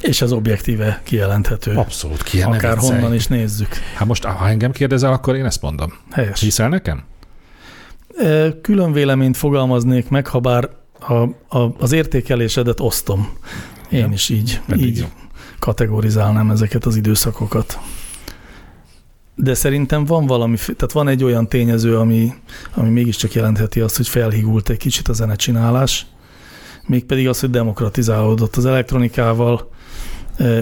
[0.00, 1.74] És ez objektíve kijelenthető.
[1.74, 2.98] Abszolút ki ne Akár viccelj.
[3.00, 3.68] honnan is nézzük.
[3.94, 5.92] Hát most, ha engem kérdezel, akkor én ezt mondom.
[6.10, 6.40] Helyes.
[6.40, 7.02] Hiszel nekem?
[8.62, 10.68] Külön véleményt fogalmaznék meg, ha bár
[11.00, 11.14] a,
[11.58, 13.32] a, az értékelésedet osztom.
[13.90, 14.08] Én Ja.
[14.12, 15.06] is így, így jó.
[15.58, 17.78] kategorizálnám ezeket az időszakokat.
[19.34, 22.34] De szerintem van valami, tehát van egy olyan tényező, ami,
[22.74, 26.06] ami mégiscsak jelentheti azt, hogy felhigult egy kicsit a zenecsinálás,
[26.90, 29.70] mégpedig az, hogy demokratizálódott az elektronikával.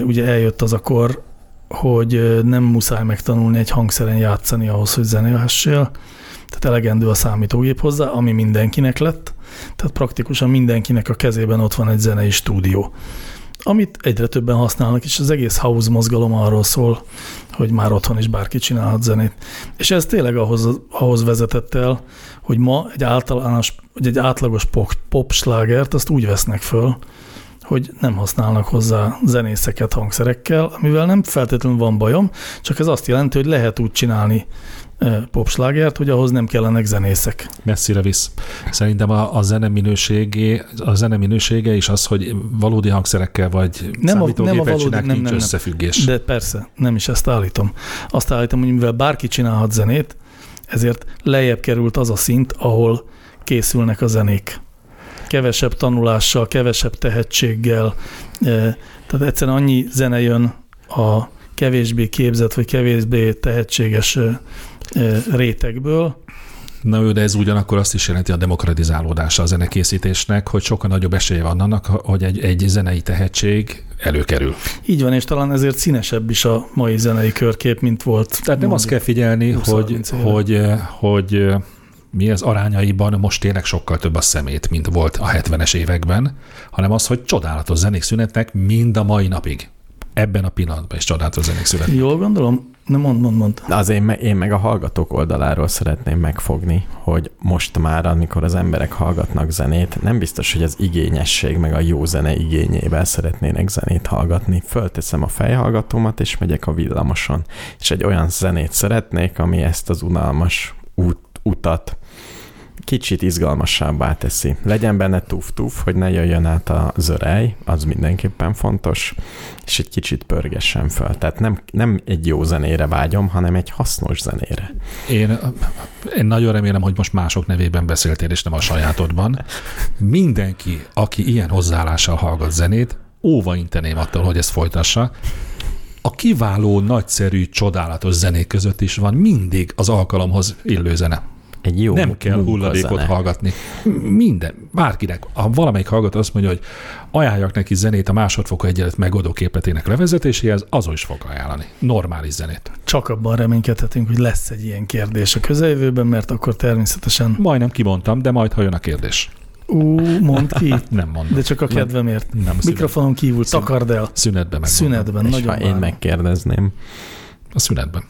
[0.03, 1.23] Ugye eljött az a kor,
[1.69, 5.91] hogy nem muszáj megtanulni egy hangszeren játszani ahhoz, hogy zenélhessél,
[6.47, 9.33] tehát elegendő a számítógép hozzá, ami mindenkinek lett,
[9.75, 12.93] tehát praktikusan mindenkinek a kezében ott van egy zenei stúdió,
[13.69, 17.03] amit egyre többen használnak, és az egész house mozgalom arról szól,
[17.51, 19.33] hogy már otthon is bárki csinálhat zenét.
[19.77, 22.03] És ez tényleg ahhoz, ahhoz vezetett el,
[22.41, 26.97] hogy ma egy általános, vagy egy átlagos pop, pop slágert azt úgy vesznek föl,
[27.61, 33.37] hogy nem használnak hozzá zenészeket hangszerekkel, amivel nem feltétlenül van bajom, csak ez azt jelenti,
[33.37, 34.45] hogy lehet úgy csinálni
[35.31, 37.47] popslágert, hogy ahhoz nem kellenek zenészek.
[37.63, 38.31] messzire visz.
[38.71, 44.21] Szerintem a, a zene minőségé, a zene minősége is az, hogy valódi hangszerekkel vagy Nem
[44.21, 46.05] a- nem a valódi- csinálják, nem, nincs nem, összefüggés.
[46.05, 47.71] De persze, nem is ezt állítom.
[48.09, 50.15] Azt állítom, hogy mivel bárki csinálhat zenét,
[50.67, 53.09] ezért lejjebb került az a szint, ahol
[53.43, 54.61] készülnek a zenék.
[55.27, 57.95] Kevesebb tanulással, kevesebb tehetséggel,
[58.41, 58.75] eh,
[59.07, 60.53] tehát egyszerűen annyi zene jön
[60.87, 61.19] a
[61.55, 64.37] kevésbé képzett, vagy kevésbé tehetséges eh, eh,
[65.31, 66.15] rétegből,
[66.81, 71.13] Na jó, de ez ugyanakkor azt is jelenti a demokratizálódása a zenekészítésnek, hogy sokkal nagyobb
[71.13, 74.55] esélye van annak, hogy egy, egy zenei tehetség előkerül.
[74.85, 78.41] Így van, és talán ezért színesebb is a mai zenei körkép, mint volt.
[78.43, 80.61] Tehát nem azt kell figyelni, 20-30 hogy, hogy,
[80.99, 81.53] hogy
[82.11, 86.37] mi az arányaiban most tényleg sokkal több a szemét, mint volt a 70-es években,
[86.71, 89.69] hanem az, hogy csodálatos zenék szünetnek mind a mai napig.
[90.13, 91.97] Ebben a pillanatban is csodálatos zenék születnek.
[91.97, 92.69] Jól gondolom?
[92.89, 93.61] Nem mond, mond, mond.
[93.67, 98.91] Az én, én meg a hallgatók oldaláról szeretném megfogni, hogy most már, amikor az emberek
[98.91, 104.63] hallgatnak zenét, nem biztos, hogy az igényesség meg a jó zene igényével szeretnének zenét hallgatni.
[104.65, 107.43] Fölteszem a fejhallgatómat, és megyek a villamoson.
[107.79, 111.97] És egy olyan zenét szeretnék, ami ezt az unalmas út, utat
[112.89, 114.55] kicsit izgalmasabbá teszi.
[114.63, 119.15] Legyen benne tuf-tuf, hogy ne jöjjön át a zörej, az mindenképpen fontos,
[119.65, 121.17] és egy kicsit pörgessen föl.
[121.17, 124.75] Tehát nem, nem egy jó zenére vágyom, hanem egy hasznos zenére.
[125.09, 125.39] Én,
[126.17, 129.45] én nagyon remélem, hogy most mások nevében beszéltél, és nem a sajátodban.
[129.97, 135.11] Mindenki, aki ilyen hozzáállással hallgat zenét, óva inteném attól, hogy ezt folytassa.
[136.01, 141.21] A kiváló, nagyszerű, csodálatos zenék között is van mindig az alkalomhoz illő zene.
[141.61, 143.13] Egy jó nem kell hulladékot munkazene.
[143.13, 143.51] hallgatni.
[144.03, 145.23] Minden, bárkinek.
[145.33, 146.61] Ha valamelyik hallgató azt mondja, hogy
[147.11, 151.63] ajánljak neki zenét a másodfokú egyenlet megoldó képletének levezetéséhez, azon is fog ajánlani.
[151.79, 152.71] Normális zenét.
[152.83, 157.35] Csak abban reménykedhetünk, hogy lesz egy ilyen kérdés a közeljövőben, mert akkor természetesen...
[157.39, 159.29] Majdnem kimondtam, de majd ha jön a kérdés.
[159.65, 161.35] Ú, mondd ki, Nem mondom.
[161.35, 162.33] de csak a kedvemért.
[162.33, 164.09] Nem, szünet, Mikrofonon kívül takard el.
[164.13, 164.69] szünetben meg.
[164.69, 166.69] Szünetben, És nagyon ha én megkérdezném,
[167.53, 168.03] A szünetben.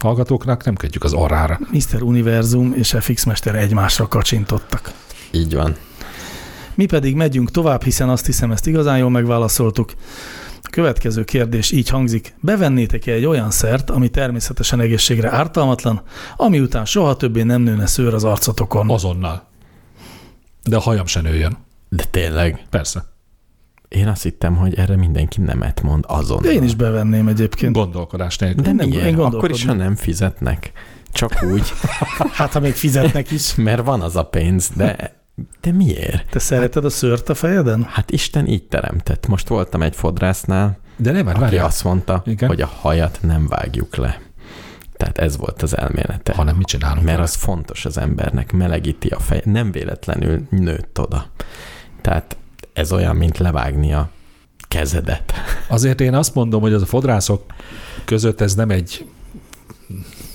[0.00, 1.58] Hallgatóknak nem kedjük az orrára.
[1.72, 2.02] Mr.
[2.02, 4.92] Univerzum és FX Mester egymásra kacsintottak.
[5.30, 5.76] így van.
[6.74, 9.92] Mi pedig megyünk tovább, hiszen azt hiszem, ezt igazán jól megválaszoltuk.
[10.62, 12.34] A következő kérdés így hangzik.
[12.40, 16.02] Bevennétek-e egy olyan szert, ami természetesen egészségre ártalmatlan,
[16.36, 18.90] ami után soha többé nem nőne szőr az arcotokon?
[18.90, 19.46] Azonnal.
[20.64, 21.56] De a hajam se nőjön.
[21.88, 23.04] De tényleg, Persze.
[23.88, 26.42] Én azt hittem, hogy erre mindenki nemet mond azon.
[26.42, 27.72] De én is bevenném egyébként.
[27.72, 28.62] Gondolkodás nélkül.
[28.62, 29.18] De Nem, én?
[29.18, 30.72] Akkor is, ha nem fizetnek.
[31.12, 31.72] Csak úgy,
[32.32, 33.54] Hát, ha még fizetnek is.
[33.56, 35.16] mert van az a pénz, de,
[35.60, 36.30] de miért?
[36.30, 37.86] Te szereted a szőrt a fejedben?
[37.88, 39.26] Hát Isten így teremtett.
[39.26, 41.64] Most voltam egy fodrásznál, De nem, aki várjál.
[41.64, 42.48] azt mondta, Igen?
[42.48, 44.20] hogy a hajat nem vágjuk le.
[44.96, 46.34] Tehát ez volt az elmélete.
[46.34, 47.02] Hanem mit csinálunk?
[47.04, 47.22] Mert vele?
[47.22, 51.26] az fontos az embernek, melegíti a fej, nem véletlenül nőtt oda.
[52.00, 52.36] Tehát
[52.78, 54.08] ez olyan, mint levágni a
[54.68, 55.32] kezedet.
[55.68, 57.42] Azért én azt mondom, hogy az a fodrászok
[58.04, 59.06] között ez nem egy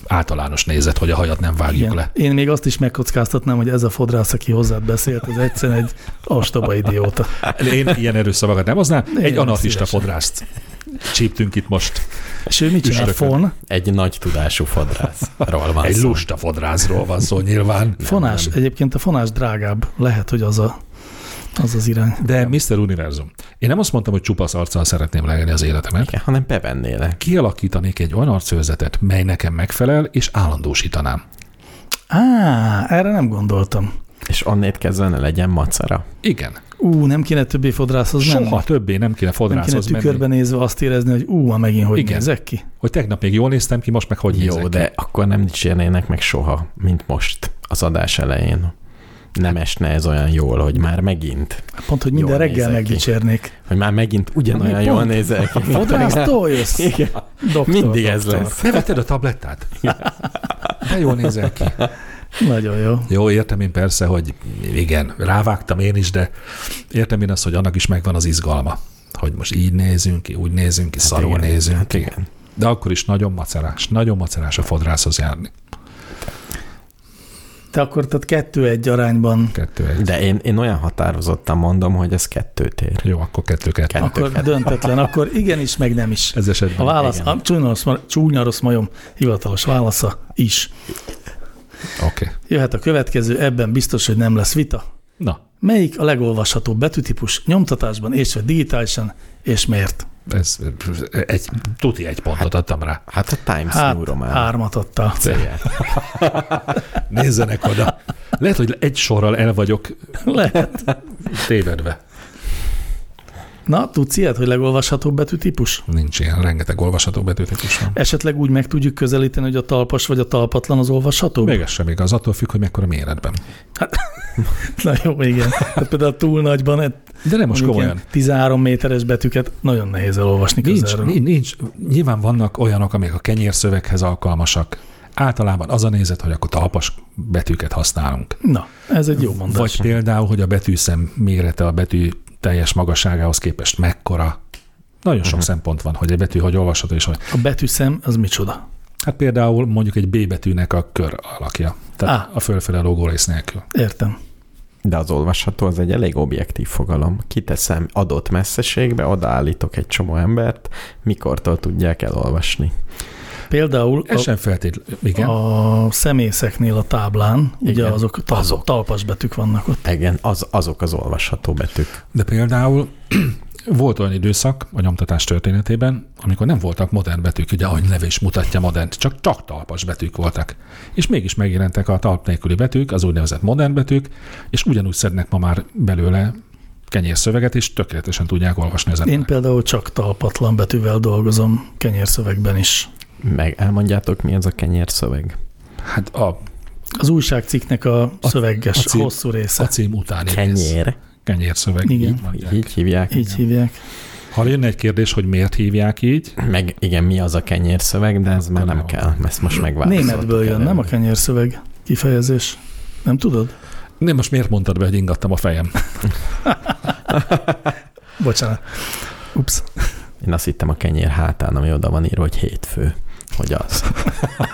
[0.07, 2.11] általános nézet, hogy a hajat nem vágjuk le.
[2.13, 5.91] Én még azt is megkockáztatnám, hogy ez a fodrász, aki hozzád beszélt, ez egyszerűen egy
[6.25, 7.25] ostoba idióta.
[7.71, 9.03] Én ilyen erős szavakat nem hoznám.
[9.17, 10.45] Én Egy nem anarchista fodrászt
[11.13, 12.07] csíptünk itt most.
[12.45, 13.07] És ő mit csinál?
[13.07, 13.53] Fon?
[13.67, 16.07] Egy nagy tudású fodrászról van Egy szó.
[16.07, 17.95] lusta fodrászról van szó nyilván.
[17.99, 18.47] Fonás.
[18.53, 19.87] Egyébként a fonás drágább.
[19.97, 20.77] Lehet, hogy az a,
[21.61, 22.13] az, az irány.
[22.25, 22.77] De Mr.
[22.77, 26.07] Univerzum, én nem azt mondtam, hogy csupasz arccal szeretném leélni az életemet.
[26.07, 31.23] Igen, hanem bevennél Kialakítanék egy olyan arcőrzetet, mely nekem megfelel, és állandósítanám.
[32.07, 33.93] Á, erre nem gondoltam.
[34.27, 36.05] És onnét kezdve ne legyen macera.
[36.21, 36.51] Igen.
[36.77, 38.45] Ú, nem kéne többé fodrászhoz menni?
[38.45, 40.03] Soha többé nem kéne Nem kéne fodrászhoz menni.
[40.03, 42.13] tükörbe nézve azt érezni, hogy ú, ma megint hogy Igen.
[42.13, 42.61] nézek ki?
[42.77, 44.93] Hogy tegnap még jól néztem ki, most meg hogy Jó, nézek de ki.
[44.95, 48.73] akkor nem dicsérnének meg soha, mint most az adás elején.
[49.33, 52.73] Nem esne ez olyan jól, hogy már megint, Pont, hogy minden reggel ki.
[52.73, 53.61] megdicsérnék.
[53.67, 54.85] hogy már megint ugyanolyan Pont.
[54.85, 55.59] jól nézel ki.
[55.59, 56.77] Fodrásztól jössz?
[56.93, 57.09] Igen,
[57.53, 58.61] Doktor, mindig ez lesz.
[58.61, 59.67] Ne vetted a tablettát?
[60.89, 61.63] De jól nézel ki.
[62.47, 62.97] Nagyon jó.
[63.09, 64.33] Jó, értem én persze, hogy
[64.73, 66.31] igen, rávágtam én is, de
[66.91, 68.79] értem én azt, hogy annak is megvan az izgalma.
[69.13, 71.97] Hogy most így nézünk ki, úgy nézünk ki, szarul igen, nézünk hát ki.
[71.97, 72.27] igen.
[72.55, 75.51] De akkor is nagyon macerás, nagyon macerás a fodrászhoz járni.
[77.73, 80.01] Te akkor tehát kettő-egy arányban Kettő egy.
[80.01, 82.99] De én, én olyan határozottan mondom, hogy ez kettőt ér.
[83.03, 83.99] Jó, akkor kettő kettő.
[83.99, 84.23] Kettő.
[84.23, 86.31] akkor döntetlen, akkor igenis, meg nem is.
[86.35, 86.85] Ez A esetben.
[86.85, 87.37] válasz, igen.
[87.37, 90.69] a csúnya rossz, ma- csúnya rossz majom hivatalos válasza is.
[91.97, 92.05] Oké.
[92.05, 92.27] Okay.
[92.47, 94.83] Jöhet a következő, ebben biztos, hogy nem lesz vita.
[95.17, 99.13] Na, Melyik a legolvashatóbb betűtípus nyomtatásban és vagy digitálisan,
[99.43, 100.07] és miért?
[100.29, 100.57] Ez
[101.25, 103.01] egy, tuti egy pontot adtam rá.
[103.05, 104.29] Hát a Times Hát, New Roman.
[104.29, 105.13] hármat adta.
[107.09, 107.97] Nézzenek oda.
[108.29, 109.87] Lehet, hogy egy sorral el vagyok
[110.25, 110.97] Lehet.
[111.47, 111.99] tévedve.
[113.65, 115.83] Na, tudsz ilyet, hogy legolvashatóbb betűtípus?
[115.85, 117.89] Nincs ilyen, rengeteg olvasható betűtípus van.
[117.93, 121.47] Esetleg úgy meg tudjuk közelíteni, hogy a talpas vagy a talpatlan az olvashatóbb?
[121.47, 123.33] Még ez sem igaz, attól függ, hogy mekkora méretben.
[124.83, 125.49] Na jó, igen.
[125.49, 126.93] Tehát például túl nagyban,
[127.29, 127.83] De nem most komolyan.
[127.83, 131.05] ilyen 13 méteres betűket nagyon nehéz elolvasni Nincs, közelről.
[131.05, 131.55] nincs, nincs,
[131.89, 134.77] nyilván vannak olyanok, amik a kenyérszöveghez alkalmasak.
[135.13, 138.37] Általában az a nézet, hogy akkor talpas betűket használunk.
[138.41, 139.57] Na, ez egy jó mondás.
[139.57, 142.09] Vagy például, hogy a betűszem mérete a betű
[142.43, 144.39] teljes magasságához képest mekkora.
[145.01, 145.47] Nagyon sok uh-huh.
[145.47, 148.67] szempont van, hogy egy betű hogy olvasható, és hogy A betűszem, az micsoda?
[149.03, 151.75] hát például mondjuk egy B betűnek a kör alakja.
[151.95, 152.35] Tehát ah.
[152.35, 153.63] a fölfele lógó rész nélkül.
[153.71, 154.17] Értem.
[154.81, 157.19] De az olvasható az egy elég objektív fogalom.
[157.27, 160.69] Kiteszem adott messzeségbe, odaállítok egy csomó embert,
[161.03, 162.71] mikortól tudják elolvasni.
[163.53, 164.97] Például Ez a, sem feltétlenül.
[165.03, 165.27] Igen.
[165.29, 167.91] a szemészeknél a táblán, ugye Igen.
[167.91, 168.63] azok, tal- Azok.
[168.63, 169.87] talpas betűk vannak ott.
[169.87, 172.05] Igen, az, azok az olvasható betűk.
[172.11, 172.87] De például
[173.77, 178.19] volt olyan időszak a nyomtatás történetében, amikor nem voltak modern betűk, ugye ahogy neve is
[178.19, 180.55] mutatja modern, csak, csak talpas betűk voltak.
[180.93, 184.09] És mégis megjelentek a talp nélküli betűk, az úgynevezett modern betűk,
[184.49, 186.33] és ugyanúgy szednek ma már belőle
[186.85, 192.89] kenyérszöveget, és tökéletesen tudják olvasni az Én például csak talpatlan betűvel dolgozom kenyérszövegben is.
[193.35, 195.37] Meg elmondjátok, mi az a kenyérszöveg?
[195.83, 196.39] Hát a,
[196.99, 199.63] Az újságcikknek a, szöveges, a cím- hosszú része.
[199.63, 200.33] a cím utáni rész.
[200.35, 200.95] Kenyér.
[201.23, 201.89] Kenyérszöveg.
[201.89, 202.19] Igen.
[202.35, 202.53] Így.
[202.53, 203.15] Így hívják.
[203.15, 203.71] Így hívják.
[204.31, 208.29] Ha jönne egy kérdés, hogy miért hívják így, Meg igen, mi az a kenyérszöveg, de
[208.31, 208.85] ez már nem Nem.
[208.85, 209.15] kell.
[209.25, 210.09] Ezt most megváltoztattuk.
[210.11, 212.57] Németből jön, nem a kenyérszöveg kifejezés.
[213.03, 213.55] Nem tudod?
[213.97, 215.71] nem most miért mondtad be, hogy ingattam a fejem?
[218.23, 218.59] Bocsánat.
[219.33, 219.63] Ups.
[220.27, 222.95] Én azt hittem a kenyér hátán, ami oda van írva, hogy hétfő.
[223.35, 223.83] Hogy az.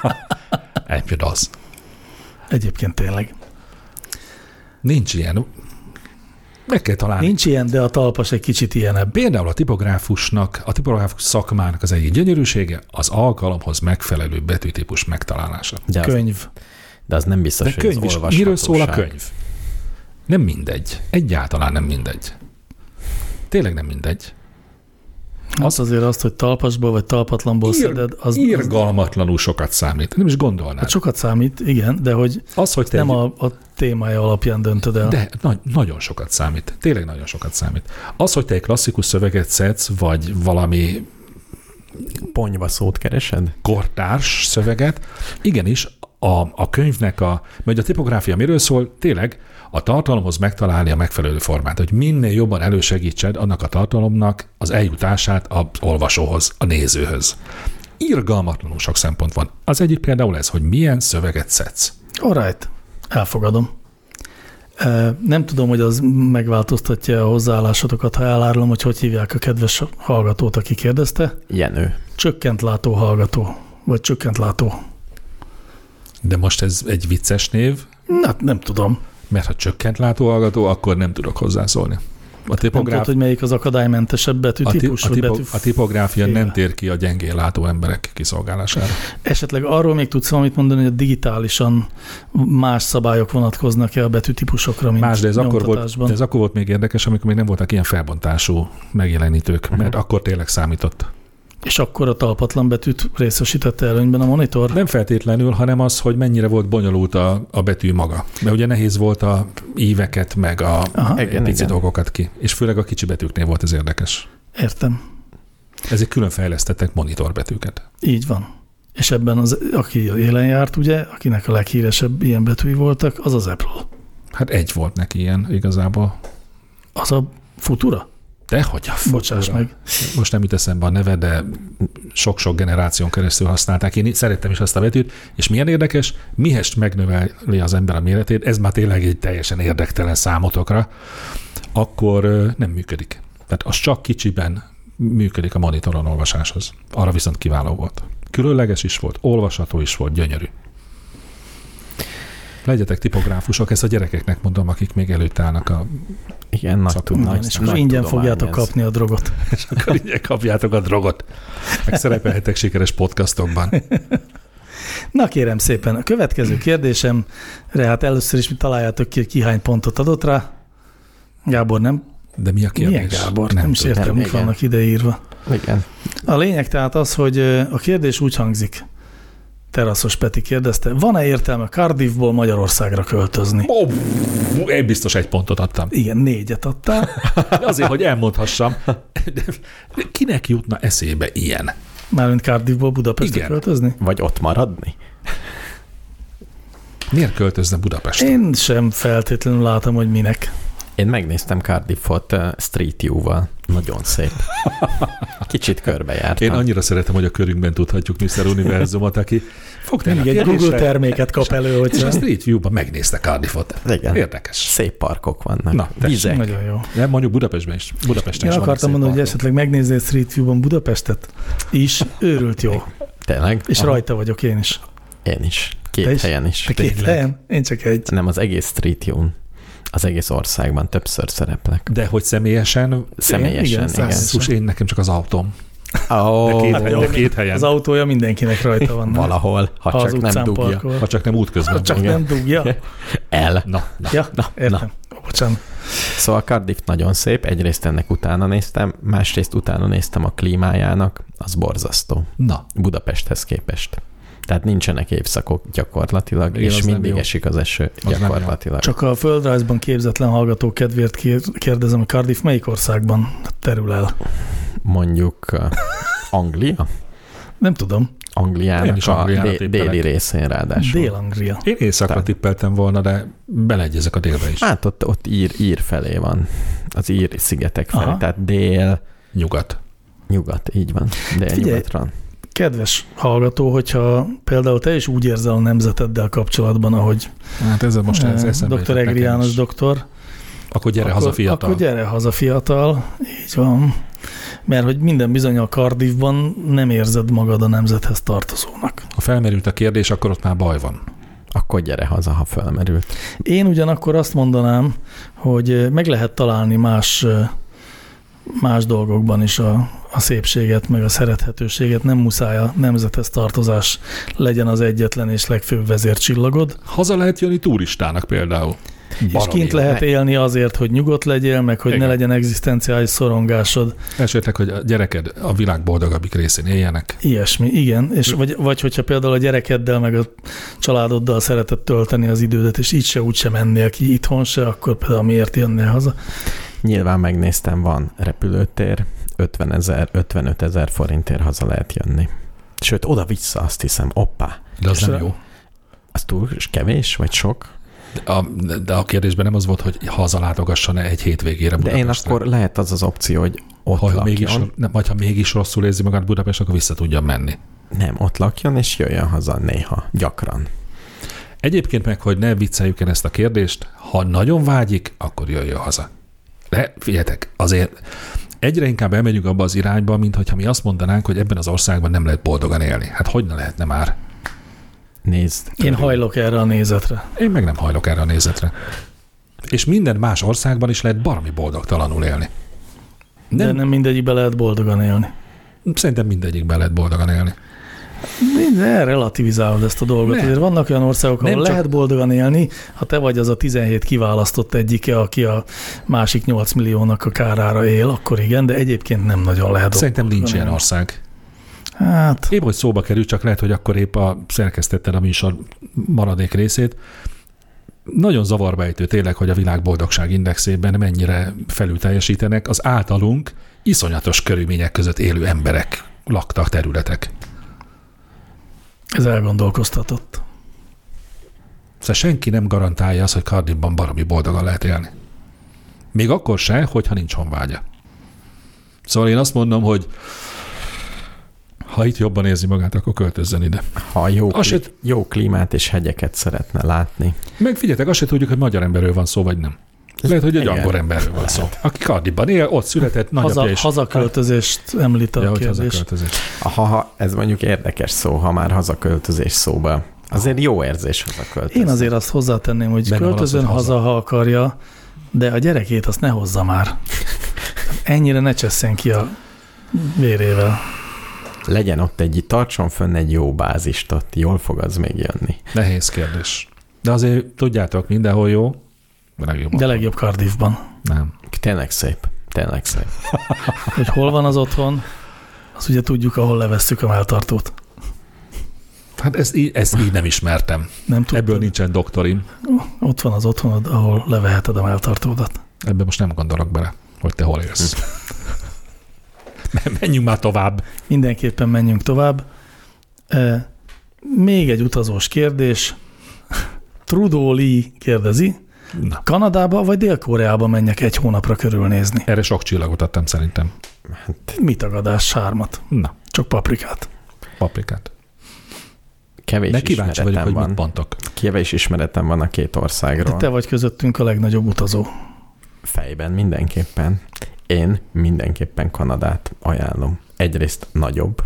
[0.87, 1.49] Egyébként az.
[2.49, 3.33] Egyébként tényleg.
[4.81, 5.45] Nincs ilyen.
[6.65, 7.25] Meg kell találni.
[7.25, 9.11] Nincs ilyen, de a talpas egy kicsit ilyenebb.
[9.11, 15.77] Például a tipográfusnak, a tipográfus szakmának az egyik gyönyörűsége az alkalomhoz megfelelő betűtípus megtalálása.
[15.87, 16.47] De az, Könyv.
[17.05, 18.37] de az nem biztos, De hogy könyv az is.
[18.37, 19.23] Miről szól a könyv?
[20.25, 21.01] Nem mindegy.
[21.09, 22.33] Egyáltalán nem mindegy.
[23.49, 24.33] Tényleg nem mindegy.
[25.61, 30.15] Az azért azt, hogy talpasból vagy talpatlanból szeded, az, az Irgalmatlanul sokat számít.
[30.15, 30.79] Nem is gondolnád.
[30.79, 34.61] hát sokat számít, igen, de hogy Az, hogy te nem egy- a, a témája alapján
[34.61, 35.07] döntöd el.
[35.07, 36.73] De na- nagyon sokat számít.
[36.79, 37.83] Tényleg nagyon sokat számít.
[38.17, 41.07] Az, hogy te egy klasszikus szöveget szedsz, vagy valami
[42.33, 43.53] Ponyva szót keresed?
[43.61, 45.01] kortárs szöveget,
[45.41, 49.39] igenis a, a könyvnek a, vagy a tipográfia miről szól, tényleg
[49.71, 55.51] a tartalomhoz megtalálni a megfelelő formát, hogy minél jobban elősegítsed annak a tartalomnak az eljutását
[55.51, 57.37] az olvasóhoz, a nézőhöz.
[57.97, 59.49] Irgalmatlanul sok szempont van.
[59.65, 61.93] Az egyik például ez, hogy milyen szöveget szedsz.
[62.13, 62.69] Alright,
[63.09, 63.69] elfogadom.
[65.25, 65.99] Nem tudom, hogy az
[66.31, 71.37] megváltoztatja a hozzáállásotokat, ha elárulom, hogy hogy hívják a kedves hallgatót, aki kérdezte.
[71.47, 71.95] Jenő.
[72.15, 74.73] Csökkent látó hallgató, vagy csökkent látó.
[76.21, 77.85] De most ez egy vicces név,
[78.21, 78.99] Na, nem tudom.
[79.29, 81.95] Mert ha csökkent látóhallgató, akkor nem tudok hozzászólni.
[81.95, 85.43] A Nem tudod, tipográf, hogy melyik az akadálymentesebb a, ti, betűtípus, a, tipo, betű...
[85.51, 86.51] a tipográfia nem féle.
[86.51, 88.85] tér ki a gyengén látó emberek kiszolgálására.
[89.21, 91.87] Esetleg arról még tudsz valamit mondani, hogy a digitálisan
[92.45, 96.53] más szabályok vonatkoznak-e a betűtípusokra, mint Más, de ez akkor, volt, de ez akkor volt
[96.53, 99.79] még érdekes, amikor még nem voltak ilyen felbontású megjelenítők, Mhm.
[99.79, 101.05] mert akkor tényleg számított.
[101.63, 104.73] És akkor a talpatlan betűt részesítette előnyben a monitor?
[104.73, 108.25] Nem feltétlenül, hanem az, hogy mennyire volt bonyolult a, a betű maga.
[108.41, 111.67] Mert ugye nehéz volt a íveket, meg a Aha, Igen, pici igen.
[111.67, 112.29] dolgokat ki.
[112.37, 114.27] És főleg a kicsi betűknél volt ez érdekes.
[114.59, 115.01] értem.
[115.89, 117.89] Ezek külön fejlesztettek monitorbetűket.
[118.01, 118.47] Így van.
[118.93, 123.47] És ebben az, aki élen járt, ugye, akinek a leghíresebb ilyen betűi voltak, az az
[123.47, 123.71] Apple.
[124.31, 126.19] Hát egy volt neki ilyen igazából.
[126.93, 127.23] Az a
[127.57, 128.07] Futura?
[128.49, 129.75] De hogy a Bocsáss meg.
[130.15, 131.43] Most nem jut eszembe a neve, de
[132.13, 133.95] sok-sok generáción keresztül használták.
[133.95, 138.45] Én szerettem is azt a betűt, és milyen érdekes, mihest megnöveli az ember a méretét,
[138.45, 140.89] ez már tényleg egy teljesen érdektelen számotokra,
[141.73, 142.23] akkor
[142.57, 143.21] nem működik.
[143.45, 144.63] Tehát az csak kicsiben
[144.95, 146.73] működik a monitoron olvasáshoz.
[146.91, 148.03] Arra viszont kiváló volt.
[148.31, 150.45] Különleges is volt, olvasható is volt, gyönyörű.
[152.69, 155.85] Legyetek tipográfusok, ezt a gyerekeknek mondom, akik még előtt állnak a
[156.49, 157.25] Igen, nagy, Szaktudomány.
[157.25, 158.55] tud, Igen, nagy, és akkor ingyen fogjátok ez.
[158.55, 159.31] kapni a drogot.
[159.55, 161.23] és akkor így kapjátok a drogot.
[161.85, 163.69] Meg szerepelhetek sikeres podcastokban.
[165.11, 167.23] Na kérem szépen, a következő kérdésemre,
[167.85, 170.51] hát először is mi találjátok ki, hogy ki hány pontot adott rá.
[171.45, 172.03] Gábor, nem?
[172.35, 172.93] De mi a kérdés?
[172.95, 173.51] Milyen Gábor?
[173.51, 175.19] Nem, nem is értem, Nem, mik vannak ideírva.
[175.51, 175.83] Igen.
[176.25, 177.39] A lényeg tehát az, hogy
[177.71, 178.83] a kérdés úgy hangzik.
[179.71, 183.65] Teraszos Peti kérdezte, van-e értelme Cardiffból Magyarországra költözni?
[183.67, 183.85] Ó,
[184.69, 185.87] én biztos egy pontot adtam.
[185.91, 187.09] Igen, négyet adtál.
[187.49, 188.75] De azért, hogy elmondhassam,
[189.33, 189.43] de
[190.11, 191.71] kinek jutna eszébe ilyen?
[192.09, 193.49] Mármint Cardiffból Budapestre Igen.
[193.49, 193.95] költözni?
[193.99, 194.95] Vagy ott maradni?
[197.11, 198.27] Miért költözne Budapestre?
[198.27, 200.51] Én sem feltétlenül látom, hogy minek.
[200.95, 203.49] Én megnéztem Cardiffot uh, Street View-val.
[203.73, 204.31] Nagyon szép.
[205.47, 206.47] Kicsit körbejártam.
[206.47, 208.45] Én annyira szeretem, hogy a körünkben tudhatjuk Mr.
[208.45, 209.41] Univerzumot, aki
[209.83, 212.71] fog tenni Mindig a egy Google kérdésre, terméket kap elő, és hogy a Street View-ban
[212.71, 213.81] megnézte Cardiffot.
[213.89, 214.15] Igen.
[214.15, 214.55] Érdekes.
[214.57, 215.73] Szép parkok vannak.
[215.73, 216.09] Na, tessék.
[216.15, 216.37] Vizek.
[216.37, 216.79] nagyon jó.
[216.95, 217.93] Nem, mondjuk Budapestben is.
[218.07, 219.27] Budapesten Én is akartam szép mondani, hogy parkok.
[219.35, 221.27] esetleg megnézni Street View-ban Budapestet
[221.71, 222.83] is, őrült jó.
[223.25, 223.61] Tényleg?
[223.67, 223.87] És Aha.
[223.87, 224.79] rajta vagyok én is.
[225.23, 225.77] Én is.
[225.91, 226.21] Két Te is?
[226.21, 226.61] helyen is.
[226.63, 227.39] Te két helyen?
[227.47, 228.07] Én csak egy.
[228.11, 229.35] Nem, az egész Street View-n.
[229.91, 231.89] Az egész országban többször szereplek.
[231.93, 233.87] De hogy személyesen, Személyesen, igen, igen.
[233.87, 234.21] személyesen.
[234.23, 235.53] Szus, én nekem csak az autóm.
[236.09, 237.55] De Ó, két, helyen, de két helyen.
[237.55, 239.09] Az autója mindenkinek rajta van.
[239.09, 239.21] nem?
[239.21, 240.97] valahol, ha Ha csak nem dugja parkol.
[240.99, 241.73] Ha csak nem útközben.
[241.73, 242.05] Ha csak van.
[242.05, 242.63] nem dugja.
[243.29, 243.63] el.
[243.65, 244.09] Na, na.
[244.11, 244.91] Ja, Na, értem.
[245.25, 245.59] Bocsánat.
[246.17, 252.23] Szóval Cardiff nagyon szép, egyrészt ennek utána néztem, másrészt utána néztem a klímájának, az borzasztó.
[252.35, 252.65] na.
[252.75, 254.01] Budapesthez képest.
[254.49, 258.09] Tehát nincsenek évszakok gyakorlatilag, Igen, és az mindig esik az eső jó.
[258.09, 258.79] gyakorlatilag.
[258.79, 264.15] Csak a földrajzban képzetlen hallgató kedvéért kér- kérdezem, hogy Cardiff melyik országban terül el?
[264.81, 265.45] Mondjuk
[266.31, 266.87] Anglia?
[267.57, 268.01] Nem tudom.
[268.01, 271.01] Én Angliának is a dé- déli részén ráadásul.
[271.01, 271.57] Dél-Anglia.
[271.63, 274.63] Én éjszakra Tehát- tippeltem volna, de beleegyezek a délbe is.
[274.63, 276.47] Hát ott, ott ír, ír felé van,
[276.89, 278.17] az ír szigetek felé, Aha.
[278.17, 279.01] tehát dél,
[279.33, 279.79] Nyugat.
[280.27, 281.07] Nyugat, így van.
[281.37, 282.07] De Figyelj, nyugatra.
[282.51, 288.43] Kedves hallgató, hogyha például te is úgy érzel a nemzeteddel kapcsolatban, ahogy Hát most ez
[288.43, 288.81] eh, eszembe dr.
[288.81, 290.05] jutott Egri János doktor,
[290.69, 291.69] Akkor gyere akkor, haza fiatal.
[291.69, 293.93] Akkor gyere haza fiatal, így van.
[294.65, 299.03] Mert hogy minden bizony a Cardiffban nem érzed magad a nemzethez tartozónak.
[299.15, 301.01] Ha felmerült a kérdés, akkor ott már baj van.
[301.51, 303.05] Akkor gyere haza, ha felmerült.
[303.37, 304.93] Én ugyanakkor azt mondanám,
[305.33, 307.49] hogy eh, meg lehet találni más, eh,
[308.61, 312.03] más dolgokban is a, a szépséget, meg a szerethetőséget.
[312.03, 313.99] Nem muszáj a nemzethez tartozás
[314.35, 316.77] legyen az egyetlen és legfőbb vezércsillagod.
[316.83, 318.75] Haza lehet jönni turistának például.
[319.33, 322.03] és kint lehet élni azért, hogy nyugodt legyél, meg hogy Igen.
[322.03, 323.95] ne legyen egzisztenciális szorongásod.
[324.17, 327.17] Esetleg, hogy a gyereked a világ boldogabbik részén éljenek.
[327.21, 328.11] Ilyesmi, igen.
[328.15, 330.33] És vagy, vagy hogyha például a gyerekeddel, meg a
[330.79, 334.97] családoddal szeretett tölteni az idődet, és így se úgy sem mennél ki itthon se, akkor
[334.97, 336.15] például miért jönnél haza?
[336.81, 342.29] Nyilván megnéztem, van repülőtér, 50 ezer, 55 ezer forintért haza lehet jönni.
[342.79, 344.57] Sőt, oda-vissza azt hiszem, oppá.
[344.79, 345.35] De az És nem a- jó.
[346.11, 347.77] Az túl kevés, vagy sok?
[348.25, 348.41] A,
[348.85, 352.91] de a kérdésben nem az volt, hogy hazalátogasson-e egy hétvégére De én akkor lehet az
[352.91, 354.23] az opció, hogy ott ha lakjon.
[354.23, 357.57] mégis, nem, vagy ha mégis rosszul érzi magát Budapest, akkor vissza tudja menni.
[357.97, 360.67] Nem, ott lakjon, és jöjjön haza néha, gyakran.
[361.59, 366.09] Egyébként meg, hogy ne vicceljük el ezt a kérdést, ha nagyon vágyik, akkor jöjjön haza.
[366.69, 368.01] De figyeljetek, azért
[368.59, 372.11] egyre inkább elmegyünk abba az irányba, mint hogyha mi azt mondanánk, hogy ebben az országban
[372.11, 373.05] nem lehet boldogan élni.
[373.13, 374.15] Hát hogy ne lehetne már?
[375.21, 375.67] Nézd.
[375.75, 377.29] Én hajlok erre a nézetre.
[377.37, 378.71] Én meg nem hajlok erre a nézetre.
[379.69, 382.49] És minden más országban is lehet baromi boldogtalanul élni.
[383.49, 385.27] De Nem, nem mindegyikbe lehet boldogan élni.
[385.93, 387.53] Szerintem mindegyikben lehet boldogan élni.
[388.77, 390.35] De relativizálod ezt a dolgot.
[390.35, 390.43] Nem.
[390.43, 393.55] Azért vannak olyan országok, ahol Nem csak- lehet boldogan élni, ha te vagy az a
[393.57, 395.63] 17 kiválasztott egyike, aki a
[396.05, 399.93] másik 8 milliónak a kárára él, akkor igen, de egyébként nem nagyon lehet.
[399.93, 401.21] Szerintem nincs ilyen ország.
[401.93, 405.55] Hát, Épp, hogy szóba kerül, csak lehet, hogy akkor épp a szerkesztetted a műsor
[405.93, 406.95] maradék részét.
[408.03, 413.51] Nagyon zavarba ejtő tényleg, hogy a világ boldogság indexében mennyire felül teljesítenek az általunk
[413.83, 417.29] iszonyatos körülmények között élő emberek laktak területek.
[419.09, 420.41] Ez elgondolkoztatott.
[421.99, 425.09] Szóval senki nem garantálja azt, hogy Cardiffban baromi boldogan lehet élni.
[426.11, 427.83] Még akkor se, hogyha nincs honvágya.
[429.05, 430.07] Szóval én azt mondom, hogy
[431.85, 433.83] ha itt jobban érzi magát, akkor költözzen ide.
[434.11, 437.33] Ha jó, se- jó klímát és hegyeket szeretne látni.
[437.57, 439.77] Meg figyeljetek, azt se tudjuk, hogy magyar emberről van szó, vagy nem.
[440.21, 441.69] Lehet, hogy egy angol emberről van szó.
[441.81, 443.81] Aki Cardiffban él, ott született, nagyapja Haza, is.
[443.81, 445.67] hazaköltözést említ a Ja, kérdés.
[445.77, 446.29] hazaköltözés.
[446.59, 450.03] Ha, ha, ez mondjuk érdekes szó, ha már hazaköltözés szóba.
[450.29, 451.79] Azért jó érzés hazaköltözni.
[451.81, 453.99] Én azért azt hozzátenném, hogy Benne költözön haza, haza.
[453.99, 454.77] ha akarja,
[455.31, 456.97] de a gyerekét azt ne hozza már.
[458.03, 459.27] Ennyire ne csesszen ki a
[460.15, 460.79] vérével.
[461.65, 465.55] Legyen ott egy, tartson fönn egy jó bázist ott, jól fog az még jönni.
[465.73, 466.67] Nehéz kérdés.
[467.01, 468.75] De azért tudjátok, mindenhol jó,
[469.45, 469.75] legjobb.
[469.75, 470.79] De legjobb Cardiffban.
[471.01, 471.33] Nem.
[471.59, 473.07] Tényleg szép, tényleg szép.
[473.95, 475.03] Hogy hol van az otthon,
[475.77, 477.73] az ugye tudjuk, ahol levesszük a melltartót.
[479.17, 480.89] Hát ezt így, ezt így nem ismertem.
[481.05, 481.43] Nem tudod?
[481.43, 482.43] Ebből nincsen doktorim.
[482.99, 485.59] Ott van az otthonod, ahol leveheted a melltartódat.
[485.79, 487.95] Ebben most nem gondolok bele, hogy te hol élsz.
[489.99, 490.83] Menjünk már tovább.
[491.07, 492.43] Mindenképpen menjünk tovább.
[493.27, 493.71] E,
[494.35, 495.95] még egy utazós kérdés.
[497.05, 498.55] Trudeau Lee kérdezi,
[499.01, 502.23] Na, Kanadába vagy Dél-Koreába menjek egy hónapra körülnézni?
[502.25, 503.71] erre sok csillagot adtam szerintem.
[504.61, 505.81] Mi tagadás, sármat?
[505.87, 507.09] Na, Csak paprikát.
[507.57, 508.11] paprikát.
[509.45, 510.67] Kevés De kíváncsi vagyok, ismeretem hogy van.
[510.69, 511.15] mit mondtok.
[511.33, 513.37] Kevés ismeretem van a két De országról.
[513.37, 515.05] te vagy közöttünk a legnagyobb utazó.
[515.81, 517.21] Fejben mindenképpen.
[517.67, 520.19] Én mindenképpen Kanadát ajánlom.
[520.37, 521.43] Egyrészt nagyobb.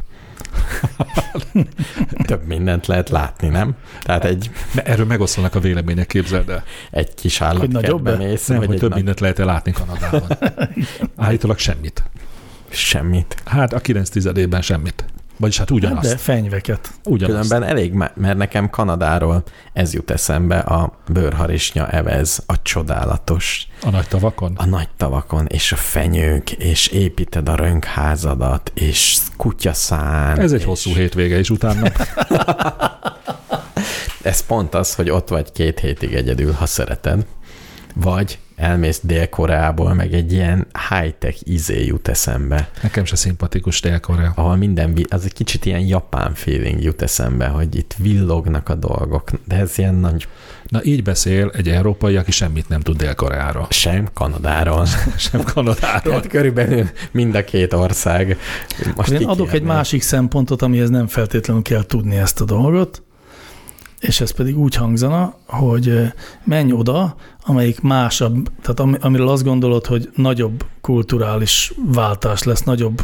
[2.27, 3.75] Több mindent lehet látni, nem?
[4.01, 6.63] Tehát egy, De erről megoszlanak a vélemények, képzeld el.
[6.91, 8.97] egy kis állatkertbe mész, Nem, vagy hogy egy több nagy...
[8.97, 10.38] mindent lehet látni Kanadában.
[11.17, 12.03] Állítólag semmit.
[12.69, 13.35] Semmit.
[13.45, 15.05] Hát a 9 tizedében semmit.
[15.38, 16.10] Vagyis hát ugyanazt.
[16.10, 16.89] de fenyveket.
[17.05, 17.49] ugyanazt.
[17.49, 19.43] Különben elég, me- mert nekem Kanadáról
[19.73, 24.53] ez jut eszembe, a bőrharisnya evez, a csodálatos, A nagy tavakon.
[24.55, 30.39] a nagy tavakon, és a fenyők, és építed a rönkházadat, és kutyaszán.
[30.39, 31.91] Ez egy és hosszú hétvége is utána.
[34.22, 37.26] Ez pont az, hogy ott vagy két hétig egyedül, ha szereted.
[37.95, 44.31] Vagy elmész Dél-Koreából, meg egy ilyen high-tech izé jut eszembe, Nekem se szimpatikus Dél-Korea.
[44.35, 49.30] ahol minden, az egy kicsit ilyen japán feeling jut eszembe, hogy itt villognak a dolgok,
[49.47, 50.27] de ez ilyen nagy,
[50.67, 53.67] Na így beszél egy európai, aki semmit nem tud Dél-Koreáról.
[53.69, 54.85] sem Kanadáról.
[55.17, 56.01] Sem Kanadáról.
[56.01, 58.38] Tehát körülbelül mind a két ország.
[58.95, 63.03] Most Én adok egy másik szempontot, amihez nem feltétlenül kell tudni ezt a dolgot,
[63.99, 66.13] és ez pedig úgy hangzana, hogy
[66.43, 67.15] menj oda,
[67.45, 73.02] amelyik másabb, tehát ami, amiről azt gondolod, hogy nagyobb kulturális váltás lesz, nagyobb,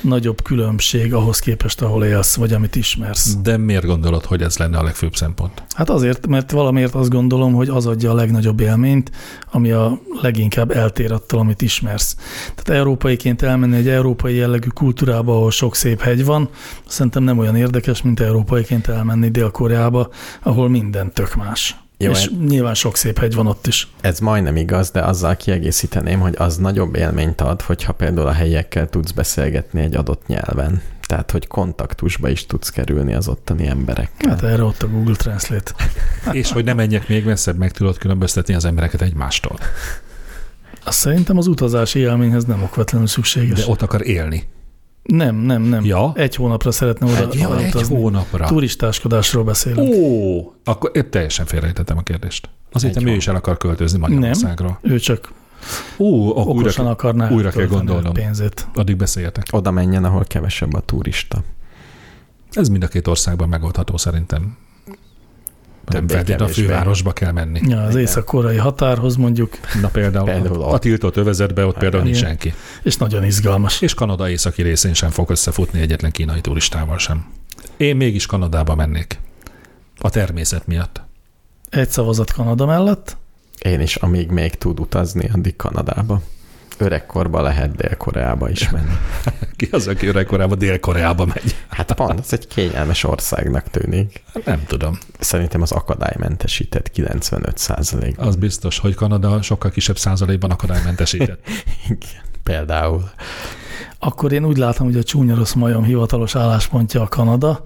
[0.00, 3.36] nagyobb különbség ahhoz képest, ahol élsz, vagy amit ismersz.
[3.36, 5.62] De miért gondolod, hogy ez lenne a legfőbb szempont?
[5.74, 9.10] Hát azért, mert valamiért azt gondolom, hogy az adja a legnagyobb élményt,
[9.50, 12.16] ami a leginkább eltér attól, amit ismersz.
[12.54, 16.48] Tehát európaiként elmenni egy európai jellegű kultúrába, ahol sok szép hegy van,
[16.86, 20.08] szerintem nem olyan érdekes, mint európaiként elmenni Dél-Koreába,
[20.42, 21.76] ahol minden tök más.
[21.98, 23.88] Jó, és hát- nyilván sok szép hegy van ott is.
[24.00, 28.88] Ez majdnem igaz, de azzal kiegészíteném, hogy az nagyobb élményt ad, hogyha például a helyiekkel
[28.88, 30.82] tudsz beszélgetni egy adott nyelven.
[31.06, 34.28] Tehát, hogy kontaktusba is tudsz kerülni az ottani emberekkel.
[34.30, 35.72] Hát erre ott a Google Translate.
[36.32, 39.58] És hogy ne menjek még messzebb, meg tudod különböztetni az embereket egymástól.
[40.84, 43.58] Azt szerintem az utazási élményhez nem okvetlenül szükséges.
[43.64, 44.44] De ott akar élni.
[45.04, 45.84] Nem, nem, nem.
[45.84, 46.12] Ja?
[46.14, 48.46] Egy hónapra szeretne oda, Egy, ja, egy hónapra.
[48.46, 49.94] Turistáskodásról beszélünk.
[49.94, 52.48] Ó, akkor épp teljesen félrejtettem a kérdést.
[52.72, 54.78] Azért nem ő is el akar költözni Magyarországról.
[54.82, 55.32] Ő csak
[55.98, 58.12] Ó, akkor újra, okosan akarná újra kell gondolnom.
[58.12, 58.66] pénzét.
[58.74, 59.46] addig beszéljetek.
[59.50, 61.42] Oda menjen, ahol kevesebb a turista.
[62.50, 64.56] Ez mind a két országban megoldható szerintem.
[65.86, 67.60] Nem feltétlenül a fővárosba kell menni.
[67.68, 70.72] Ja, az észak-koreai határhoz mondjuk, Na például, Például ott.
[70.72, 72.54] a tiltott övezetbe ott például nincs senki.
[72.82, 73.80] és nagyon izgalmas.
[73.80, 77.26] És Kanada északi részén sem fog összefutni egyetlen kínai turistával sem.
[77.76, 79.18] Én mégis Kanadába mennék.
[80.00, 81.02] A természet miatt.
[81.70, 83.16] Egy szavazat Kanada mellett,
[83.58, 86.22] Én is, amíg még tud utazni, addig Kanadába.
[86.80, 88.92] Öregkorban lehet Dél-Koreába is menni.
[89.56, 91.56] Ki az, aki öregkorában Dél-Koreába megy?
[91.68, 94.22] Hát pont, ez egy kényelmes országnak tűnik.
[94.44, 94.98] Nem tudom.
[95.18, 98.18] Szerintem az akadálymentesített 95 százalék.
[98.18, 101.46] Az biztos, hogy Kanada sokkal kisebb százalékban akadálymentesített.
[102.42, 103.10] Például.
[103.98, 107.62] akkor én úgy látom, hogy a csúnya rossz majom hivatalos álláspontja a Kanada,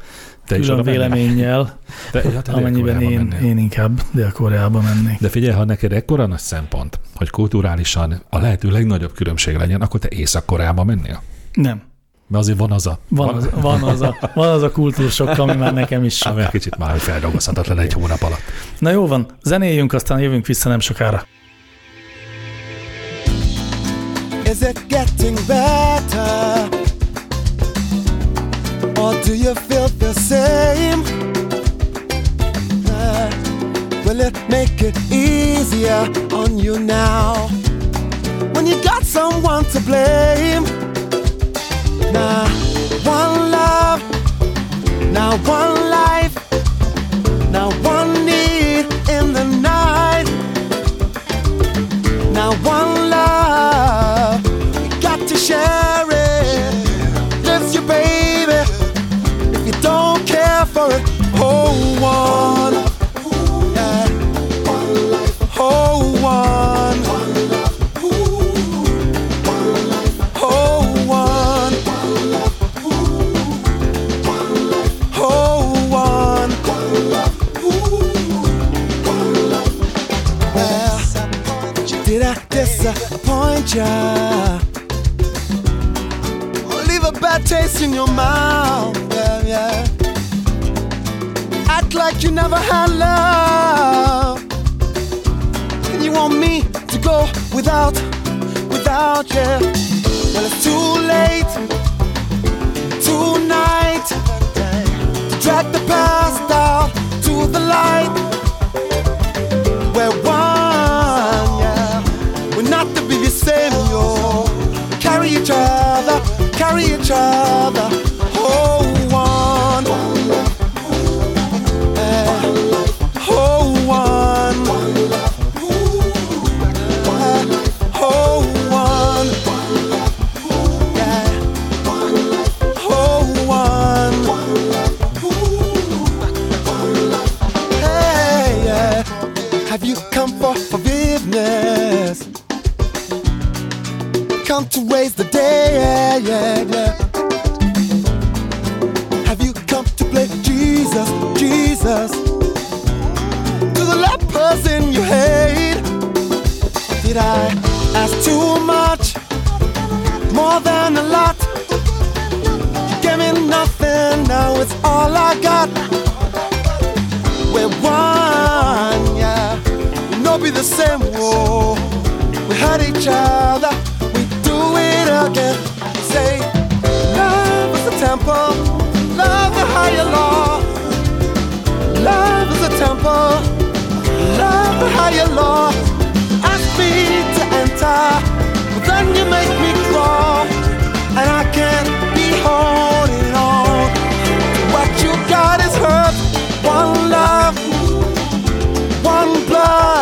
[0.49, 1.79] Te is külön véleménnyel,
[2.13, 3.49] Te, ja, te amennyiben én, mennél.
[3.49, 5.19] én inkább Dél-Koreába mennék.
[5.21, 10.01] De figyelj, ha neked ekkora nagy szempont, hogy kulturálisan a lehető legnagyobb különbség legyen, akkor
[10.01, 11.23] te Észak-Koreába mennél?
[11.53, 11.83] Nem.
[12.29, 12.99] Mert azért van az a...
[13.09, 16.33] Van az, van az a, van az a kultúrsok, ami már nekem is sok.
[16.33, 18.43] Ami egy kicsit már feldolgozhatatlan egy hónap alatt.
[18.79, 21.27] Na jó van, zenéljünk, aztán jövünk vissza nem sokára.
[24.45, 26.69] Is it getting better?
[28.99, 31.03] Or do you feel the same?
[32.91, 33.31] Uh,
[34.05, 36.03] will it make it easier
[36.33, 37.47] on you now?
[38.55, 40.65] When you got someone to blame?
[42.13, 42.49] Now,
[43.05, 44.03] one love,
[45.13, 46.35] now one life,
[47.53, 50.27] now one need in the night.
[52.33, 54.45] Now one love,
[54.83, 55.88] you got to share
[86.89, 88.97] leave a bad taste in your mouth?
[89.13, 89.98] Yeah, yeah.
[91.89, 94.45] Act like you never had love.
[95.91, 97.95] And you want me to go without,
[98.69, 99.41] without you.
[100.35, 101.51] Well, it's too late
[103.01, 104.07] tonight
[105.31, 106.93] to drag the past out
[107.23, 108.48] to the light.
[144.67, 146.23] to raise the dead?
[149.27, 151.09] Have you come to play Jesus,
[151.39, 152.11] Jesus?
[153.77, 155.83] To the lepers in your hate.
[157.03, 157.53] Did I
[157.95, 159.15] ask too much?
[160.33, 161.37] More than a lot.
[162.91, 165.69] You gave me nothing, now it's all I got.
[167.55, 169.61] We're one, yeah.
[170.11, 171.01] We'll not be the same.
[171.01, 171.75] Whoa.
[172.49, 173.78] We had each other
[175.27, 175.57] again.
[176.13, 176.39] Say,
[177.17, 178.51] love is a temple,
[179.17, 180.61] love the higher law.
[182.11, 183.31] Love is a temple,
[184.43, 185.73] love the higher law.
[186.53, 186.93] Ask me
[187.37, 188.03] to enter,
[188.73, 190.47] but then you make me crawl,
[191.19, 193.91] and I can't be holding on.
[194.75, 196.17] What you got is hurt,
[196.63, 197.57] one love,
[199.05, 199.98] one blood,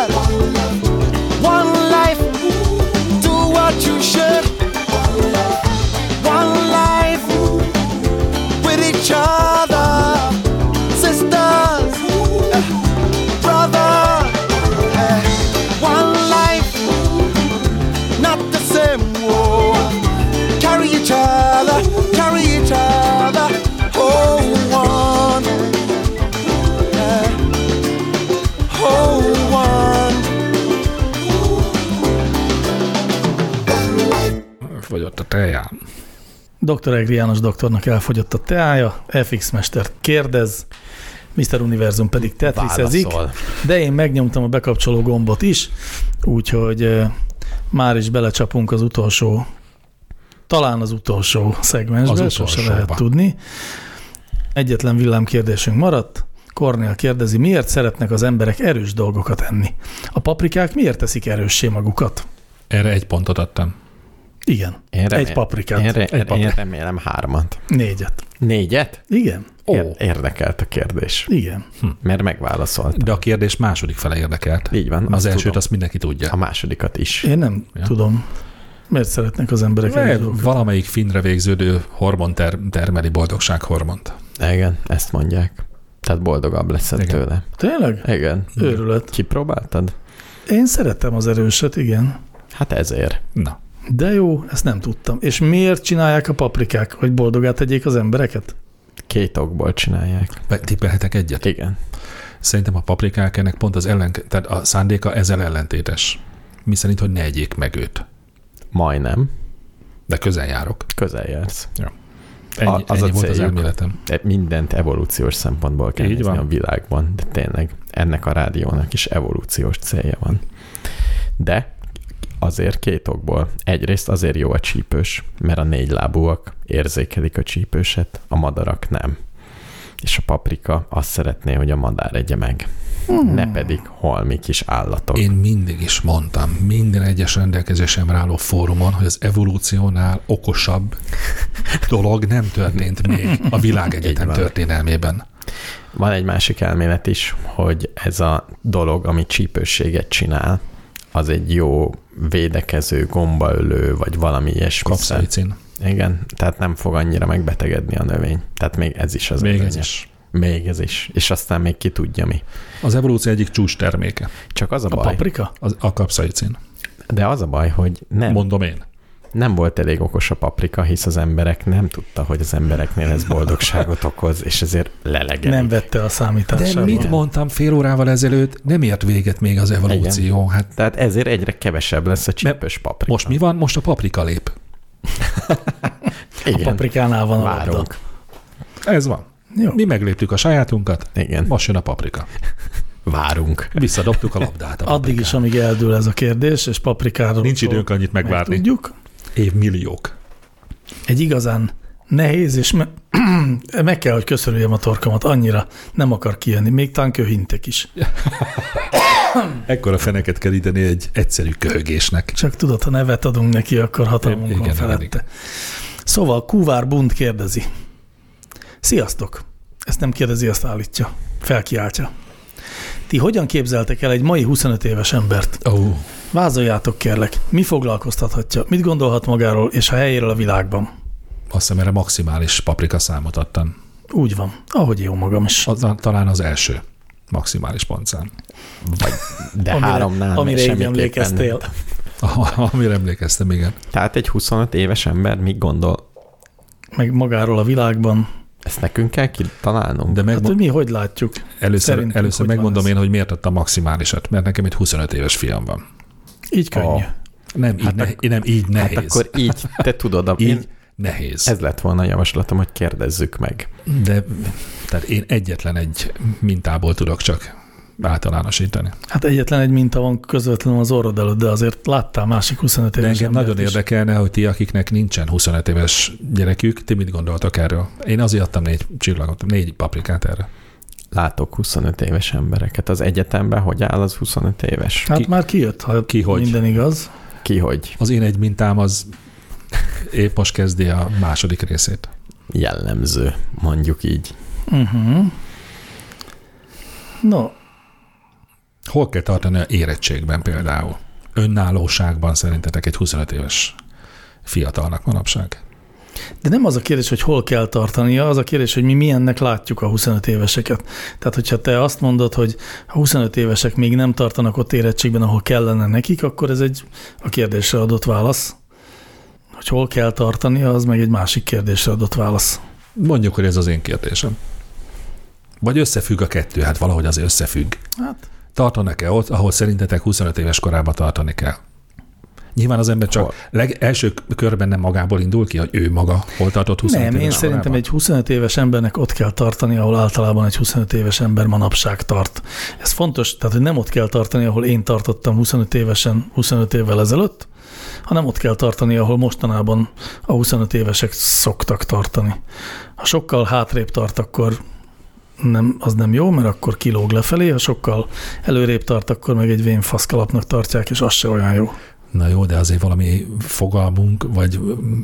[36.73, 36.93] Dr.
[36.93, 40.65] Egri János doktornak elfogyott a teája, FX Mester kérdez,
[41.33, 41.61] Mr.
[41.61, 43.31] Univerzum pedig tetriszezik, Válaszol.
[43.65, 45.69] de én megnyomtam a bekapcsoló gombot is,
[46.23, 47.01] úgyhogy
[47.69, 49.45] már is belecsapunk az utolsó,
[50.47, 53.35] talán az utolsó szegmensbe, Az sose lehet tudni.
[54.53, 56.25] Egyetlen villámkérdésünk maradt.
[56.53, 59.73] Kornél kérdezi, miért szeretnek az emberek erős dolgokat enni?
[60.11, 62.27] A paprikák miért teszik erőssé magukat?
[62.67, 63.75] Erre egy pontot adtam.
[64.47, 65.79] Igen, Én egy remé- paprikát.
[65.79, 66.55] Én, re- egy én paprikát.
[66.55, 67.59] remélem hármat.
[67.67, 68.23] Négyet.
[68.39, 69.03] Négyet?
[69.07, 71.25] Igen, Ó, Ér- érdekelt a kérdés.
[71.29, 71.65] igen.
[72.01, 72.99] Mert megválaszoltam.
[73.03, 74.69] de a kérdés második fele érdekelt.
[74.73, 75.57] Így van, Az elsőt tudom.
[75.57, 76.29] azt mindenki tudja.
[76.31, 77.23] A másodikat is.
[77.23, 77.83] Én nem Ja.
[77.85, 78.25] tudom.
[78.89, 84.13] Miért szeretnek az emberek Mert valamelyik finre végződő hormon ter- termeli boldogsághormont.
[84.51, 85.65] Igen, ezt mondják.
[85.99, 87.19] Tehát boldogabb leszel Igen.
[87.19, 87.43] tőle.
[87.55, 88.01] Tényleg?
[88.05, 88.45] Igen.
[88.55, 89.09] Őrület.
[89.09, 89.93] Kipróbáltad?
[90.49, 92.19] Én szeretem az erőset, igen.
[92.51, 93.21] Hát ezért.
[93.33, 93.59] Na,
[93.89, 95.17] De jó, ezt nem tudtam.
[95.21, 98.55] És miért csinálják a paprikák, hogy boldogát tegyék az embereket?
[99.07, 100.29] Két okból csinálják.
[100.63, 101.45] tippelhetek egyet?
[101.45, 101.77] Igen.
[102.39, 106.19] Szerintem a paprikák ennek pont az ellen, tehát a szándéka ezzel ellentétes.
[106.63, 108.05] Mi szerint, hogy ne egyék meg őt.
[108.71, 109.29] Majdnem.
[110.05, 110.85] De közel járok.
[110.95, 111.67] Közel jársz.
[112.57, 113.99] Ennyi, A- az ennyi a volt az elméletem.
[114.05, 116.37] De mindent evolúciós szempontból kell Így nézni van.
[116.37, 120.39] a világban, de tényleg ennek a rádiónak is evolúciós célja van.
[121.37, 121.75] De
[122.39, 123.49] azért két okból.
[123.63, 129.17] Egyrészt azért jó a csípős, mert a négy lábúak érzékelik a csípőset, a madarak nem.
[130.01, 132.67] És a paprika azt szeretné, hogy a madár egye meg.
[133.07, 133.33] Hmm.
[133.33, 135.17] Ne pedig holmi kis állatok.
[135.17, 140.95] Én mindig is mondtam, minden egyes rendelkezésemre álló fórumon, hogy az evolúciónál okosabb
[141.89, 145.25] dolog nem történt még a világegyetem történelmében.
[145.91, 150.59] Van egy másik elmélet is, hogy ez a dolog, ami csípősséget csinál,
[151.17, 151.91] az egy jó
[152.29, 154.89] védekező, gombaölő, vagy valami ilyesmi.
[154.89, 155.55] Kapszaicin.
[155.85, 158.41] Igen, tehát nem fog annyira megbetegedni a növény.
[158.55, 160.09] Tehát még ez is az Még ez is.
[160.31, 161.09] Még ez is.
[161.13, 162.41] És aztán még ki tudja mi.
[162.81, 165.53] Az evolúció egyik csúcs terméke, Csak az a A baj, paprika?
[165.59, 166.57] az, a kapszaicin.
[167.13, 168.83] de az a baj, hogy nem, Mondom én.
[169.31, 173.23] Nem volt elég okos a paprika, hisz az emberek nem tudta, hogy az embereknél ez
[173.23, 175.49] boldogságot okoz, és ezért lelegelik.
[175.49, 176.85] Nem vette a De számításába.
[176.85, 178.63] mit mondtam fél órával ezelőtt?
[178.63, 180.47] Nem ért véget még az evolúció.
[180.47, 183.11] Hát Tehát ezért egyre kevesebb lesz a csípős paprika.
[183.11, 183.55] most mi van?
[183.55, 184.51] Most a paprika lép.
[185.47, 187.57] A Igen, paprikánál van a labda.
[187.57, 187.97] várunk.
[188.85, 189.23] Ez van.
[189.55, 189.71] Jó.
[189.73, 192.27] Mi megléptük a sajátunkat, Igen, most jön a paprika.
[193.03, 193.67] várunk.
[193.73, 194.81] Visszadobtuk a labdát.
[194.81, 198.55] A Addig is, amíg eldől ez a kérdés, és paprikáról Nincs időnk annyit megvárni.
[198.55, 198.93] Tudjuk.
[199.37, 200.15] Évmilliók.
[201.05, 201.71] Egy igazán
[202.07, 202.89] nehéz, és me-
[203.83, 207.87] meg kell, hogy köszörüljem a torkomat, annyira nem akar kijönni, még talán köhintek is.
[209.65, 212.31] Ekkora feneket kell ideni egy egyszerű köhögésnek.
[212.31, 215.25] Csak tudod, ha nevet adunk neki, akkor hatalmunk Igen, van igen, felette.
[216.03, 217.63] Szóval Kuvár Bund kérdezi.
[218.79, 219.43] Sziasztok!
[219.79, 221.11] Ezt nem kérdezi, azt állítja.
[221.41, 222.11] Felkiáltja.
[223.07, 225.59] Ti hogyan képzeltek el egy mai 25 éves embert?
[225.63, 225.95] Oh,
[226.31, 230.89] Vázoljátok kérlek, mi foglalkoztathatja, mit gondolhat magáról és a helyéről a világban?
[231.49, 233.75] azt hiszem erre maximális paprika számot adtam.
[234.11, 235.67] Úgy van, ahogy jó magam is.
[235.67, 236.81] Az, talán az első
[237.31, 238.31] maximális pontszám.
[238.97, 239.13] Vagy,
[239.53, 241.59] de amire, háromnál amire így emlékeztél.
[242.71, 243.73] Amire emlékeztem, igen.
[243.91, 246.09] Tehát egy 25 éves ember mit gondol?
[246.95, 248.27] Meg magáról a világban.
[248.61, 250.13] Ezt nekünk kell kitalálnunk?
[250.13, 251.33] De Hát, meg, hogy mi hogy látjuk?
[251.59, 255.35] először, szerintünk először hogy megmondom én, hogy miért adtam maximálisat, mert nekem egy 25 éves
[255.35, 255.87] fiam van.
[256.51, 256.85] Így könnyű.
[256.85, 257.03] Oh.
[257.53, 258.95] Nem, így, Hát ne, ak- nem így nehéz.
[258.97, 260.63] Hát akkor így, te tudod, a, így, én,
[260.95, 261.47] nehéz.
[261.47, 263.69] Ez lett volna a javaslatom, hogy kérdezzük meg.
[264.03, 264.23] De
[264.87, 267.55] tehát én egyetlen egy mintából tudok csak
[268.01, 268.89] általánosítani.
[269.07, 272.99] Hát egyetlen egy minta van közvetlenül az orrod előtt, de azért láttál másik 25 De
[272.99, 273.69] éves engem embert nagyon is.
[273.69, 277.87] érdekelne, hogy ti, akiknek nincsen 25 éves gyerekük, ti mit gondoltak erről?
[278.05, 280.49] Én azért adtam négy csillagot, négy paprikát erre.
[281.17, 282.89] Látok 25 éves embereket.
[282.89, 285.05] Az egyetemben hogy áll az 25 éves?
[285.07, 286.41] Hát Ki- már kijött, ha ki hogy?
[286.41, 287.09] minden igaz.
[287.41, 289.05] Ki hogy Az én egy mintám az
[290.11, 292.09] épp most kezdi a második részét.
[292.51, 294.35] jellemző, mondjuk így.
[294.71, 295.25] Uh-huh.
[297.21, 297.49] No,
[298.85, 300.97] Hol kell tartani a érettségben például?
[301.33, 303.75] Önállóságban szerintetek egy 25 éves
[304.43, 305.61] fiatalnak manapság?
[306.41, 309.39] De nem az a kérdés, hogy hol kell tartania, az a kérdés, hogy mi milyennek
[309.39, 310.83] látjuk a 25 éveseket.
[311.19, 312.55] Tehát, hogyha te azt mondod, hogy
[312.87, 316.83] a 25 évesek még nem tartanak ott érettségben, ahol kellene nekik, akkor ez egy
[317.23, 318.55] a kérdésre adott válasz.
[319.53, 322.59] Hogy hol kell tartania, az meg egy másik kérdésre adott válasz.
[322.93, 324.37] Mondjuk, hogy ez az én kérdésem.
[325.59, 326.61] Vagy összefügg a kettő?
[326.61, 327.73] Hát valahogy azért összefügg.
[327.97, 331.55] Hát, Tartanak-e ott, ahol szerintetek 25 éves korában tartani kell?
[332.57, 333.33] Nyilván az ember csak Hol?
[333.49, 337.21] leg, első körben nem magából indul ki, hogy ő maga hol tartott 25 nem, én
[337.21, 337.79] éves szerintem korában.
[337.79, 342.41] egy 25 éves embernek ott kell tartani, ahol általában egy 25 éves ember manapság tart.
[342.77, 346.99] Ez fontos, tehát hogy nem ott kell tartani, ahol én tartottam 25 évesen, 25 évvel
[346.99, 347.47] ezelőtt,
[348.03, 349.89] hanem ott kell tartani, ahol mostanában
[350.21, 352.35] a 25 évesek szoktak tartani.
[352.95, 354.57] Ha sokkal hátrébb tart, akkor
[355.41, 358.07] nem, az nem jó, mert akkor kilóg lefelé, ha sokkal
[358.43, 361.71] előrébb tart, akkor meg egy vén faszkalapnak tartják, és az se olyan jó.
[362.11, 365.03] Na jó, de azért valami fogalmunk, vagy mm,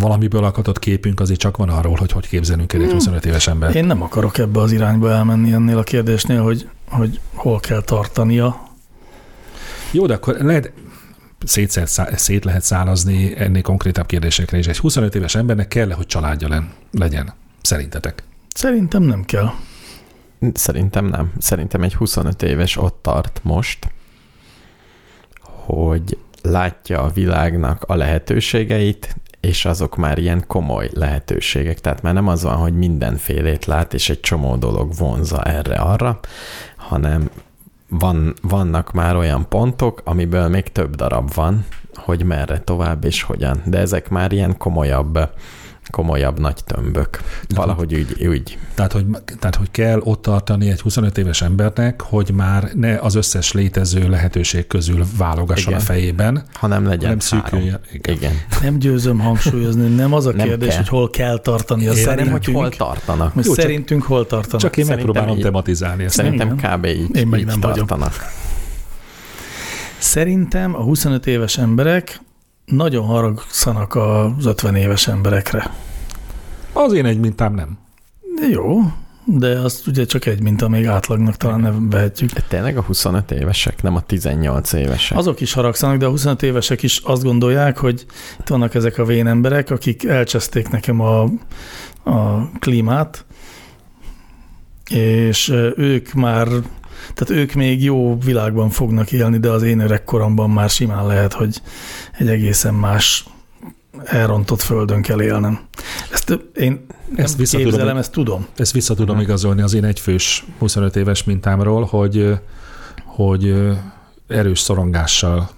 [0.00, 3.76] valamiből alkotott képünk azért csak van arról, hogy hogy képzelünk el egy 25 éves ember.
[3.76, 8.68] Én nem akarok ebbe az irányba elmenni ennél a kérdésnél, hogy, hogy hol kell tartania.
[9.90, 10.72] Jó, de akkor lehet,
[11.44, 11.80] szét,
[12.14, 14.66] szét lehet szálazni ennél konkrétabb kérdésekre is.
[14.66, 17.34] Egy 25 éves embernek kell hogy családja legyen?
[17.62, 18.22] Szerintetek?
[18.54, 19.50] Szerintem nem kell.
[20.54, 21.32] Szerintem nem.
[21.38, 23.90] Szerintem egy 25 éves ott tart most,
[25.40, 26.18] hogy
[26.50, 31.80] látja a világnak a lehetőségeit, és azok már ilyen komoly lehetőségek.
[31.80, 36.20] Tehát már nem az van, hogy mindenfélét lát, és egy csomó dolog vonza erre-arra,
[36.76, 37.30] hanem
[37.88, 43.62] van, vannak már olyan pontok, amiből még több darab van, hogy merre tovább és hogyan.
[43.64, 45.18] De ezek már ilyen komolyabb,
[45.90, 47.20] komolyabb nagy tömbök.
[47.54, 49.04] Valahogy úgy, úgy Tehát hogy,
[49.38, 54.08] tehát, hogy kell ott tartani egy 25 éves embernek, hogy már ne az összes létező
[54.08, 55.80] lehetőség közül válogasson Igen.
[55.80, 57.50] a fejében, hanem legyen hanem három.
[57.50, 57.80] szűküljön.
[57.92, 58.14] Igen.
[58.16, 58.32] Igen.
[58.62, 60.76] Nem győzöm hangsúlyozni, nem az a Nem kérdés, kell.
[60.78, 61.86] hogy hol kell tartani.
[61.86, 63.32] A Hanem, hogy szerintünk, hol tartanak.
[63.34, 64.60] Jó, csak- szerintünk hol tartanak.
[64.60, 66.14] Csak én Szerintem megpróbálom így- tematizálni ezt.
[66.14, 66.76] Szerintem Igen.
[66.78, 66.84] kb.
[66.84, 67.86] így, Én meg így nem vagyok.
[67.86, 68.12] tartanak.
[69.98, 72.20] Szerintem a 25 éves emberek
[72.66, 75.70] nagyon haragszanak az 50 éves emberekre.
[76.72, 77.78] Az én egy mintám nem.
[78.52, 78.80] Jó,
[79.24, 82.30] de azt ugye csak egy minta még átlagnak talán nem vehetjük.
[82.30, 85.18] De tényleg a 25 évesek, nem a 18 évesek.
[85.18, 88.06] Azok is haragszanak, de a 25 évesek is azt gondolják, hogy
[88.40, 91.22] itt vannak ezek a vén emberek, akik elcseszték nekem a,
[92.04, 93.24] a klímát,
[94.90, 96.48] és ők már,
[97.16, 101.62] tehát ők még jó világban fognak élni, de az én öregkoromban már simán lehet, hogy
[102.18, 103.26] egy egészen más
[104.04, 105.60] elrontott földön kell élnem.
[106.12, 106.86] Ezt én
[107.16, 108.46] Ezt tudom- képzelem, ezt tudom.
[108.56, 112.38] Ezt vissza tudom igazolni az én egyfős 25 éves mintámról, hogy,
[113.04, 113.54] hogy
[114.28, 115.50] erős szorongással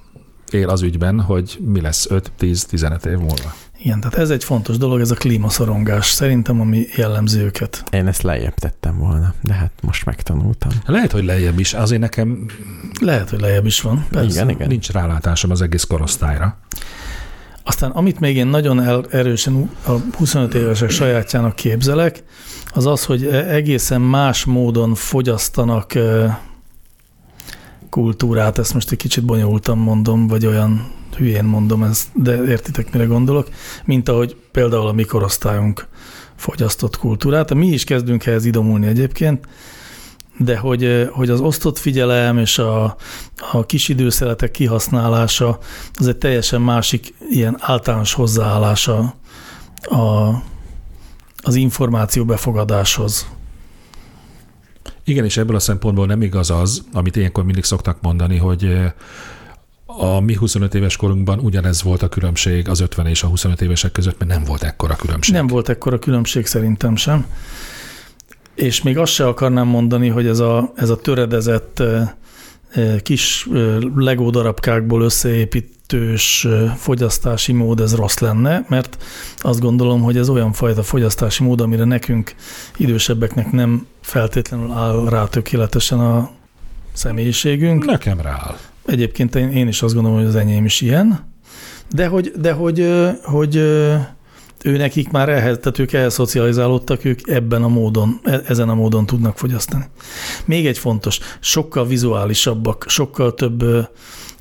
[0.51, 3.55] él az ügyben, hogy mi lesz 5-10-15 év múlva.
[3.79, 6.11] Igen, tehát ez egy fontos dolog, ez a klímaszorongás.
[6.11, 7.85] Szerintem, ami jellemzi őket.
[7.91, 10.71] Én ezt lejjebb tettem volna, de hát most megtanultam.
[10.87, 12.47] Lehet, hogy lejjebb is, azért nekem
[13.01, 14.07] Lehet, hogy lejjebb is van.
[14.11, 14.29] Persze.
[14.29, 14.69] Igen, igen.
[14.69, 16.59] nincs rálátásom az egész korosztályra.
[17.63, 22.23] Aztán amit még én nagyon el, erősen a 25 évesek sajátjának képzelek,
[22.73, 26.27] az az, hogy egészen más módon fogyasztanak ö,
[27.91, 33.05] kultúrát, ezt most egy kicsit bonyolultan mondom, vagy olyan hülyén mondom, ezt, de értitek, mire
[33.05, 33.49] gondolok,
[33.85, 35.87] mint ahogy például a mi korosztályunk
[36.37, 37.55] fogyasztott kultúrát.
[37.55, 39.49] Mi is kezdünk ehhez idomulni egyébként,
[40.39, 42.97] de hogy, hogy az osztott figyelem és a,
[43.53, 45.59] a kis időszeletek kihasználása
[45.95, 49.15] az egy teljesen másik ilyen általános hozzáállása
[49.83, 50.29] a,
[51.43, 53.38] az információ befogadáshoz.
[55.09, 58.93] Igen, és ebből a szempontból nem igaz az, amit ilyenkor mindig szoktak mondani, hogy eh,
[59.87, 63.93] a mi 25 éves korunkban ugyanez volt a különbség az 50 és a 25 évesek
[63.93, 65.35] között, mert nem volt ekkora különbség.
[65.35, 67.27] Nem volt ekkora különbség szerintem sem.
[68.55, 72.09] És még azt se akarnám mondani, hogy ez a, ez a töredezett, eh,
[73.03, 73.49] kis
[73.97, 76.47] legó darabkákból összeépítős
[76.77, 78.99] fogyasztási mód ez rossz lenne, mert
[79.37, 82.35] azt gondolom, hogy ez olyan fajta fogyasztási mód, amire nekünk
[82.77, 86.31] idősebbeknek nem feltétlenül áll rá tökéletesen a
[86.93, 87.85] személyiségünk.
[87.85, 88.57] Nekem rááll.
[88.87, 91.27] Egyébként én, én is azt gondolom, hogy az enyém is ilyen,
[91.91, 92.89] de hogy, de hogy,
[93.23, 93.97] hogy ö,
[94.65, 98.75] ő nekik már ehhez, tehát ők ehhez szocializálódtak, ők ebben a módon, e- ezen a
[98.75, 99.85] módon tudnak fogyasztani.
[100.45, 103.65] Még egy fontos, sokkal vizuálisabbak, sokkal több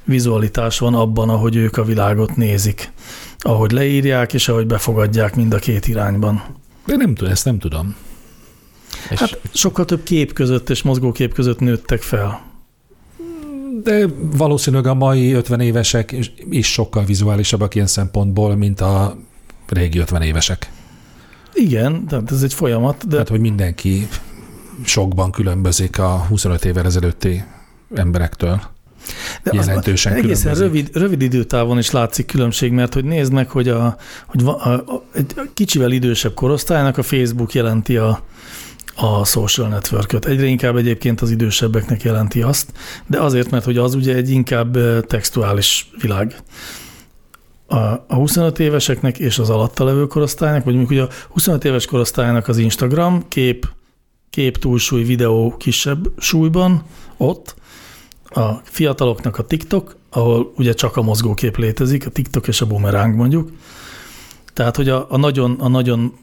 [0.04, 2.92] vizualitás van abban, ahogy ők a világot nézik,
[3.40, 6.44] ahogy leírják és ahogy befogadják mind a két irányban.
[6.86, 7.96] De nem tudom, ezt nem tudom.
[9.10, 12.46] És Hát sokkal több kép között és mozgókép között nőttek fel.
[13.84, 14.06] De
[14.38, 16.16] valószínűleg a mai 50 évesek
[16.50, 19.18] is sokkal vizuálisabbak ilyen szempontból, mint a
[19.72, 20.72] régi 50 évesek.
[21.54, 24.08] Igen, tehát ez egy folyamat, de Tehát, hogy mindenki
[24.84, 27.44] sokban különbözik a 25 évvel ezelőtti
[27.96, 28.62] emberektől.
[29.44, 30.66] De az jelentősen egészen különbözik.
[30.66, 34.74] rövid, rövid időtávon is látszik különbség, mert hogy nézd meg, hogy, a, hogy va- a,
[34.74, 38.24] a, egy kicsivel idősebb korosztálynak a Facebook jelenti a,
[38.96, 40.26] a social networköt.
[40.26, 42.72] Egyre inkább egyébként az idősebbeknek jelenti azt,
[43.06, 46.36] de azért, mert hogy az ugye egy inkább eh, textuális világ.
[47.68, 47.76] A,
[48.08, 52.48] a 25 éveseknek és az alatta levő korosztálynak, vagy mondjuk ugye a 25 éves korosztálynak
[52.48, 53.68] az Instagram kép,
[54.30, 56.84] kép túlsúly, videó kisebb súlyban,
[57.18, 57.56] ott,
[58.30, 63.16] a fiataloknak a TikTok, ahol ugye csak a mozgókép létezik, a TikTok és a bumeráng
[63.16, 63.52] mondjuk.
[64.54, 66.18] Tehát, hogy a, a, nagyon, a nagyon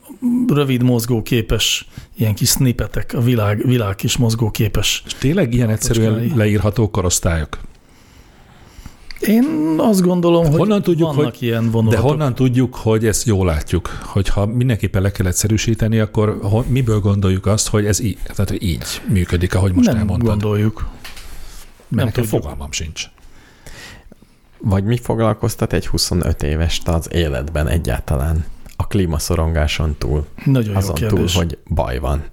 [0.49, 5.03] rövid mozgóképes ilyen kis snippetek, a világ, világ kis mozgóképes.
[5.07, 7.59] És tényleg ilyen egyszerűen leírható korosztályok?
[9.27, 12.09] Én azt gondolom, hogy Honnan tudjuk, vannak hogy- ilyen De vonulatok.
[12.09, 13.89] honnan tudjuk, hogy ezt jól látjuk?
[14.03, 18.63] Hogyha mindenképpen le kell egyszerűsíteni, akkor hon, miből gondoljuk azt, hogy ez így, tehát hogy
[18.63, 20.29] így működik, ahogy most Nem elmondtad?
[20.29, 20.87] gondoljuk.
[21.89, 22.43] Mert nem tudjuk.
[22.43, 23.05] fogalmam sincs.
[24.59, 28.45] Vagy mi foglalkoztat egy 25 évest az életben egyáltalán?
[28.77, 31.37] A klímaszorongáson túl, Nagyon jó azon túl, kérdés.
[31.37, 32.25] hogy baj van.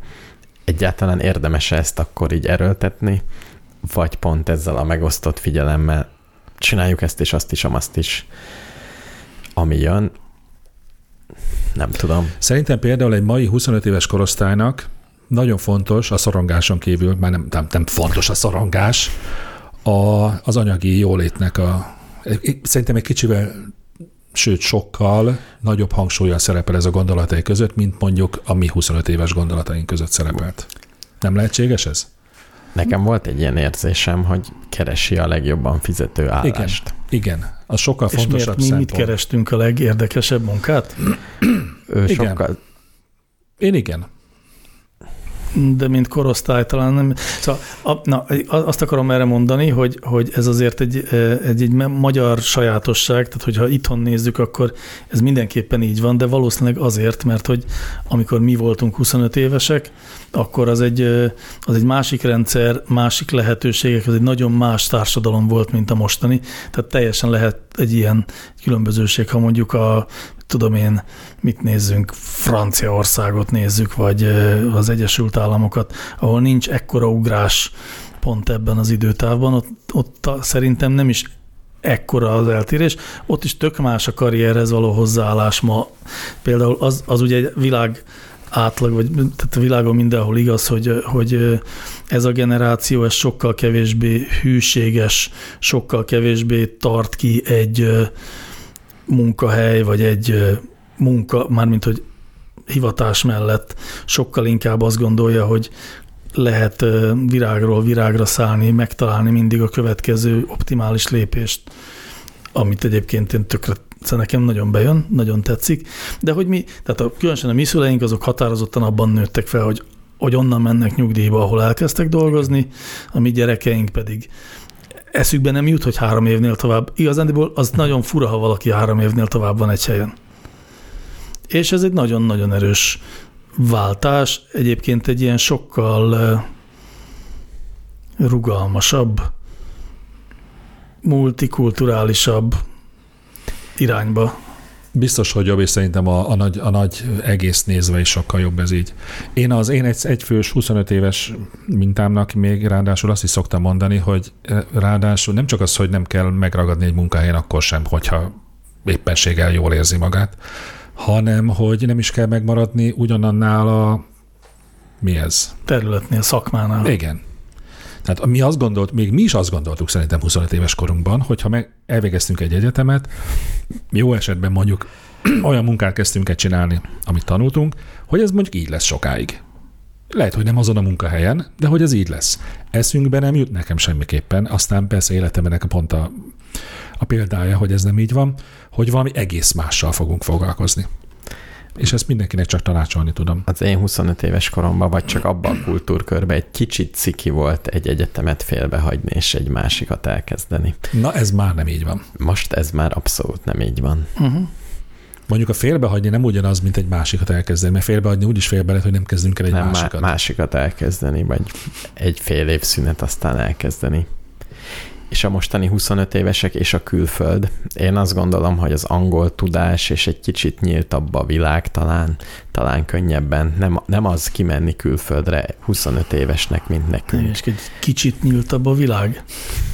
[0.63, 3.22] Egyáltalán érdemes ezt akkor így erőltetni,
[3.93, 6.09] vagy pont ezzel a megosztott figyelemmel
[6.61, 8.25] csináljuk ezt és azt is, azt is,
[9.53, 10.11] ami jön.
[11.73, 12.31] Nem tudom.
[12.38, 14.89] Szerintem például egy mai 25 éves korosztálynak
[15.27, 19.09] nagyon fontos a szorongáson kívül, már nem, nem, nem fontos a szorongás,
[19.83, 21.97] a, az anyagi jólétnek a,
[22.63, 23.51] szerintem egy kicsivel,
[24.33, 29.33] sőt sokkal nagyobb hangsúlyan szerepel ez a gondolatai között, mint mondjuk a mi 25 éves
[29.33, 30.65] gondolataink között szerepelt.
[31.19, 32.07] Nem lehetséges ez?
[32.73, 36.93] Nekem volt egy ilyen érzésem, hogy keresi a legjobban fizető állást.
[37.10, 38.89] Igen, az sokkal És fontosabb miért mi szempont.
[38.91, 40.95] mit kerestünk a legérdekesebb munkát?
[41.88, 42.27] Ő Igen.
[42.27, 42.57] sokkal,
[43.57, 44.06] Én igen.
[45.77, 47.14] De mint korosztály talán nem.
[47.15, 51.07] Szóval a, na, azt akarom erre mondani, hogy, hogy ez azért egy,
[51.45, 54.73] egy, egy magyar sajátosság, tehát hogyha itthon nézzük, akkor
[55.07, 57.64] ez mindenképpen így van, de valószínűleg azért, mert hogy
[58.07, 59.91] amikor mi voltunk 25 évesek,
[60.31, 61.01] akkor az egy,
[61.61, 66.39] az egy másik rendszer, másik lehetőségek, az egy nagyon más társadalom volt, mint a mostani.
[66.71, 68.25] Tehát teljesen lehet egy ilyen
[68.63, 70.07] különbözőség, ha mondjuk a
[70.47, 71.03] tudom én,
[71.41, 74.23] mit nézzünk, Franciaországot nézzük, vagy
[74.73, 77.71] az Egyesült Államokat, ahol nincs ekkora ugrás
[78.19, 81.25] pont ebben az időtávban, ott, ott szerintem nem is
[81.81, 82.95] ekkora az eltérés.
[83.25, 85.87] Ott is tök más a karrierhez való hozzáállás ma.
[86.41, 88.03] Például az, az ugye világ
[88.52, 91.60] átlag, vagy tehát a világon mindenhol igaz, hogy, hogy
[92.07, 97.90] ez a generáció ez sokkal kevésbé hűséges, sokkal kevésbé tart ki egy
[99.06, 100.57] munkahely, vagy egy
[100.98, 102.03] munka, mármint hogy
[102.65, 103.76] hivatás mellett.
[104.06, 105.69] Sokkal inkább azt gondolja, hogy
[106.34, 106.86] lehet
[107.28, 111.61] virágról virágra szállni, megtalálni mindig a következő optimális lépést,
[112.52, 115.88] amit egyébként én tökre szóval nekem nagyon bejön, nagyon tetszik,
[116.22, 119.84] de hogy mi, tehát a, különösen a mi szüleink azok határozottan abban nőttek fel, hogy,
[120.18, 122.68] hogy onnan mennek nyugdíjba, ahol elkezdtek dolgozni,
[123.11, 124.30] a mi gyerekeink pedig
[125.11, 126.91] eszükbe nem jut, hogy három évnél tovább.
[126.95, 130.14] Igazándiból az nagyon fura, ha valaki három évnél tovább van egy helyen.
[131.48, 132.99] És ez egy nagyon-nagyon erős
[133.57, 136.44] váltás, egyébként egy ilyen sokkal
[138.18, 139.22] rugalmasabb,
[141.02, 142.56] multikulturálisabb
[143.77, 144.39] irányba.
[144.93, 148.60] Biztos, hogy jobb, és szerintem a, a, nagy, a nagy egész nézve is sokkal jobb
[148.60, 148.93] ez így.
[149.34, 151.34] Én az én egy, egyfős 25 éves
[151.65, 156.03] mintámnak még ráadásul azt is szoktam mondani, hogy eh, ráadásul nem csak az, hogy nem
[156.03, 158.31] kell megragadni egy munkahelyen akkor sem, hogyha
[158.85, 160.38] éppenséggel jól érzi magát,
[160.93, 164.03] hanem hogy nem is kell megmaradni ugyanannál a
[164.99, 165.56] mi ez?
[165.65, 166.85] területnél, szakmánál.
[166.85, 167.22] Igen.
[168.03, 171.72] Tehát mi azt gondolt, még mi is azt gondoltuk szerintem 25 éves korunkban, hogyha meg
[171.86, 173.10] elvégeztünk egy egyetemet,
[173.91, 174.88] jó esetben mondjuk
[175.49, 177.76] olyan munkát kezdtünk el csinálni, amit tanultunk,
[178.07, 179.41] hogy ez mondjuk így lesz sokáig.
[180.10, 182.40] Lehet, hogy nem azon a munkahelyen, de hogy ez így lesz.
[182.72, 186.11] Eszünkbe nem jut nekem semmiképpen, aztán persze életemben ennek pont a,
[186.98, 188.34] a példája, hogy ez nem így van,
[188.72, 190.86] hogy valami egész mással fogunk foglalkozni.
[191.76, 193.41] És ezt mindenkinek csak tanácsolni tudom.
[193.45, 197.88] Az én 25 éves koromban, vagy csak abban a kultúrkörben egy kicsit ciki volt egy
[197.88, 200.76] egyetemet félbehagyni, és egy másikat elkezdeni.
[200.91, 202.03] Na ez már nem így van.
[202.18, 204.07] Most ez már abszolút nem így van.
[204.19, 204.48] Uh-huh.
[205.27, 208.91] Mondjuk a félbehagyni nem ugyanaz, mint egy másikat elkezdeni, mert félbehagyni úgyis félbe lehet, hogy
[208.91, 209.81] nem kezdünk el egy nem másikat.
[209.81, 210.10] másikat.
[210.10, 211.41] másikat elkezdeni, vagy
[211.93, 214.06] egy fél év szünet aztán elkezdeni.
[215.11, 217.51] És a mostani 25 évesek és a külföld.
[217.75, 222.15] Én azt gondolom, hogy az angol tudás és egy kicsit nyíltabb a világ talán,
[222.51, 223.55] talán könnyebben.
[223.59, 227.29] Nem, nem az kimenni külföldre 25 évesnek, mint nekünk.
[227.29, 229.23] És egy kicsit nyíltabb a világ.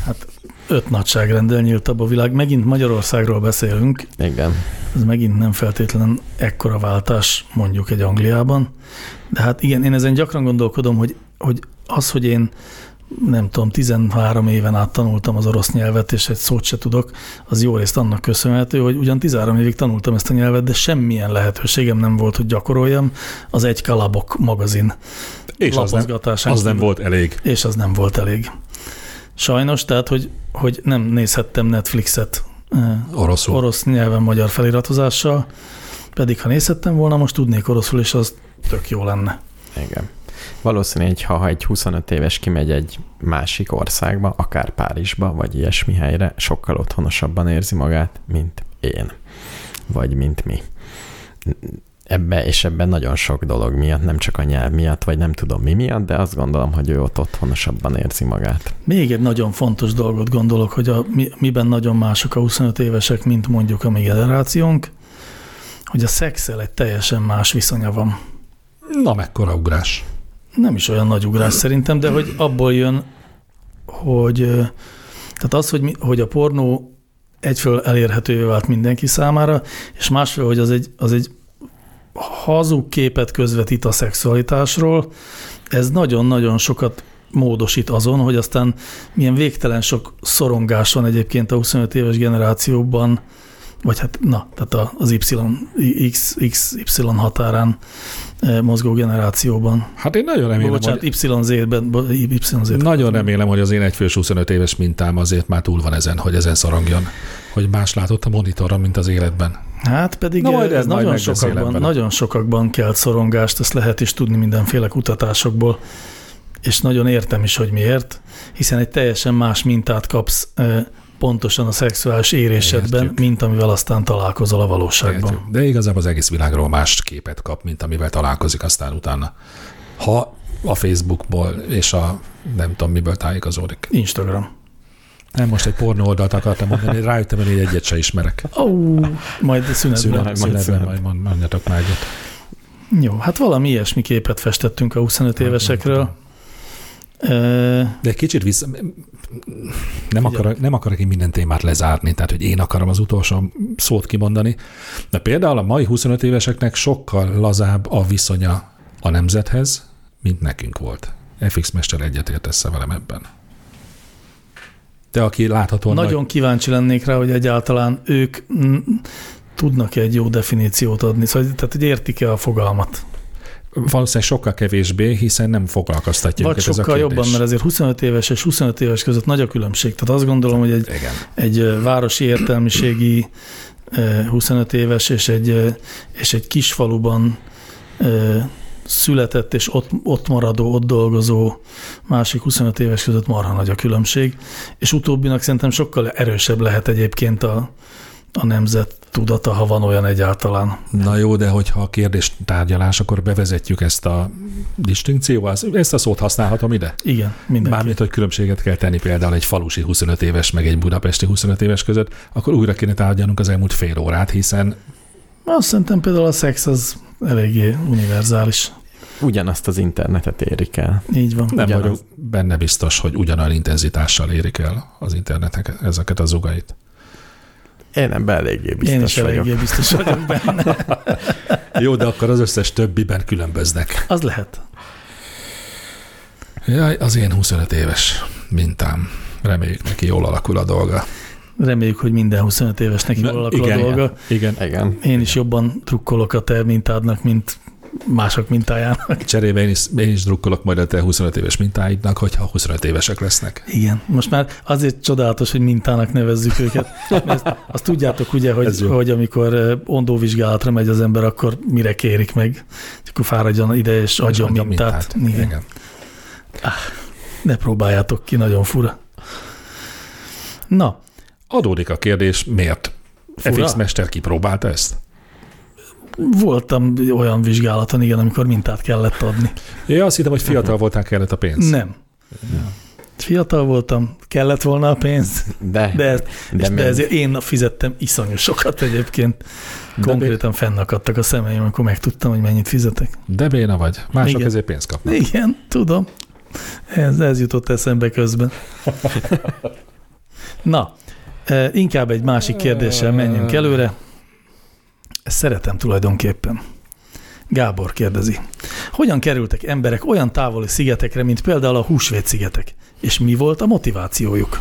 [0.06, 0.28] Hát
[0.68, 2.32] öt nagyságrendel nyíltabb a világ.
[2.32, 4.52] Megint Magyarországról beszélünk, Igen.
[4.96, 8.70] ez megint nem feltétlen ekkora váltás mondjuk egy Angliában.
[9.30, 12.50] De hát igen, én ezen gyakran gondolkodom, hogy, hogy az, hogy én
[13.26, 17.12] nem tudom, 13 éven át tanultam az orosz nyelvet, és egy szót se tudok,
[17.46, 21.32] az jó részt annak köszönhető, hogy ugyan 13 évig tanultam ezt a nyelvet, de semmilyen
[21.32, 23.12] lehetőségem nem volt, hogy gyakoroljam
[23.50, 24.94] az egy kalabok magazin
[25.58, 26.06] És az nem,
[26.44, 27.40] az nem volt elég.
[27.44, 28.52] És az nem volt elég.
[29.34, 33.56] Sajnos, tehát, hogy, hogy nem nézhettem Netflixet eh, Oroszul.
[33.56, 35.48] orosz nyelven magyar feliratozással,
[36.14, 38.34] pedig ha nézhettem volna, most tudnék oroszul, és az
[38.70, 39.42] tök jó lenne.
[39.76, 40.10] Igen.
[40.68, 46.34] Valószínű, hogy ha egy 25 éves kimegy egy másik országba, akár Párizsba, vagy ilyesmi helyre,
[46.38, 49.12] sokkal otthonosabban érzi magát, mint én,
[49.86, 50.62] vagy mint mi.
[52.04, 55.62] Ebbe és ebben nagyon sok dolog miatt, nem csak a nyelv miatt, vagy nem tudom
[55.62, 58.74] mi miatt, de azt gondolom, hogy ő ott otthonosabban érzi magát.
[58.84, 63.24] Még egy nagyon fontos dolgot gondolok, hogy a, mi, miben nagyon mások a 25 évesek,
[63.24, 64.92] mint mondjuk a mi generációnk,
[65.86, 68.20] hogy a szexel egy teljesen más viszonya van.
[69.04, 70.06] Na, mekkora ugrás.
[70.58, 73.04] Nem is olyan nagy ugrás szerintem, de hogy abból jön,
[73.86, 74.38] hogy
[75.36, 76.98] tehát az, hogy, mi, hogy a pornó
[77.40, 79.62] egyfelől elérhetővé vált mindenki számára,
[79.98, 81.32] és másfelől, hogy az egy, az egy
[82.14, 85.12] hazug képet közvetít a szexualitásról,
[85.70, 88.74] ez nagyon-nagyon sokat módosít azon, hogy aztán
[89.14, 93.20] milyen végtelen sok szorongás van egyébként a 25 éves generációban,
[93.84, 95.20] vagy hát na, tehát az Y,
[96.12, 97.78] X, X, Y határán
[98.62, 99.88] mozgó generációban.
[99.96, 102.70] Hát én nagyon remélem, Bocsánat, hogy, YZ-ben, YZ.
[102.78, 106.36] nagyon remélem, hogy az én egyfős 25 éves mintám azért már túl van ezen, hogy
[106.36, 107.08] ezen szorongjon.
[107.54, 109.58] Hogy más látott a monitoron, mint az életben.
[109.84, 114.14] Hát pedig Na, majd ez ez nagyon sokakban, nagyon sokakban kelt szorongást, ezt lehet is
[114.14, 115.80] tudni mindenféle kutatásokból,
[116.62, 118.22] és nagyon értem is, hogy miért,
[118.54, 120.86] hiszen egy teljesen más mintát kapsz eh,
[121.20, 123.20] pontosan a szexuális érésedben, Értjük.
[123.20, 125.32] mint amivel aztán találkozol a valóságban.
[125.32, 125.52] Értjük.
[125.52, 129.34] De igazából az egész világról más képet kap, mint amivel találkozik aztán utána.
[129.98, 132.20] Ha a Facebookból és a
[132.56, 133.88] nem tudom miből tájékozódik.
[133.92, 134.56] Instagram.
[135.34, 138.44] Nem, most egy pornó oldalt akartam mondani, rájöttem, hogy egyet se ismerek.
[138.60, 139.00] Ó,
[139.42, 139.96] majd szünetben.
[140.02, 140.86] Szünet, majd szünetben szünet.
[140.86, 141.98] majd mond- mondjatok már egyet.
[143.02, 146.10] Jó, hát valami ilyesmi képet festettünk a 25 évesekről.
[147.20, 148.68] De egy kicsit vissza...
[150.10, 154.06] Nem, akarok, nem akarok én minden témát lezárni, tehát hogy én akarom az utolsó szót
[154.06, 154.56] kimondani.
[155.10, 158.72] De például a mai 25 éveseknek sokkal lazább a viszonya
[159.02, 159.90] a nemzethez,
[160.22, 161.14] mint nekünk volt.
[161.40, 163.22] FX Mester egyetért velem ebben.
[165.12, 168.78] Te, aki láthatóan Nagyon kíváncsi lennék rá, hogy egyáltalán ők mm,
[169.56, 173.06] tudnak egy jó definíciót adni, szóval, tehát hogy értik-e a fogalmat.
[173.86, 177.16] Valószínűleg sokkal kevésbé, hiszen nem foglalkoztatja Vagy őket ez a sokkal kérdés.
[177.16, 179.96] jobban, mert azért 25 éves és 25 éves között nagy a különbség.
[179.96, 181.14] Tehát azt gondolom, hogy egy, Igen.
[181.36, 183.28] egy városi értelmiségi
[183.92, 185.76] ö, 25 éves és egy,
[186.12, 187.38] és egy kisfaluban
[187.98, 188.38] ö,
[188.86, 191.56] született és ott, ott maradó, ott dolgozó
[192.08, 194.38] másik 25 éves között marha nagy a különbség,
[194.78, 197.70] és utóbbinak szerintem sokkal erősebb lehet egyébként a,
[198.34, 200.78] a nemzet tudata, ha van olyan egyáltalán.
[200.92, 204.30] Na jó, de hogyha a kérdés tárgyalás, akkor bevezetjük ezt a
[204.76, 205.56] distinkcióval.
[205.74, 206.94] Ezt a szót használhatom ide?
[207.04, 207.76] Igen, mindenki.
[207.76, 211.84] Mármint, hogy különbséget kell tenni például egy falusi 25 éves, meg egy budapesti 25 éves
[211.84, 214.76] között, akkor újra kéne tárgyalnunk az elmúlt fél órát, hiszen
[215.44, 218.72] Azt szerintem például a szex az eléggé univerzális.
[219.22, 221.04] Ugyanazt az internetet érik el.
[221.14, 221.50] Így van.
[221.56, 221.84] nem Ugyanaz.
[221.84, 226.76] vagyok benne biztos, hogy ugyanolyan intenzitással érik el az internetek ezeket az ugait.
[227.98, 229.38] Én ebben eléggé biztos Én is vagyok.
[229.38, 230.76] eléggé biztos vagyok benne.
[231.86, 234.06] Jó, de akkor az összes többiben különböznek.
[234.08, 234.62] Az lehet.
[236.66, 239.10] Jaj, az én 25 éves mintám.
[239.42, 241.04] Reméljük neki jól alakul a dolga.
[241.58, 244.14] Reméljük, hogy minden 25 évesnek jól alakul igen, a dolga.
[244.28, 244.98] Igen, Igen.
[245.04, 247.58] Én is jobban trukkolok a te mintádnak, mint
[248.06, 249.24] mások mintájának.
[249.26, 253.20] Cserébe én is, én is drukkolok majd a te 25 éves mintáidnak, hogyha 25 évesek
[253.20, 253.64] lesznek.
[253.68, 256.88] Igen, most már azért csodálatos, hogy mintának nevezzük őket.
[257.26, 262.66] Mert azt tudjátok ugye, hogy, hogy amikor ondóvizsgálatra megy az ember, akkor mire kérik meg?
[263.10, 265.16] Akkor fáradjon ide és adjon Adja mintát.
[265.16, 265.30] Igen.
[265.30, 265.44] Igen.
[265.44, 265.64] Igen.
[267.42, 269.00] Ne próbáljátok ki, nagyon fura.
[270.68, 271.00] Na,
[271.48, 272.92] Adódik a kérdés, miért?
[273.36, 273.68] Fura.
[273.68, 274.96] FX Mester kipróbálta ezt?
[276.18, 279.52] Voltam olyan vizsgálaton, igen, amikor mintát kellett adni.
[279.86, 281.70] Ja, azt hittem, hogy fiatal voltál, kellett a pénz.
[281.70, 281.96] Nem.
[283.18, 286.22] Fiatal voltam, kellett volna a pénz, De, de, ez,
[286.52, 289.44] de, de ezért én fizettem iszonyú sokat egyébként.
[290.02, 293.10] Konkrétan fennakadtak a szemeim, amikor megtudtam, hogy mennyit fizetek.
[293.26, 293.98] De béna vagy.
[294.12, 294.48] Mások Igen.
[294.48, 295.14] ezért pénzt kapnak.
[295.14, 296.08] Igen, tudom.
[296.88, 298.52] Ez, ez jutott eszembe közben.
[300.62, 300.94] Na,
[301.46, 303.94] eh, inkább egy másik kérdéssel menjünk előre.
[305.28, 306.62] Ezt szeretem tulajdonképpen.
[307.48, 308.40] Gábor kérdezi.
[308.92, 312.76] Hogyan kerültek emberek olyan távoli szigetekre, mint például a Húsvét-szigetek?
[313.00, 314.60] És mi volt a motivációjuk?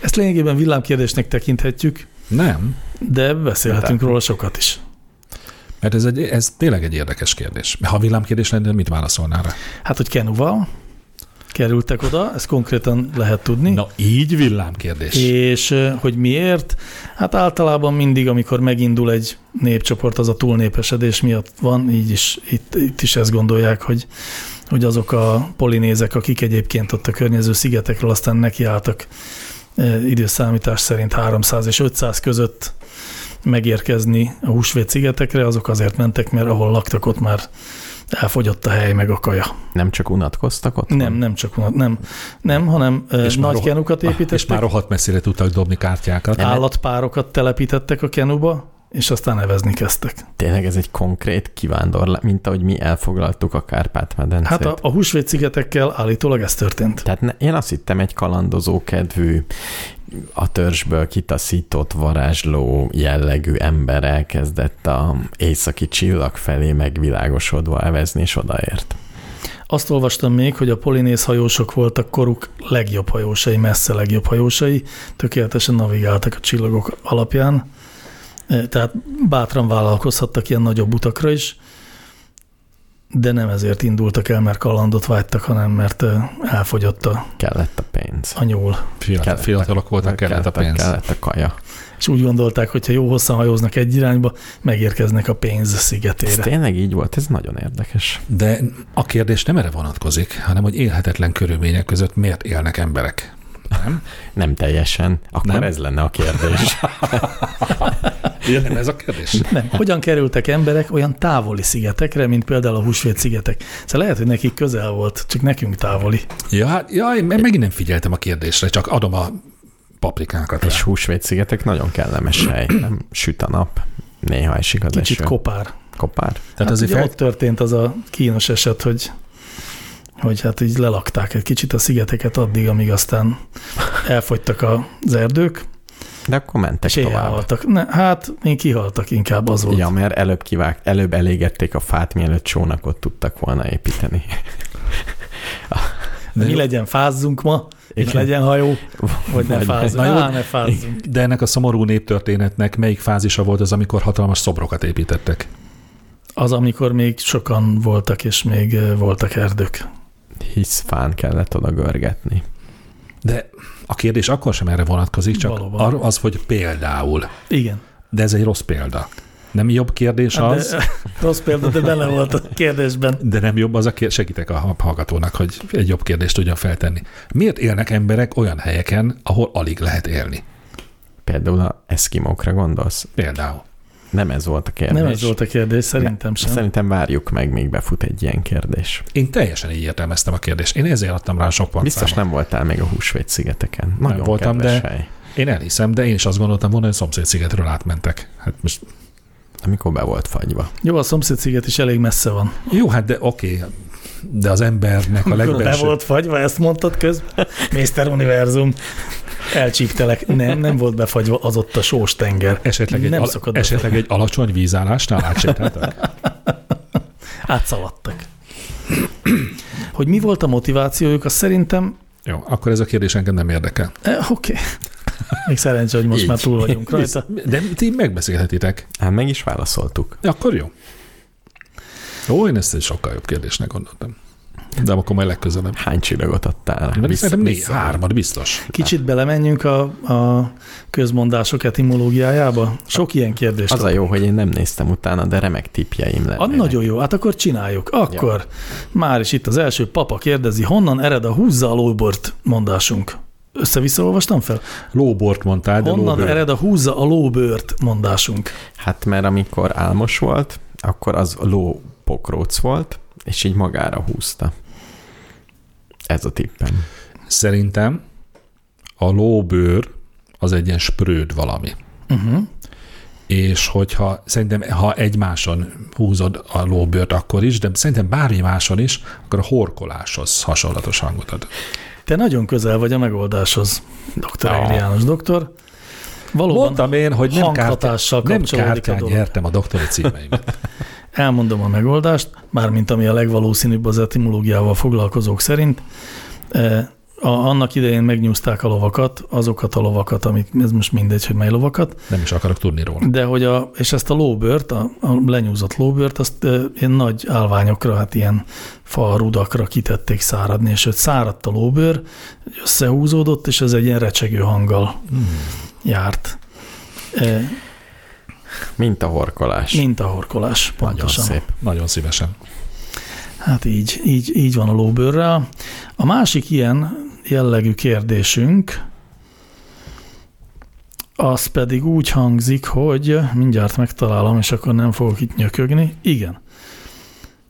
[0.00, 4.80] Ezt lényegében villámkérdésnek tekinthetjük, Nem, de beszélhetünk róla sokat is.
[5.80, 7.78] mert ez, egy, ez tényleg egy érdekes kérdés.
[7.82, 9.50] Ha villámkérdés lenne, mit válaszolnál rá?
[9.82, 10.68] Hát, hogy Kenuval
[11.52, 13.70] kerültek oda, ezt konkrétan lehet tudni.
[13.70, 15.14] Na, így villámkérdés.
[15.14, 16.76] És hogy miért?
[17.16, 22.74] Hát általában mindig, amikor megindul egy népcsoport, az a túlnépesedés miatt van, így is, itt,
[22.74, 24.06] itt is ezt gondolják, hogy,
[24.68, 29.06] hogy azok a polinézek, akik egyébként ott a környező szigetekről aztán nekiálltak
[30.08, 32.72] időszámítás szerint 300 és 500 között
[33.42, 37.40] megérkezni a Húsvét szigetekre, azok azért mentek, mert ahol laktak, ott már
[38.12, 39.44] elfogyott a hely meg a kaja.
[39.72, 40.88] nem csak unatkoztak ott?
[40.88, 41.98] Nem, nem csak unat, nem,
[42.40, 46.40] nem, hanem És és nagy rohadt- kenukat És építettek, már rohadt messzire tudtak dobni kártyákat.
[46.40, 50.14] Állatpárokat telepítettek a kenuba, és aztán nevezni kezdtek.
[50.36, 54.48] Tényleg ez egy konkrét kivándorlás, mint ahogy mi elfoglaltuk a Kárpát-medencét.
[54.48, 57.02] Hát a, a Húsvét szigetekkel állítólag ez történt.
[57.04, 59.44] Tehát ne, én azt hittem egy kalandozó kedvű,
[60.32, 68.94] a törzsből kitaszított varázsló jellegű ember elkezdett a északi csillag felé megvilágosodva evezni, és odaért.
[69.66, 74.82] Azt olvastam még, hogy a polinéz hajósok voltak koruk legjobb hajósai, messze legjobb hajósai,
[75.16, 77.70] tökéletesen navigáltak a csillagok alapján,
[78.52, 78.92] E, tehát
[79.28, 81.56] bátran vállalkozhattak ilyen nagyobb utakra is,
[83.12, 86.04] de nem ezért indultak el, mert kalandot vágytak, hanem mert
[86.50, 88.32] elfogyott a, Kellett a pénz.
[88.38, 88.76] a nyúl.
[88.98, 90.82] Fiatal, Kellett- fiatalok voltak, kellett a pénz.
[90.82, 91.54] Kellett a kaja.
[91.98, 96.42] És úgy gondolták, hogy ha jó hosszan hajóznak egy irányba, megérkeznek a pénz Ez szigetére.
[96.42, 98.20] tényleg így volt, ez nagyon érdekes.
[98.26, 98.58] De
[98.94, 103.34] a kérdés nem erre vonatkozik, hanem hogy élhetetlen körülmények között miért élnek emberek.
[103.68, 104.02] Nem?
[104.32, 105.18] Nem teljesen.
[105.30, 105.62] Akkor nem?
[105.62, 106.78] ez lenne a kérdés.
[108.48, 109.32] Igen, nem ez a kérdés?
[109.50, 109.68] Nem.
[109.68, 113.62] Hogyan kerültek emberek olyan távoli szigetekre, mint például a Húsvét szigetek?
[113.84, 116.20] Szóval lehet, hogy nekik közel volt, csak nekünk távoli.
[116.50, 119.30] Ja, hát, ja, én megint nem figyeltem a kérdésre, csak adom a
[119.98, 120.64] paprikákat.
[120.64, 122.66] És húsvét szigetek nagyon kellemes hely.
[122.80, 123.80] Nem süt a nap,
[124.20, 125.28] néha esik az Kicsit eső.
[125.28, 125.72] kopár.
[125.96, 126.32] Kopár.
[126.32, 127.08] Tehát hát azért ugye fel...
[127.08, 129.10] ott történt az a kínos eset, hogy
[130.20, 133.38] hogy hát így lelakták egy kicsit a szigeteket addig, amíg aztán
[134.08, 135.64] elfogytak az erdők,
[136.26, 137.24] De akkor mentek és tovább.
[137.24, 137.66] elhaltak.
[137.66, 139.78] Ne, hát még kihaltak inkább az volt.
[139.78, 144.22] Ja, mert előbb, kivág, előbb elégették a fát, mielőtt csónakot tudtak volna építeni.
[146.34, 148.14] De mi legyen, fázzunk ma, és Igen.
[148.22, 148.74] legyen hajó,
[149.32, 149.94] vagy ne Vagy- fázzunk.
[150.04, 151.00] Na jó, Á, ne fázzunk.
[151.00, 155.48] De ennek a szomorú néptörténetnek melyik fázisa volt az, amikor hatalmas szobrokat építettek?
[156.34, 159.88] Az, amikor még sokan voltak, és még voltak erdők.
[160.52, 162.42] Hisz fán kellett oda görgetni.
[163.22, 163.50] De
[163.86, 165.94] a kérdés akkor sem erre vonatkozik, csak Valóban.
[165.94, 167.24] az, hogy például.
[167.48, 167.80] Igen.
[168.10, 169.08] De ez egy rossz példa.
[169.50, 170.84] Nem jobb kérdés Hát az, de,
[171.26, 173.18] rossz példa, de benne volt a kérdésben.
[173.20, 177.00] de nem jobb az a kérdés, segítek a hallgatónak, hogy egy jobb kérdést tudjon feltenni.
[177.34, 180.42] Miért élnek emberek olyan helyeken, ahol alig lehet élni?
[181.24, 183.06] Például a eszkimókra gondolsz?
[183.14, 183.62] Például.
[184.12, 184.98] Nem ez volt a kérdés.
[185.00, 186.52] Nem ez volt a kérdés, szerintem sem.
[186.52, 189.02] Szerintem várjuk meg, míg befut egy ilyen kérdés.
[189.12, 190.76] Én teljesen így értelmeztem a kérdést.
[190.76, 191.84] Én ezért adtam rá sok pontszámot.
[191.84, 193.96] Biztos nem voltál még a húsvét szigeteken.
[194.00, 195.08] Nagyon voltam, kedves de- hely.
[195.36, 198.28] Én elhiszem, de én is azt gondoltam volna, hogy a szomszéd szigetről átmentek.
[198.36, 198.80] Hát most,
[199.64, 200.70] Amikor be volt fagyva.
[200.82, 202.52] Jó, a szomszédsziget is elég messze van.
[202.70, 203.64] jó, hát de oké,
[204.30, 205.84] de az embernek a Amikor be legbelső...
[205.84, 207.46] volt fagyva, ezt mondtad közben?
[207.72, 208.08] Mr.
[208.08, 208.72] Univerzum.
[209.54, 210.26] Elcsíptelek.
[210.26, 212.58] Nem, nem volt befagyva, az ott a sós tenger.
[212.62, 215.94] Esetleg egy, nem al- esetleg egy alacsony vízállásnál átsétáltak?
[217.46, 218.14] Átszaladtak.
[219.92, 223.92] Hogy mi volt a motivációjuk, az szerintem, Jó, akkor ez a kérdés engem nem érdekel.
[224.02, 224.52] eh, oké.
[224.52, 224.64] Okay.
[225.46, 226.28] Még szerencsé, hogy most Így.
[226.28, 227.26] már túl vagyunk rajta.
[227.44, 228.86] De ti megbeszélhetitek.
[228.98, 230.16] Hát meg is válaszoltuk.
[230.22, 230.70] Ja, akkor jó.
[232.28, 234.16] Ó, én ezt egy sokkal jobb kérdésnek gondoltam.
[234.84, 235.74] De akkor majd legközelebb.
[235.74, 236.92] Hány csillagot adtál?
[237.00, 238.66] Mert szerintem négy, vissza- hármat biztos.
[238.70, 239.80] Kicsit belemenjünk a,
[240.12, 240.52] a
[240.90, 242.76] közmondások etimológiájába.
[242.86, 243.70] Sok ilyen kérdés.
[243.70, 246.56] Az a jó, hogy én nem néztem utána, de remek tipjeim A lennének.
[246.56, 247.88] nagyon jó, hát akkor csináljuk.
[247.88, 248.56] Akkor ja.
[248.92, 253.16] már is itt az első papa kérdezi, honnan ered a húzza a lóbort mondásunk?
[253.52, 254.60] Össze-vissza olvastam fel?
[254.92, 256.28] Lóbort mondtál, de Honnan lóbőr.
[256.30, 258.50] ered a húzza a lóbört mondásunk?
[258.76, 261.82] Hát mert amikor álmos volt, akkor az ló
[262.12, 264.52] pokróc volt, és így magára húzta.
[266.06, 266.84] Ez a tippem.
[267.26, 268.02] Szerintem
[268.96, 269.90] a lóbőr
[270.38, 271.70] az egy ilyen spröd valami.
[272.08, 272.42] Uh-huh.
[273.26, 279.02] És hogyha szerintem, ha egymáson húzod a lóbőrt, akkor is, de szerintem bármi máson is,
[279.24, 281.46] akkor a horkoláshoz hasonlatos hangot ad.
[282.04, 283.82] Te nagyon közel vagy a megoldáshoz,
[284.14, 284.48] dr.
[284.50, 284.64] Ah.
[284.64, 285.54] Egri János doktor.
[286.32, 290.58] Valóban Mondtam én, hogy nem, kártyán, hanghatással nem kártyán nyertem a doktori címeimet.
[291.12, 295.82] Elmondom a megoldást, mármint ami a legvalószínűbb az etimológiával foglalkozók szerint.
[296.50, 296.86] Eh,
[297.20, 301.48] A, annak idején megnyúzták a lovakat, azokat a lovakat, amik, ez most mindegy, hogy mely
[301.50, 303.06] lovakat, Nem is akarok tudni róla.
[303.06, 307.26] de hogy a, és ezt a lóbört, a, a lenyúzott lóbört, azt e, ilyen nagy
[307.28, 308.44] állványokra, hát ilyen
[308.82, 312.02] fa rudakra kitették száradni, és hogy száradt a lóbőr,
[312.62, 314.94] összehúzódott, és ez egy ilyen recsegő hanggal
[315.82, 316.38] járt.
[317.14, 317.40] E,
[318.74, 319.72] Mint a horkolás.
[319.72, 321.24] mint a horkolás, Nagyon pontosan.
[321.24, 321.42] szép.
[321.58, 322.28] Nagyon szívesen.
[323.38, 325.48] Hát így, így, így van a lóbőrrel.
[325.96, 328.84] A másik ilyen jellegű kérdésünk,
[331.14, 335.94] az pedig úgy hangzik, hogy mindjárt megtalálom, és akkor nem fogok itt nyökögni.
[336.02, 336.40] Igen.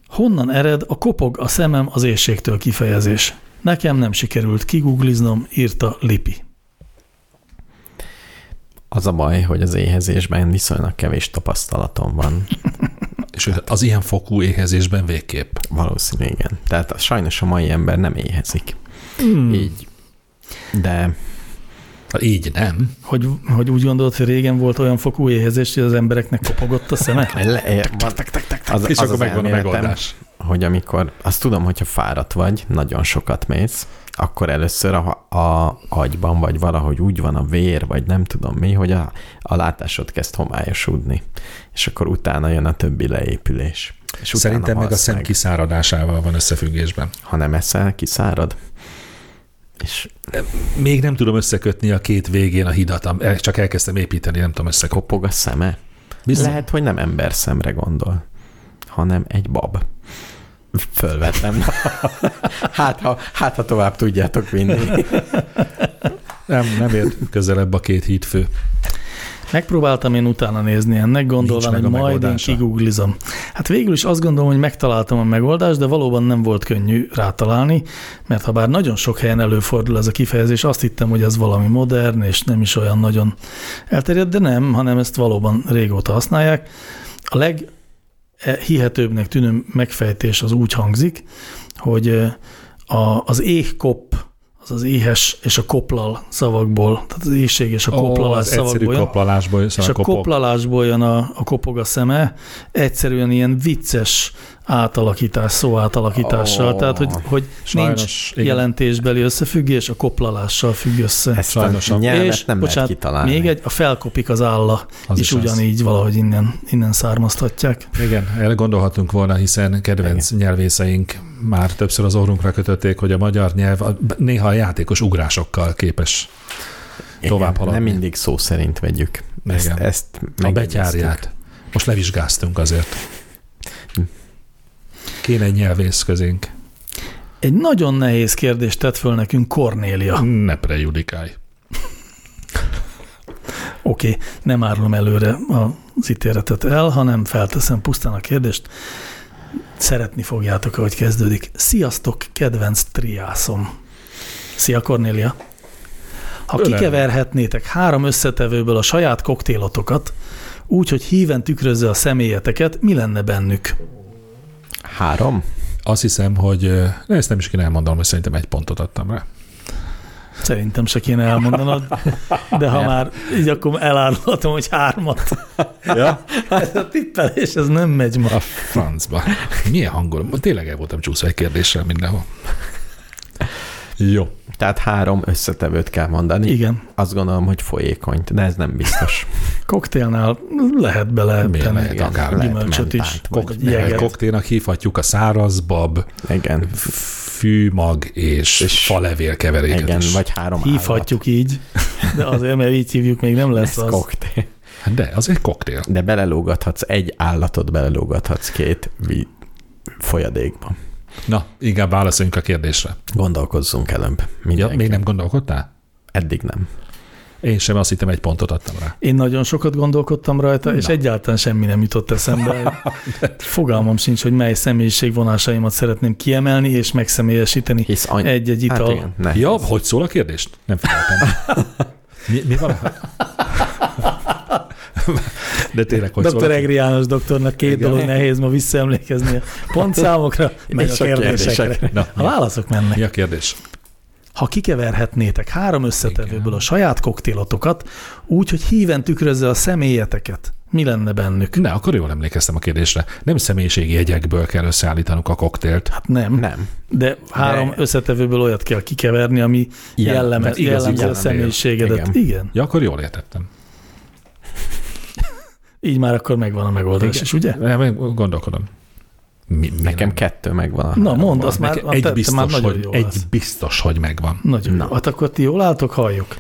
[0.09, 3.35] Honnan ered a kopog a szemem az éjségtől kifejezés?
[3.61, 6.37] Nekem nem sikerült kigugliznom, írta Lipi.
[8.95, 12.47] Az a baj, hogy az éhezésben viszonylag kevés tapasztalatom van.
[13.37, 15.57] És az ilyen fokú éhezésben végképp.
[15.69, 16.59] Valószínű, igen.
[16.67, 18.77] Tehát sajnos a mai ember nem éhezik.
[19.17, 19.53] Hmm.
[19.53, 19.87] Így.
[20.81, 21.17] De
[22.09, 22.97] Hát Így nem.
[23.03, 26.97] Hogy, hogy úgy gondolod, hogy régen volt olyan fokú éhezés, hogy az embereknek kopogott a
[26.97, 27.31] szeme?
[27.35, 27.63] le,
[28.67, 30.15] az, És az, akkor az megvan a megoldás.
[30.37, 36.41] hogy amikor, azt tudom, hogyha fáradt vagy, nagyon sokat mész, akkor először a, a agyban,
[36.41, 40.35] vagy valahogy úgy van a vér, vagy nem tudom mi, hogy a, a látásod kezd
[40.35, 41.23] homályosodni.
[41.73, 43.95] És akkor utána jön a többi leépülés.
[44.21, 47.09] És Szerintem meg a szem kiszáradásával van összefüggésben.
[47.21, 48.57] Ha nem eszel, kiszárad.
[49.83, 50.09] És
[50.77, 55.01] Még nem tudom összekötni a két végén a hidat, csak elkezdtem építeni, nem tudom összekötni.
[55.01, 55.79] kopog a szeme.
[56.25, 56.47] Bizony.
[56.47, 58.25] Lehet, hogy nem ember szemre gondol,
[58.87, 59.79] hanem egy bab.
[60.93, 61.65] Fölvettem.
[62.71, 65.05] hát, ha, hát, ha tovább tudjátok vinni.
[66.47, 68.47] Nem, nem ért közelebb a két hídfő.
[69.53, 73.17] Megpróbáltam én utána nézni ennek, gondolván, Nincs hogy majd én kiguglizom.
[73.55, 77.83] Hát végül is azt gondolom, hogy megtaláltam a megoldást, de valóban nem volt könnyű rátalálni,
[78.27, 81.67] mert ha bár nagyon sok helyen előfordul ez a kifejezés, azt hittem, hogy ez valami
[81.67, 83.35] modern, és nem is olyan nagyon
[83.89, 86.69] elterjedt, de nem, hanem ezt valóban régóta használják.
[87.23, 87.69] A leg
[88.67, 91.25] hihetőbbnek tűnő megfejtés az úgy hangzik,
[91.77, 92.33] hogy eh,
[92.87, 94.15] a, az éhkop,
[94.63, 98.67] az az éhes és a koplal szavakból, tehát az éhség és a koplalás az egyszerű
[98.69, 99.05] szavakból jön.
[99.05, 100.15] koplalásból És a szóval kopog.
[100.15, 102.35] koplalásból jön a, a kopog a szeme,
[102.73, 104.33] egyszerűen ilyen vicces
[104.73, 108.45] átalakítás, szó átalakítással, Ó, tehát hogy, hogy sajnos, nincs igen.
[108.45, 111.35] jelentésbeli összefüggés, a koplalással függ össze.
[111.37, 113.31] Ezt Sajnos a nyelvet nem lehet kitalálni.
[113.31, 115.41] még egy, a felkopik az álla, Az is, is az.
[115.43, 117.89] ugyanígy valahogy innen, innen származtatják.
[118.01, 120.47] Igen, erre gondolhatunk volna, hiszen kedvenc Igen.
[120.47, 123.81] nyelvészeink már többször az orrunkra kötötték, hogy a magyar nyelv
[124.17, 126.29] néha a játékos ugrásokkal képes
[127.19, 127.79] Igen, tovább haladni.
[127.81, 129.23] Nem mindig szó szerint vegyük.
[129.47, 129.79] Ezt, Igen.
[129.79, 130.07] ezt
[130.43, 131.31] a betyárját.
[131.73, 132.87] Most levizsgáztunk azért.
[135.23, 136.51] Kéne egy nyelvész közénk.
[137.39, 140.21] Egy nagyon nehéz kérdést tett föl nekünk Kornélia.
[140.21, 141.31] Ne prejudikálj.
[143.83, 145.37] Oké, okay, nem árulom előre
[146.01, 148.69] az ítéletet el, hanem felteszem pusztán a kérdést.
[149.77, 151.51] Szeretni fogjátok, ahogy kezdődik.
[151.55, 153.79] Sziasztok, kedvenc triászom.
[154.57, 155.35] Szia, Kornélia.
[156.47, 156.79] Ha Ölelem.
[156.79, 160.13] kikeverhetnétek három összetevőből a saját koktélotokat,
[160.67, 163.77] úgy, hogy híven tükrözze a személyeteket, mi lenne bennük?
[164.83, 165.45] Három?
[165.83, 166.73] Azt hiszem, hogy
[167.07, 169.25] ne, ezt nem is kéne elmondanom, hogy szerintem egy pontot adtam rá.
[170.43, 171.87] Szerintem se kéne elmondanod,
[172.59, 172.87] de ha Nem.
[172.87, 175.31] már így, akkor elárulhatom, hogy hármat.
[175.85, 176.25] Ja?
[176.49, 178.29] Ez a tippelés, ez nem megy ma.
[178.29, 179.23] A francba.
[179.71, 180.31] Milyen hangolam?
[180.31, 182.25] Tényleg el voltam csúszva egy kérdéssel mindenhol.
[183.97, 184.29] Jó.
[184.57, 186.51] Tehát három összetevőt kell mondani.
[186.51, 186.83] Igen.
[186.95, 189.27] Azt gondolom, hogy folyékonyt, de ez nem biztos.
[189.67, 190.39] Koktélnál
[190.77, 192.39] lehet bele tenni lehet akár?
[192.39, 193.21] gyümölcsöt is,
[193.59, 193.95] jeget.
[193.95, 196.69] Koktélnak hívhatjuk a szárazbab, Igen.
[196.73, 200.13] fűmag és, És- falevél keveréket Igen, is.
[200.13, 201.61] vagy három Hívhatjuk így,
[202.17, 203.61] de azért, mert így hívjuk, még nem állat.
[203.61, 203.91] lesz Ez az.
[203.91, 204.45] koktél.
[204.95, 205.81] De, az egy koktél.
[205.89, 209.29] De belelógathatsz, egy állatot belelógathatsz két vi-
[209.99, 210.75] folyadékba.
[211.25, 212.97] Na, inkább válaszoljunk a kérdésre.
[213.15, 214.23] Gondolkozzunk előbb.
[214.45, 215.73] Ja, még nem gondolkodtál?
[216.13, 216.69] Eddig nem.
[217.41, 218.97] Én sem azt hittem, egy pontot adtam rá.
[218.99, 220.93] Én nagyon sokat gondolkodtam rajta, és Na.
[220.93, 222.83] egyáltalán semmi nem jutott eszembe.
[223.39, 228.93] Fogalmam sincs, hogy mely személyiségvonásaimat szeretném kiemelni és megszemélyesíteni Hisz any- egy-egy Hát ital.
[228.93, 229.33] igen, ne.
[229.35, 230.51] Ja, hogy szól a kérdést?
[230.65, 231.29] Nem figyeltem.
[232.29, 232.79] Mi, mi van?
[235.73, 236.51] De tényleg, hogy Dr.
[236.51, 237.91] Egri János doktornak két Igen.
[237.91, 239.43] dolog nehéz ma visszaemlékezni a
[239.73, 241.65] pontszámokra, meg És a kérdésekre.
[241.67, 241.91] kérdésekre.
[241.93, 242.97] Na, A válaszok mennek.
[242.97, 243.57] Mi a kérdés?
[244.35, 247.89] Ha kikeverhetnétek három összetevőből a saját koktélotokat,
[248.27, 251.61] úgy, hogy híven tükrözze a személyeteket, mi lenne bennük?
[251.61, 253.05] Ne, akkor jól emlékeztem a kérdésre.
[253.23, 255.89] Nem személyiségi jegyekből kell összeállítanunk a koktélt.
[255.89, 256.69] Hát nem, Nem.
[256.89, 261.97] de három De- összetevőből olyat kell kikeverni, ami Jel- jelleme, jellemzi a személyiségedet.
[261.97, 262.11] Igen.
[262.15, 262.25] Igen.
[262.27, 262.51] Igen.
[262.53, 263.49] Ja, akkor jól értettem.
[265.85, 267.23] Így már akkor megvan a megoldás Igen.
[267.23, 267.55] is, ugye?
[267.57, 268.63] Nem, Gondolkodom.
[269.47, 270.17] Mi, mi Nekem nem?
[270.17, 270.85] kettő megvan.
[270.85, 273.23] a Na, mondd, azt már, egy, tette biztos, már nagyon hogy, jó egy lesz.
[273.31, 274.41] biztos, hogy megvan.
[274.43, 274.85] Nagyon Na.
[274.89, 274.93] jó.
[274.95, 276.37] Hát akkor ti jól álltok, halljuk.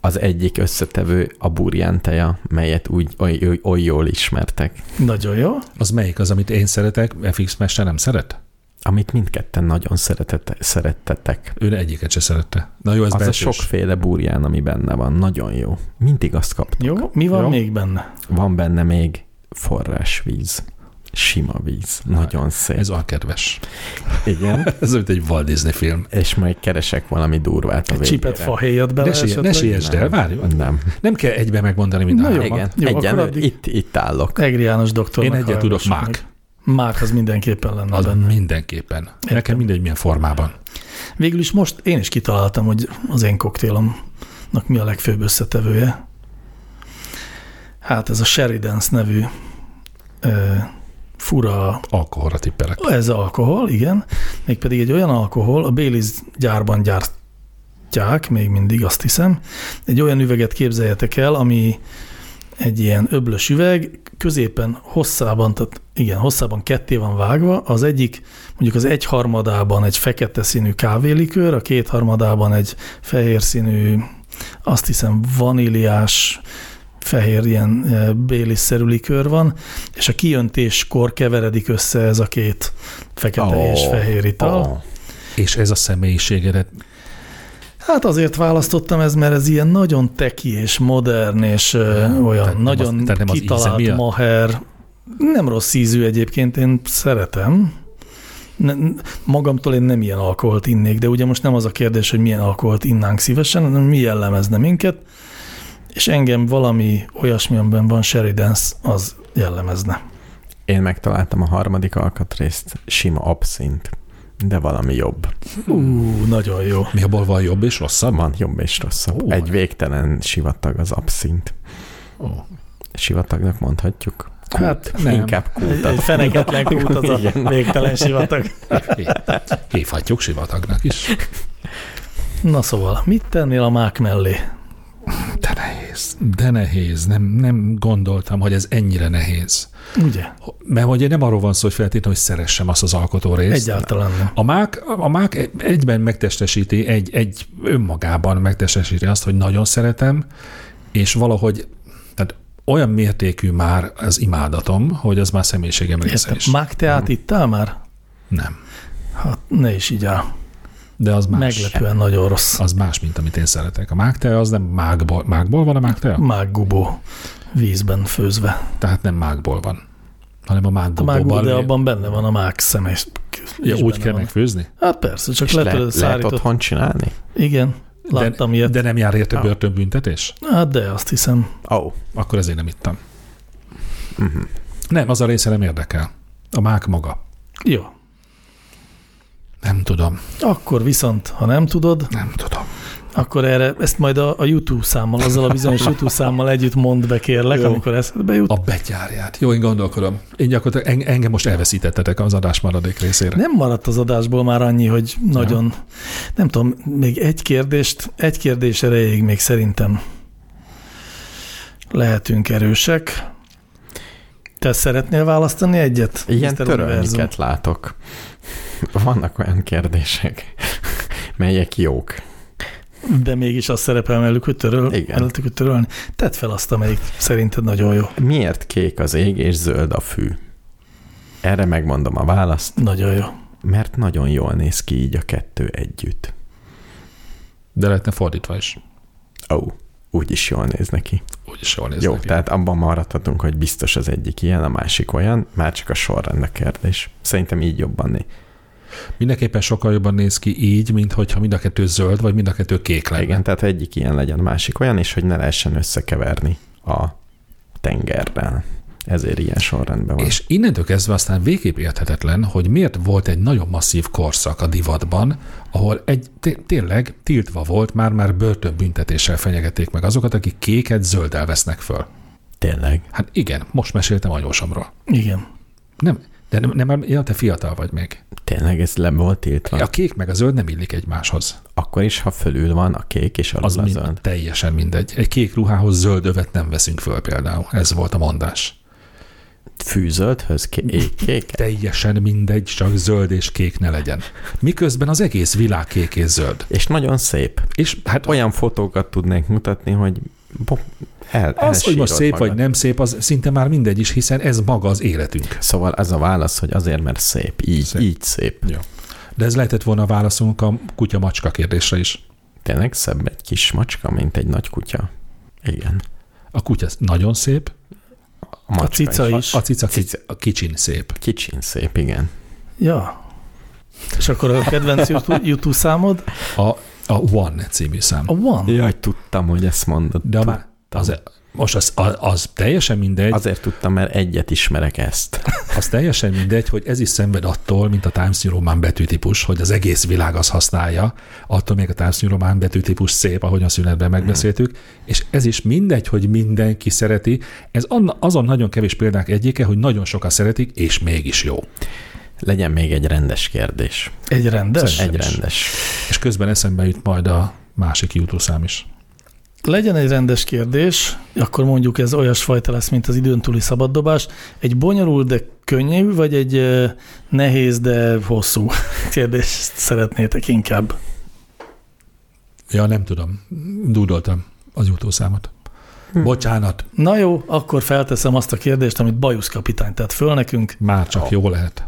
[0.00, 4.82] Az egyik összetevő a burján teja, melyet úgy oly, oly, oly jól ismertek.
[4.96, 5.58] Nagyon jó.
[5.78, 8.40] Az melyik az, amit én szeretek, FX Mester nem szeret?
[8.86, 11.52] Amit mindketten nagyon szeretete, szerettetek.
[11.58, 12.70] Ő egyiket se szerette.
[12.82, 13.56] Na jó, ez Az a belsős.
[13.56, 15.78] sokféle burján, ami benne van, nagyon jó.
[15.98, 16.82] Mindig azt kaptuk.
[16.84, 17.48] Jó, mi van Jó.
[17.48, 18.12] még benne?
[18.28, 20.64] Van benne még forrásvíz,
[21.12, 22.76] sima víz, nagyon szép.
[22.76, 23.60] Ez olyan kedves.
[24.24, 24.68] Igen.
[24.80, 26.06] Ez mint egy Walt Disney film.
[26.10, 28.04] És majd keresek valami durvát a Egy végére.
[28.04, 30.34] csipet fahéjat bele Ne, ne siessd el, várj.
[30.56, 30.80] Nem.
[31.00, 32.42] Nem kell egybe megmondani minden Na jó.
[32.42, 34.40] Igen, jó, addig- itt, itt állok.
[34.40, 36.06] Egri János doktornak Én egyet tudok, mák.
[36.06, 36.24] meg.
[36.64, 38.26] Mák az mindenképpen lenne Az benne.
[38.26, 39.08] mindenképpen.
[39.30, 40.52] Nekem mindegy milyen formában.
[41.16, 46.06] Végül is most én is kitaláltam, hogy az én koktélomnak mi a legfőbb összetevője.
[47.80, 49.24] Hát ez a Sheridans nevű
[50.20, 50.52] ö,
[51.16, 52.78] fura, Alkoholra tippelek.
[52.88, 54.04] ez alkohol, igen,
[54.44, 59.40] mégpedig egy olyan alkohol, a Baileys gyárban gyártják, még mindig azt hiszem,
[59.84, 61.78] egy olyan üveget képzeljetek el, ami
[62.56, 68.22] egy ilyen öblös üveg, középen hosszában, tehát igen, hosszában ketté van vágva, az egyik,
[68.52, 73.98] mondjuk az egyharmadában egy fekete színű kávélikőr, a kétharmadában egy fehér színű,
[74.62, 76.40] azt hiszem vaníliás,
[76.98, 79.54] fehér ilyen eh, Baileys-szerű likőr van,
[79.94, 82.72] és a kijöntéskor keveredik össze ez a két
[83.14, 84.66] fekete Ó, és fehér ital.
[84.66, 84.82] ó.
[85.36, 86.68] És ez a személyiségedet
[87.86, 92.62] Hát azért választottam ez, mert ez ilyen nagyon teki és modern, és ö, olyan nem
[92.62, 93.96] nagyon az- nem íze kitalált miatt?
[93.96, 94.60] maher.
[95.18, 97.72] Nem rossz ízű egyébként, én szeretem.
[99.24, 102.40] Magamtól én nem ilyen alkoholt innék, de ugye most nem az a kérdés, hogy milyen
[102.40, 104.96] alkoholt innánk szívesen, hanem mi jellemezne minket,
[105.94, 110.02] és engem valami olyasmi, amiben van Sheridans, az jellemezne.
[110.64, 113.90] Én megtaláltam a harmadik alkatrészt, sima abszint,
[114.46, 115.28] de valami jobb.
[115.66, 115.80] Ú,
[116.28, 116.86] nagyon jó.
[116.92, 118.16] mi abból van jobb és rosszabb?
[118.16, 119.22] Van jobb és rosszabb.
[119.22, 119.30] Ó.
[119.30, 121.54] Egy végtelen sivatag az abszint.
[122.20, 122.26] Ó.
[122.94, 124.30] Sivatagnak mondhatjuk.
[124.50, 125.02] Hát Kút.
[125.02, 125.12] nem.
[125.14, 125.92] Inkább Egy, kútat.
[125.92, 128.44] egy feneketlen kút az a végtelen sivatag.
[129.70, 131.16] Hívhatjuk sivatagnak is.
[132.42, 134.36] Na szóval, mit tennél a mák mellé?
[135.40, 136.16] De nehéz.
[136.36, 137.06] De nehéz.
[137.06, 139.68] Nem, nem gondoltam, hogy ez ennyire nehéz.
[140.04, 140.24] Ugye?
[140.64, 143.68] Mert ugye nem arról van szó, hogy feltétlenül, hogy szeressem azt az alkotó részt.
[143.68, 144.30] Egyáltalán nem.
[144.34, 150.24] A mák, a mák egyben megtestesíti, egy, egy önmagában megtestesíti azt, hogy nagyon szeretem,
[150.92, 151.66] és valahogy
[152.14, 156.36] tehát olyan mértékű már az imádatom, hogy az már személyiségem része Értem.
[156.36, 156.46] is.
[156.50, 157.80] Mák teát ittál már?
[158.28, 158.56] Nem.
[159.14, 160.24] Hát ne is így áll.
[160.96, 161.40] De az más.
[161.62, 162.58] Meglepően nagyon rossz.
[162.60, 163.90] Az más, mint amit én szeretek.
[163.90, 166.18] A mágtea az nem mágból, mágból van a mágtea?
[166.18, 167.00] Mák gubó
[167.52, 168.68] vízben főzve.
[168.78, 169.82] Tehát nem mágból van,
[170.46, 171.14] hanem a A mággubóban.
[171.14, 173.06] mák gubó, de abban benne van a mák szemes.
[173.62, 174.20] ja, is úgy kell van.
[174.20, 174.66] megfőzni?
[174.80, 176.32] Hát persze, csak És le, le, tudod lehet szárított.
[176.32, 177.12] otthon csinálni?
[177.36, 177.74] Igen,
[178.10, 178.70] láttam de, ilyet.
[178.70, 179.42] de nem jár érte Ja.
[179.42, 180.32] börtönbüntetés?
[180.50, 181.46] Hát de azt hiszem.
[181.70, 181.76] Ó.
[181.76, 181.92] Oh.
[182.14, 182.98] Akkor ezért nem ittam.
[184.18, 184.42] Uh-huh.
[184.88, 186.10] Nem, az a része nem érdekel.
[186.52, 187.22] A mák maga.
[187.64, 187.82] Jó.
[189.64, 192.62] Nem tudom, Akkor viszont, ha nem tudod, nem tudom.
[193.16, 197.06] Akkor erre, ezt majd a, a YouTube számmal, azzal a bizonyos YouTube számmal együtt mondd
[197.06, 197.66] be, kérlek, Jó.
[197.66, 198.50] amikor eszedbe jut.
[198.50, 199.36] A betyárját.
[199.40, 200.20] Jó, én gondolkodom.
[200.36, 203.36] Én gyakorlatilag eng- engem most elveszítettetek az adás maradék részére.
[203.36, 205.74] Nem maradt az adásból már annyi, hogy nagyon,
[206.34, 210.00] nem tudom, még egy kérdést, egy kérdés erejéig még szerintem
[211.90, 213.32] lehetünk erősek.
[214.58, 216.24] Te szeretnél választani egyet?
[216.28, 217.94] Ilyen törölniket látok.
[218.92, 220.54] Vannak olyan kérdések,
[221.36, 222.14] melyek jók.
[223.22, 225.16] De mégis azt szerepel mellük, hogy töröl, Igen.
[225.18, 225.86] mellettük, hogy törölni.
[226.16, 228.04] Tedd fel azt, amelyik szerinted nagyon jó.
[228.20, 230.28] Miért kék az ég és zöld a fű?
[231.40, 233.24] Erre megmondom a választ, Nagyon jó.
[233.62, 236.32] mert nagyon jól néz ki így a kettő együtt.
[237.72, 238.78] De lehetne fordítva is.
[239.52, 239.72] Ó, oh,
[240.10, 241.22] úgy is jól néz neki.
[241.44, 242.26] Úgyis jól néz Jó, neki.
[242.26, 246.42] tehát abban maradhatunk, hogy biztos az egyik ilyen, a másik olyan, már csak a sorrend
[246.42, 247.10] a kérdés.
[247.20, 248.24] Szerintem így jobban né.
[249.16, 252.52] Mindenképpen sokkal jobban néz ki így, mint hogyha mind a kettő zöld, vagy mind a
[252.52, 253.22] kettő kék lenne.
[253.22, 257.04] Igen, tehát egyik ilyen legyen, másik olyan, és hogy ne lehessen összekeverni a
[257.80, 258.64] tengerrel.
[259.04, 260.24] Ezért ilyen sorrendben van.
[260.24, 265.38] És innentől kezdve aztán végképp érthetetlen, hogy miért volt egy nagyon masszív korszak a divatban,
[265.70, 271.78] ahol egy té- tényleg tiltva volt, már-már börtönbüntetéssel fenyegették meg azokat, akik kéket zölddel vesznek
[271.78, 272.06] föl.
[272.58, 273.02] Tényleg.
[273.10, 274.92] Hát igen, most meséltem anyósomról.
[275.04, 275.46] Igen.
[275.98, 276.18] Nem,
[276.50, 278.22] de nem, nem, ja, te fiatal vagy még.
[278.44, 279.76] Tényleg ez le volt tiltva.
[279.76, 281.62] A kék meg a zöld nem illik egymáshoz.
[281.74, 284.20] Akkor is, ha fölül van a kék és alul Az a mind, zöld.
[284.20, 285.12] teljesen mindegy.
[285.16, 287.66] Egy kék ruhához zöld övet nem veszünk föl például.
[287.70, 288.78] Ez volt a mondás.
[289.84, 291.44] Fűzöldhöz ké- ég kék?
[291.44, 294.20] Teljesen mindegy, csak zöld és kék ne legyen.
[294.60, 296.64] Miközben az egész világ kék és zöld.
[296.68, 297.60] És nagyon szép.
[297.74, 300.18] És hát Olyan fotókat tudnék mutatni, hogy
[301.30, 302.48] el, Az, hogy most szép magad.
[302.48, 305.56] vagy nem szép, az szinte már mindegy is, hiszen ez maga az életünk.
[305.60, 307.60] Szóval az a válasz, hogy azért, mert szép.
[307.64, 308.00] Így, Szép.
[308.00, 308.64] így szép.
[308.66, 308.78] Jó.
[309.34, 312.26] De ez lehetett volna a válaszunk a kutya-macska kérdésre is.
[312.62, 315.10] Tényleg szebb egy kis macska, mint egy nagy kutya.
[315.64, 316.02] Igen.
[316.50, 317.72] A kutya nagyon szép,
[318.40, 319.36] A, macska cica is.
[319.46, 319.54] is.
[319.54, 320.00] a cica, Cica.
[320.00, 320.18] cica.
[320.26, 321.18] a kicsin szép.
[321.18, 322.30] Kicsin szép, igen.
[322.78, 323.20] Ja.
[324.18, 326.22] És akkor a kedvenc YouTube- YouTube számod?
[326.56, 326.70] A,
[327.06, 328.22] a One című szám.
[328.26, 328.72] A One.
[328.72, 330.22] Jaj, tudtam, hogy ezt mondod.
[330.24, 331.14] De a az,
[331.52, 335.42] most az, az, az teljesen mindegy, az, Azért tudtam, mert egyet ismerek ezt.
[335.76, 339.60] az teljesen mindegy, hogy ez is szenved attól, mint a Times New Roman betűtípus, hogy
[339.60, 341.14] az egész világ az használja,
[341.46, 345.62] attól még a Times New Roman betűtípus szép, ahogy a szünetben megbeszéltük, és ez is
[345.62, 347.40] mindegy, hogy mindenki szereti.
[347.70, 351.58] Ez anna- azon nagyon kevés példák egyike, hogy nagyon sokan szeretik, és mégis jó.
[352.44, 354.10] Legyen még egy rendes kérdés.
[354.26, 355.00] Egy rendes?
[355.00, 355.70] Egy rendes.
[356.08, 358.86] És közben eszembe jut majd a másik YouTube szám is.
[359.62, 364.26] Legyen egy rendes kérdés, akkor mondjuk ez olyasfajta lesz, mint az időn túli szabaddobás.
[364.58, 366.62] Egy bonyolult, de könnyű, vagy egy
[367.28, 368.70] nehéz, de hosszú
[369.12, 370.94] kérdést szeretnétek inkább?
[372.70, 373.40] Ja, nem tudom.
[373.84, 374.44] Dúdoltam
[374.74, 375.50] az YouTube számot.
[376.22, 380.74] Bocsánat, Na jó, akkor felteszem azt a kérdést, amit Bajusz kapitány tett föl nekünk.
[380.78, 381.84] már csak jó lehet.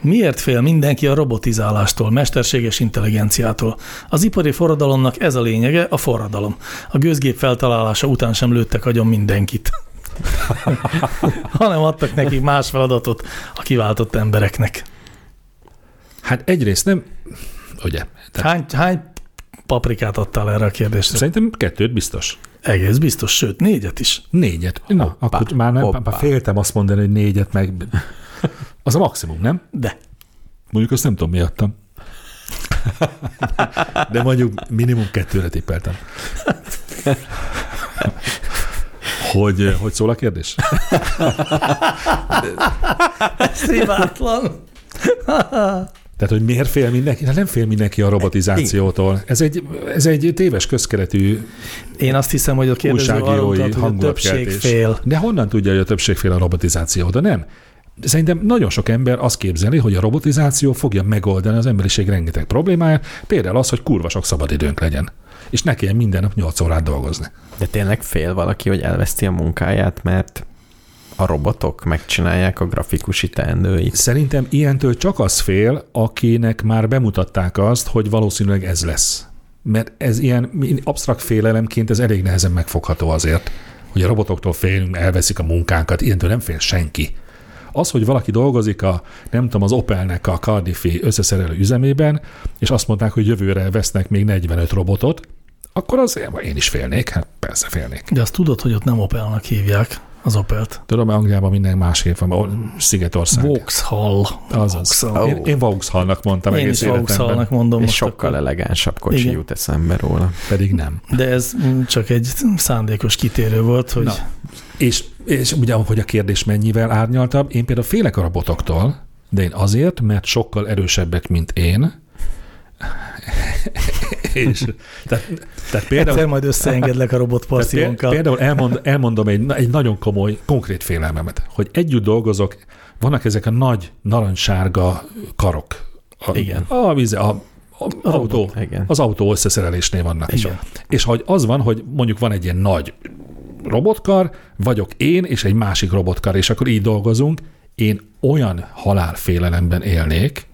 [0.00, 3.78] Miért fél mindenki a robotizálástól, mesterséges intelligenciától?
[4.08, 6.56] Az ipari forradalomnak ez a lényege, a forradalom.
[6.90, 9.70] A gőzgép feltalálása után sem lőttek agyon mindenkit.
[11.58, 14.82] hanem adtak neki más feladatot a kiváltott embereknek.
[16.22, 17.02] Hát egyrészt nem,
[17.84, 19.02] ugye, tehát Hány, hány
[19.66, 21.16] paprikát adtál erre a kérdésre?
[21.16, 22.38] szerintem kettőt biztos.
[22.60, 24.22] Egész biztos, sőt, négyet is.
[24.30, 24.82] Négyet.
[24.86, 26.10] Na, Hoppá, akkor már, nem, hoppá.
[26.10, 27.72] féltem azt mondani, hogy négyet meg...
[28.82, 29.60] Az a maximum, nem?
[29.70, 29.98] De
[30.70, 31.74] Mondjuk azt nem tudom, mi adtam.
[34.10, 35.94] De mondjuk minimum kettőre tippeltem.
[39.32, 40.54] Hogy, hogy szól a kérdés?
[43.52, 44.62] szívátlan.
[46.16, 47.24] Tehát, hogy miért fél mindenki?
[47.24, 49.22] Hát nem fél mindenki a robotizációtól.
[49.26, 49.62] Ez egy,
[49.94, 51.46] ez egy téves közkeletű
[51.96, 55.00] Én azt hiszem, hogy a kérdező utalt, hogy a többség fél.
[55.04, 57.10] De honnan tudja, hogy a többség fél a robotizáció?
[57.10, 57.44] De nem.
[58.02, 63.06] Szerintem nagyon sok ember azt képzeli, hogy a robotizáció fogja megoldani az emberiség rengeteg problémáját,
[63.26, 65.10] például az, hogy kurva sok szabadidőnk legyen.
[65.50, 67.26] És ne kelljen minden nap 8 órát dolgozni.
[67.58, 70.46] De tényleg fél valaki, hogy elveszti a munkáját, mert
[71.16, 73.94] a robotok megcsinálják a grafikusi teendőit.
[73.94, 79.26] Szerintem ilyentől csak az fél, akinek már bemutatták azt, hogy valószínűleg ez lesz.
[79.62, 80.50] Mert ez ilyen
[80.84, 83.50] absztrakt félelemként ez elég nehezen megfogható azért,
[83.92, 87.14] hogy a robotoktól félünk, elveszik a munkánkat, ilyentől nem fél senki.
[87.72, 92.20] Az, hogy valaki dolgozik a, nem tudom, az Opelnek a Cardiffi összeszerelő üzemében,
[92.58, 95.28] és azt mondták, hogy jövőre vesznek még 45 robotot,
[95.72, 98.04] akkor az én is félnék, hát persze félnék.
[98.10, 100.82] De azt tudod, hogy ott nem Opelnak hívják, az Opelt.
[100.86, 103.44] Tudom, mert Angliában minden másképp van, ahol Szigetország.
[103.44, 104.24] Vauxhall.
[104.50, 105.00] Azaz.
[105.00, 105.28] Vauxhall.
[105.28, 108.34] Én, én Vauxhallnak mondtam Én egész is Vauxhallnak mondom És sokkal akkor.
[108.46, 109.32] elegánsabb kocsi Igen.
[109.32, 110.30] jut eszembe róla.
[110.48, 111.00] pedig nem.
[111.16, 111.52] De ez
[111.86, 114.14] csak egy szándékos kitérő volt, hogy Na,
[114.76, 119.52] és, és ugye, hogy a kérdés mennyivel árnyaltabb, én például félek a robotoktól, de én
[119.52, 122.02] azért, mert sokkal erősebbek, mint én.
[124.32, 124.64] És,
[125.04, 128.10] tehát, tehát például, egyszer majd összeengedlek a robotparszívonkkal.
[128.10, 132.56] például elmond, elmondom egy, egy nagyon komoly, konkrét félelmemet, hogy együtt dolgozok,
[133.00, 135.04] vannak ezek a nagy narancssárga
[135.36, 135.88] karok.
[136.18, 136.64] A, Igen.
[136.68, 137.42] A, víze, a,
[137.78, 138.84] a, A autó, robot, igen.
[138.86, 140.32] az autó összeszerelésnél vannak.
[140.32, 140.58] Igen.
[140.88, 142.92] És hogy az van, hogy mondjuk van egy ilyen nagy
[143.64, 147.40] robotkar, vagyok én és egy másik robotkar, és akkor így dolgozunk,
[147.74, 150.46] én olyan halálfélelemben élnék,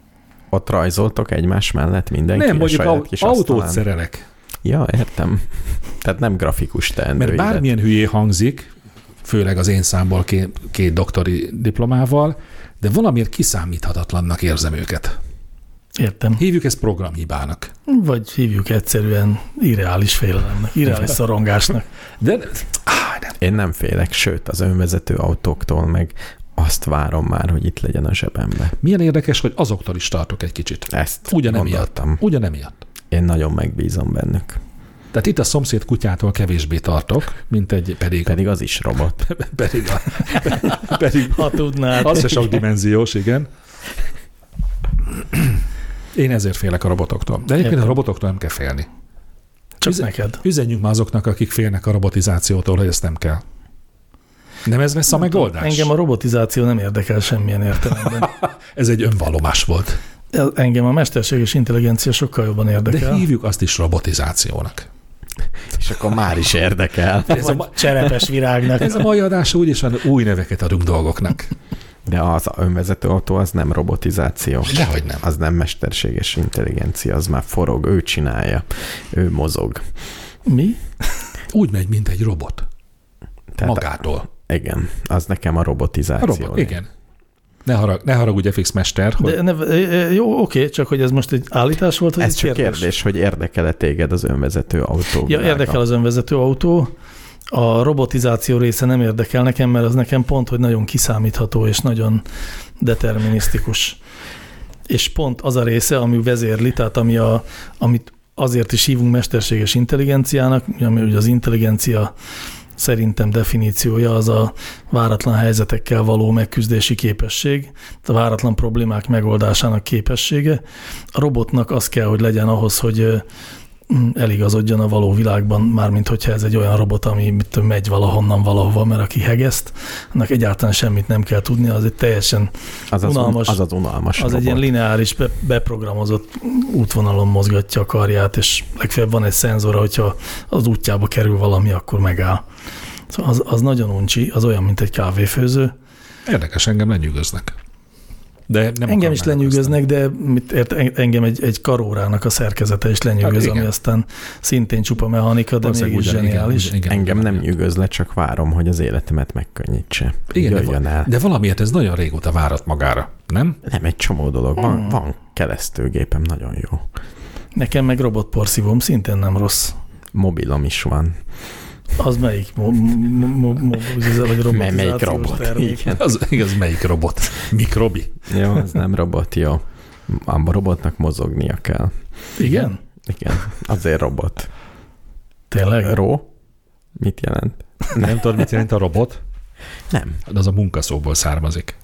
[0.51, 3.69] Ott rajzoltok egymás mellett mindenki nem, a mondjuk saját au- kis autót asztalán?
[3.69, 4.29] szerelek.
[4.63, 5.41] Ja, értem.
[6.03, 7.25] Tehát nem grafikus teendő.
[7.25, 8.73] Mert bármilyen hülyé hangzik,
[9.23, 12.39] főleg az én számból két, két doktori diplomával,
[12.81, 15.19] de valamiért kiszámíthatatlannak érzem őket.
[15.99, 16.37] Értem.
[16.37, 17.71] Hívjuk ezt programhibának.
[18.03, 21.85] Vagy hívjuk egyszerűen irreális félelemnek, irreális szorongásnak.
[22.19, 22.33] De
[22.85, 23.31] áh, nem.
[23.39, 26.13] Én nem félek, sőt az önvezető autóktól meg
[26.59, 28.73] azt várom már, hogy itt legyen a zsebembe.
[28.81, 30.87] milyen érdekes, hogy azoktól is tartok egy kicsit.
[30.91, 31.71] Ezt Ugyanemiatt.
[31.95, 32.17] gondoltam.
[32.21, 32.87] Ugyanemiatt.
[33.09, 34.45] Én nagyon megbízom bennük.
[35.11, 39.27] Tehát itt a szomszéd kutyától kevésbé tartok, mint egy pedig, Pedig az is robot.
[39.57, 40.01] pedig, a,
[40.99, 42.07] pedig Ha tudnád.
[42.07, 43.47] az se sok dimenziós, igen.
[46.17, 47.43] Én ezért félek a robotoktól.
[47.47, 48.87] De egyébként a robotoktól nem kell félni.
[49.79, 50.39] Csak Üze- neked.
[50.43, 53.39] Üzenjünk már azoknak, akik félnek a robotizációtól, hogy ezt nem kell.
[54.67, 55.63] Nem ez lesz a megoldás?
[55.63, 58.29] Engem a robotizáció nem érdekel semmilyen értelemben.
[58.75, 59.99] Ez egy önvallomás volt.
[60.31, 63.15] El- Engem a mesterséges intelligencia sokkal jobban De érdekel.
[63.15, 64.89] hívjuk azt is robotizációnak.
[65.79, 67.25] És akkor már is érdekel.
[67.27, 68.81] Ez a, cserepes virágnak.
[68.81, 71.49] ez a mai adás úgyis van, új neveket adunk dolgoknak.
[72.09, 74.65] De az önvezető autó az nem robotizáció.
[74.77, 75.19] Dehogy nem.
[75.21, 78.65] Az nem mesterséges intelligencia, az már forog, ő csinálja,
[79.11, 79.81] ő mozog.
[80.43, 80.77] Mi?
[81.53, 82.67] Úgy megy, mint egy robot.
[83.55, 84.35] Tehát Magától.
[84.49, 86.35] Igen, az nekem a A robotizáció.
[86.35, 86.87] robot, igen.
[87.65, 89.53] Ne, harag, ne haragudj, FX Mester, hogy De ne,
[90.13, 93.17] jó, oké, csak hogy ez most egy állítás volt, hogy Ez egy csak kérdés, hogy
[93.17, 95.25] érdekel-e téged az önvezető autó?
[95.29, 96.89] Ja, érdekel az önvezető autó.
[97.49, 102.23] A robotizáció része nem érdekel nekem, mert az nekem pont, hogy nagyon kiszámítható és nagyon
[102.81, 103.99] determinisztikus.
[104.87, 107.45] És pont az a része, ami vezérli, tehát ami a,
[107.79, 112.15] amit azért is hívunk mesterséges intelligenciának, ami ugye az intelligencia
[112.77, 114.53] szerintem definíciója az a
[114.91, 117.71] váratlan helyzetekkel való megküzdési képesség,
[118.07, 120.61] a váratlan problémák megoldásának képessége.
[121.07, 123.23] A robotnak az kell, hogy legyen ahhoz, hogy
[124.15, 128.43] eligazodjon a való világban, mármint hogyha ez egy olyan robot, ami mit tudom, megy valahonnan
[128.43, 129.73] valahova, mert aki hegeszt,
[130.15, 132.51] annak egyáltalán semmit nem kell tudni, az egy teljesen,
[132.91, 133.49] az az, unalmas.
[133.49, 134.39] az, az unalmas az robot.
[134.39, 136.39] egy ilyen lineáris, be, beprogramozott
[136.73, 140.17] útvonalon mozgatja a karját, és legfeljebb van egy szenzora, hogyha
[140.49, 142.41] az útjába kerül valami, akkor megáll.
[143.09, 145.75] Szóval az, az nagyon uncsi, az olyan, mint egy kávéfőző.
[146.29, 147.55] érdekes, engem lenyűgöznek.
[148.49, 153.03] De nem engem is lenyűgöznek, de mit ért, engem egy, egy karórának a szerkezete is
[153.03, 154.05] lenyűgöz, Hát ami aztán
[154.41, 156.67] szintén csupa mechanika, de Valószínűleg mégis ugyan- zseniális.
[156.67, 160.15] igen, igen, Engem nem nyűgöz le, csak várom, hogy az életemet megkönnyítse.
[160.33, 161.05] Igen, de, Jöjjön va- el.
[161.09, 163.57] de valamiért ez nagyon régóta várat magára, nem?
[163.71, 164.55] Nem egy csomó dolog.
[164.61, 164.89] Van, Hmm.
[164.89, 166.81] van keresztőgépem, nagyon jó.
[167.55, 169.71] Nekem meg robotporszívóm szintén nem rossz.
[170.13, 171.15] Mobilom is van.
[171.97, 172.55] Az melyik?
[172.55, 175.39] Mo, vagy Mely- Melyik robotizációs robot?
[175.39, 175.81] termék?
[175.81, 175.97] Igen.
[175.99, 177.21] Az, igaz, melyik robot?
[177.51, 178.13] Mikrobi.
[178.35, 179.61] Jó, az nem robot, jó.
[180.25, 181.91] A robotnak mozognia kell.
[182.39, 182.79] Igen?
[183.07, 183.33] Igen,
[183.67, 184.51] azért robot.
[185.49, 185.95] Tényleg?
[185.95, 186.35] Ró?
[186.93, 187.65] Mit jelent?
[187.95, 189.23] Nem tudod, mit jelent a robot?
[189.91, 190.17] Nem.
[190.27, 191.77] De az a munkaszóból származik.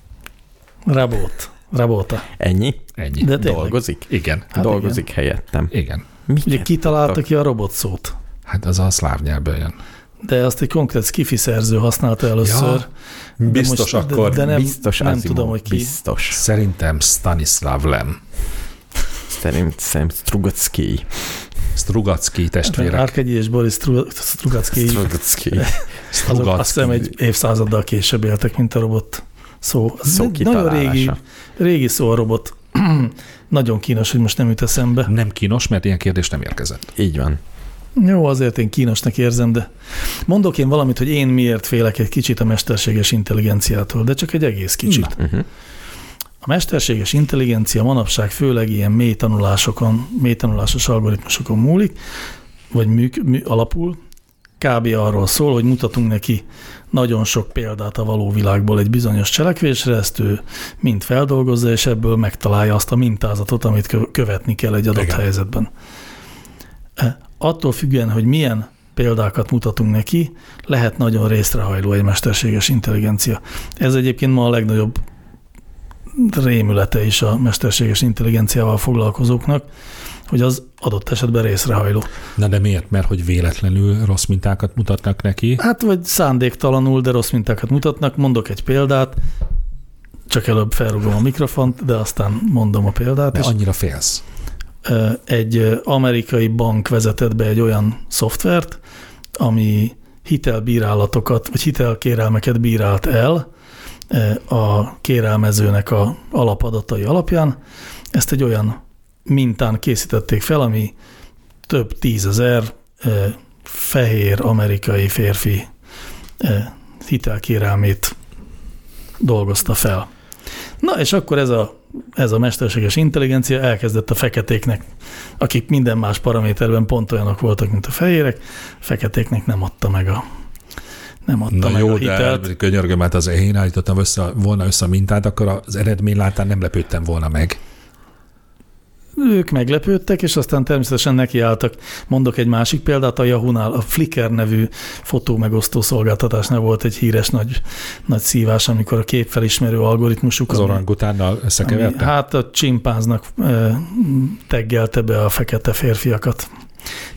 [0.86, 1.50] Rabot.
[1.72, 2.22] Rabota.
[2.36, 2.74] Ennyi?
[2.94, 3.24] Ennyi.
[3.24, 3.60] De tényleg.
[3.60, 4.04] Dolgozik?
[4.08, 4.44] Igen.
[4.48, 5.68] Hát Dolgozik helyettem.
[5.70, 6.04] Igen.
[6.24, 8.14] Miket Ugye kitalálta ki a robot szót?
[8.44, 9.74] Hát az a szláv nyelvből jön.
[10.26, 12.86] De azt egy konkrét skifi szerző használta először.
[13.36, 14.30] De Biztos most- akkor.
[14.30, 15.76] De, de nem, biztos nem Asimov, tudom, hogy ki.
[15.76, 16.30] Biztos.
[16.32, 18.20] Szerintem Stanislav Lem.
[19.40, 21.04] Szerintem Strugocki.
[21.76, 23.00] Strugacki testvérek.
[23.00, 25.48] Árkegyi és Boris Stru- Strugacki, Strugocki.
[25.48, 25.66] azok
[26.10, 26.48] Strugacki.
[26.60, 29.22] azt hiszem egy évszázaddal később éltek, mint a robot
[29.58, 29.96] szó.
[30.04, 31.10] Ez Szó nagyon régi,
[31.56, 32.54] régi szó a robot.
[33.48, 35.06] nagyon kínos, hogy most nem jut eszembe.
[35.08, 36.92] Nem kínos, mert ilyen kérdés nem érkezett.
[36.96, 37.38] Így van.
[37.94, 39.70] Jó, azért én kínosnak érzem, de
[40.26, 44.44] mondok én valamit, hogy én miért félek egy kicsit a mesterséges intelligenciától, de csak egy
[44.44, 45.16] egész kicsit.
[45.16, 45.24] Na.
[45.24, 45.44] Uh-huh.
[46.40, 51.98] A mesterséges intelligencia manapság főleg ilyen mély tanulásokon, mély tanulásos algoritmusokon múlik,
[52.72, 53.96] vagy műk, mű, alapul,
[54.58, 54.86] kb.
[54.86, 56.44] arról szól, hogy mutatunk neki
[56.90, 60.40] nagyon sok példát a való világból egy bizonyos cselekvésre, ezt ő
[60.80, 65.18] mind feldolgozza, és ebből megtalálja azt a mintázatot, amit kö- követni kell egy adott Igen.
[65.18, 65.70] helyzetben.
[67.42, 70.32] Attól függően, hogy milyen példákat mutatunk neki,
[70.66, 73.40] lehet nagyon részrehajló egy mesterséges intelligencia.
[73.76, 74.98] Ez egyébként ma a legnagyobb
[76.30, 79.64] rémülete is a mesterséges intelligenciával foglalkozóknak,
[80.26, 82.02] hogy az adott esetben részrehajló.
[82.36, 82.90] Na de miért?
[82.90, 85.56] Mert hogy véletlenül rossz mintákat mutatnak neki?
[85.58, 88.16] Hát vagy szándéktalanul, de rossz mintákat mutatnak.
[88.16, 89.14] Mondok egy példát,
[90.26, 93.32] csak előbb felrugom a mikrofont, de aztán mondom a példát.
[93.32, 94.22] De És annyira félsz.
[95.24, 98.80] Egy amerikai bank vezetett be egy olyan szoftvert,
[99.32, 103.52] ami hitelbírálatokat, vagy hitelkérelmeket bírált el
[104.48, 107.58] a kérelmezőnek a alapadatai alapján.
[108.10, 108.82] Ezt egy olyan
[109.22, 110.94] mintán készítették fel, ami
[111.66, 112.74] több tízezer
[113.62, 115.66] fehér amerikai férfi
[117.06, 118.16] hitelkérelmét
[119.18, 120.08] dolgozta fel.
[120.78, 121.80] Na, és akkor ez a,
[122.14, 124.84] ez a mesterséges intelligencia elkezdett a feketéknek,
[125.38, 128.40] akik minden más paraméterben pont olyanok voltak, mint a fehérek,
[128.78, 130.24] feketéknek nem adta meg a
[131.24, 132.46] nem adta Na meg jó, a hitelt.
[132.46, 136.46] de könyörgöm, hát az én állítottam össze, volna össze a mintát, akkor az eredmény látán
[136.46, 137.58] nem lepődtem volna meg.
[139.16, 141.74] Ők meglepődtek, és aztán természetesen nekiálltak.
[142.08, 144.68] Mondok egy másik példát, a Yahoo-nál, a Flickr nevű
[145.02, 147.62] fotó megosztó szolgáltatásnál volt egy híres nagy,
[148.06, 152.04] nagy szívás, amikor a képfelismerő algoritmusuk, Az ami- orangutánnal ami, összekeverte?
[152.04, 153.78] hát a csimpánznak e,
[154.48, 156.50] teggelte be a fekete férfiakat.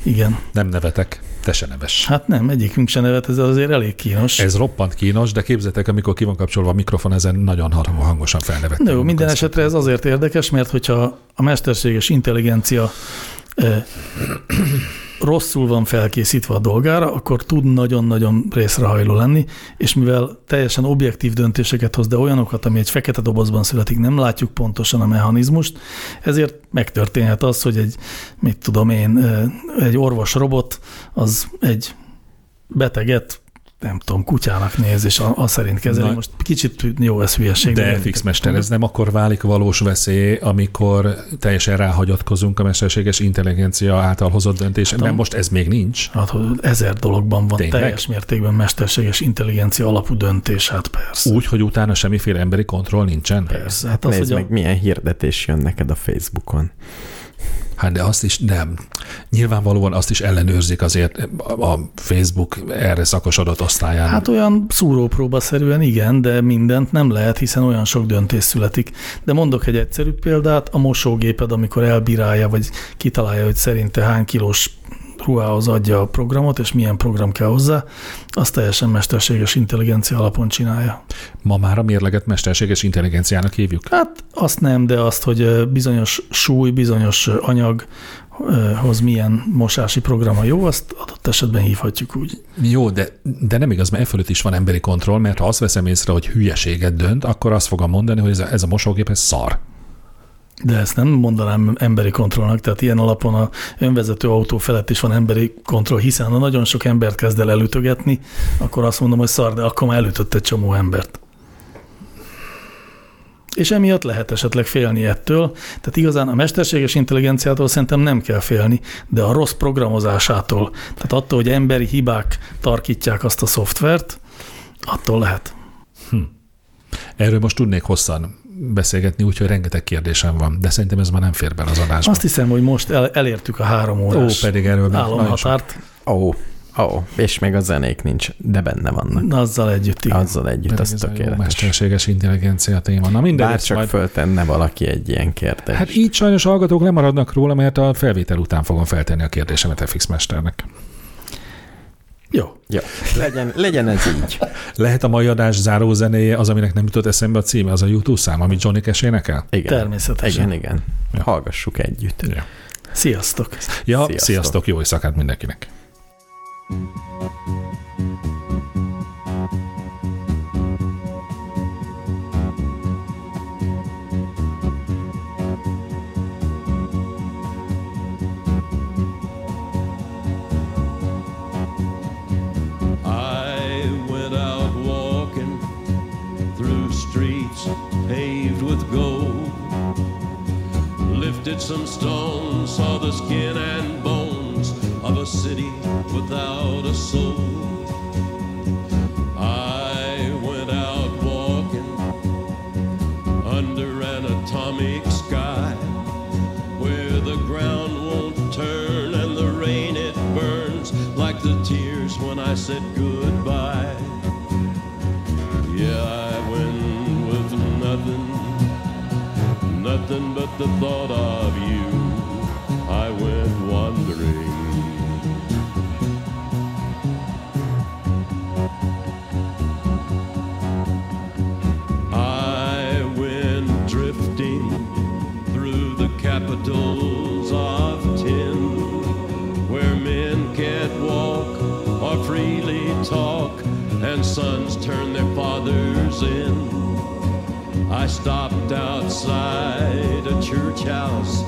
[0.03, 0.37] Igen.
[0.51, 2.05] Nem nevetek, te se neves.
[2.05, 4.39] Hát nem, egyikünk se nevet, ez azért elég kínos.
[4.39, 8.41] Ez roppant kínos, de képzeljétek, amikor ki van kapcsolva a mikrofon, ezen nagyon hang- hangosan
[8.41, 8.85] felnevettem.
[8.85, 12.91] De jó, minden esetre ez azért érdekes, mert hogyha a mesterséges intelligencia
[15.25, 19.45] rosszul van felkészítve a dolgára, akkor tud nagyon-nagyon részrehajló lenni,
[19.77, 24.51] és mivel teljesen objektív döntéseket hoz, de olyanokat, ami egy fekete dobozban születik, nem látjuk
[24.51, 25.77] pontosan a mechanizmust,
[26.21, 27.95] ezért megtörténhet az, hogy egy,
[28.39, 29.17] mit tudom én,
[29.79, 30.79] egy orvos robot,
[31.13, 31.95] az egy
[32.67, 33.41] beteget
[33.85, 36.07] nem tudom, kutyának néz, és a, a szerint kezeli.
[36.07, 37.73] Na- Most kicsit jó, ez hülyeség.
[37.75, 43.95] De fix mester, ez nem akkor válik valós veszély, amikor teljesen ráhagyatkozunk a mesterséges intelligencia
[43.97, 46.09] által hozott döntés, Hát a- most ez még nincs.
[46.09, 47.81] Hát, hogy ezer dologban van Tényleg?
[47.81, 51.29] teljes mértékben mesterséges intelligencia alapú döntés, hát persze.
[51.33, 53.45] Úgy, hogy utána semmiféle emberi kontroll nincsen.
[53.45, 56.71] Persze, hát az, Nézd hogy a, meg, milyen hirdetés jön neked a Facebookon.
[57.75, 58.77] Hát de azt is nem.
[59.29, 64.07] Nyilvánvalóan azt is ellenőrzik azért a Facebook erre szakosodott osztályán.
[64.07, 68.91] hát olyan szúrópróbaszerűen igen, de mindent nem lehet, hiszen olyan sok döntés születik.
[69.23, 74.69] De mondok egy egyszerű példát, a mosógéped, amikor elbírálja, vagy kitalálja, hogy szerinte hány kilós
[75.25, 77.83] ruhához adja a programot, és milyen program kell hozzá,
[78.27, 81.03] azt teljesen mesterséges intelligencia alapon csinálja.
[81.41, 83.87] Ma már a mérleget mesterséges intelligenciának hívjuk.
[83.89, 90.65] Hát azt nem, de azt, hogy bizonyos súly, bizonyos ö, anyaghoz milyen mosási programa jó,
[90.65, 92.41] azt adott esetben hívhatjuk úgy.
[92.61, 93.07] Jó, de,
[93.39, 96.11] de nem igaz, mert e fölött is van emberi kontroll, mert ha azt veszem észre,
[96.13, 99.59] hogy hülyeséget dönt, akkor azt fogom mondani, hogy ez a, ez a mosógép, ez szar.
[100.63, 105.11] De ezt nem mondanám emberi kontrollnak, tehát ilyen alapon a önvezető autó felett is van
[105.11, 108.19] emberi kontroll, hiszen ha nagyon sok embert kezd el elütögetni,
[108.57, 111.19] akkor azt mondom, hogy szar, de akkor már elütött egy csomó embert.
[113.55, 115.51] És emiatt lehet esetleg félni ettől.
[115.51, 121.39] Tehát igazán a mesterséges intelligenciától szerintem nem kell félni, de a rossz programozásától, tehát attól,
[121.41, 124.19] hogy emberi hibák tarkítják azt a szoftvert,
[124.81, 125.55] attól lehet.
[127.15, 131.55] Erről most tudnék hosszan beszélgetni, úgyhogy rengeteg kérdésem van, de szerintem ez már nem fér
[131.55, 132.11] bele az adásba.
[132.11, 135.79] Azt hiszem, hogy most el, elértük a három Ó, órás pedig erről álomhatárt.
[136.05, 136.35] Ó, oh,
[136.75, 139.39] oh, és még a zenék nincs, de benne vannak.
[139.39, 140.17] Azzal együtt, igen.
[140.17, 141.37] Azzal együtt, Pedig az tökéletes.
[141.37, 143.09] mesterséges intelligencia téma.
[143.09, 143.89] Na mindegy, Bár csak majd...
[143.89, 145.77] föltenne valaki egy ilyen kérdést.
[145.77, 150.05] Hát így sajnos hallgatók lemaradnak róla, mert a felvétel után fogom feltenni a kérdésemet FX
[150.05, 150.65] Mesternek.
[152.31, 152.57] Jó.
[152.67, 152.79] Jó,
[153.15, 154.39] legyen, legyen ez így.
[154.75, 157.85] Lehet a mai adás záró zenéje az, aminek nem jutott eszembe a címe, az a
[157.85, 159.45] YouTube szám, amit Johnny Cash énekel?
[159.49, 159.77] Igen.
[159.77, 160.45] Természetesen.
[160.45, 160.83] Igen, igen.
[161.13, 161.23] Ja.
[161.23, 162.21] Hallgassuk együtt.
[162.27, 162.45] Ja.
[162.91, 163.49] Sziasztok!
[163.85, 164.19] Ja, sziasztok.
[164.19, 164.67] Sziasztok.
[164.67, 165.67] jó éjszakát mindenkinek.
[166.69, 168.34] I
[191.55, 194.71] Lifted some stones, saw the skin and bones
[195.03, 195.71] of a city
[196.13, 197.39] without a soul.
[199.37, 201.97] I went out walking
[203.45, 205.71] under an atomic sky
[206.77, 212.55] where the ground won't turn and the rain it burns like the tears when I
[212.55, 213.95] said goodbye.
[215.73, 216.24] Yeah,
[220.07, 221.83] nothing but the thought of you.
[222.87, 224.53] I went wandering.
[232.13, 234.69] I went drifting
[235.53, 241.59] through the capitals of tin, where men can't walk
[242.03, 243.59] or freely talk,
[244.03, 246.94] and sons turn their fathers in.
[247.91, 251.43] I stopped outside a church house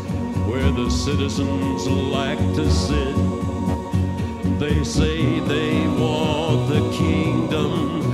[0.45, 3.16] where the citizens like to sit.
[4.59, 8.06] They say they want the kingdom,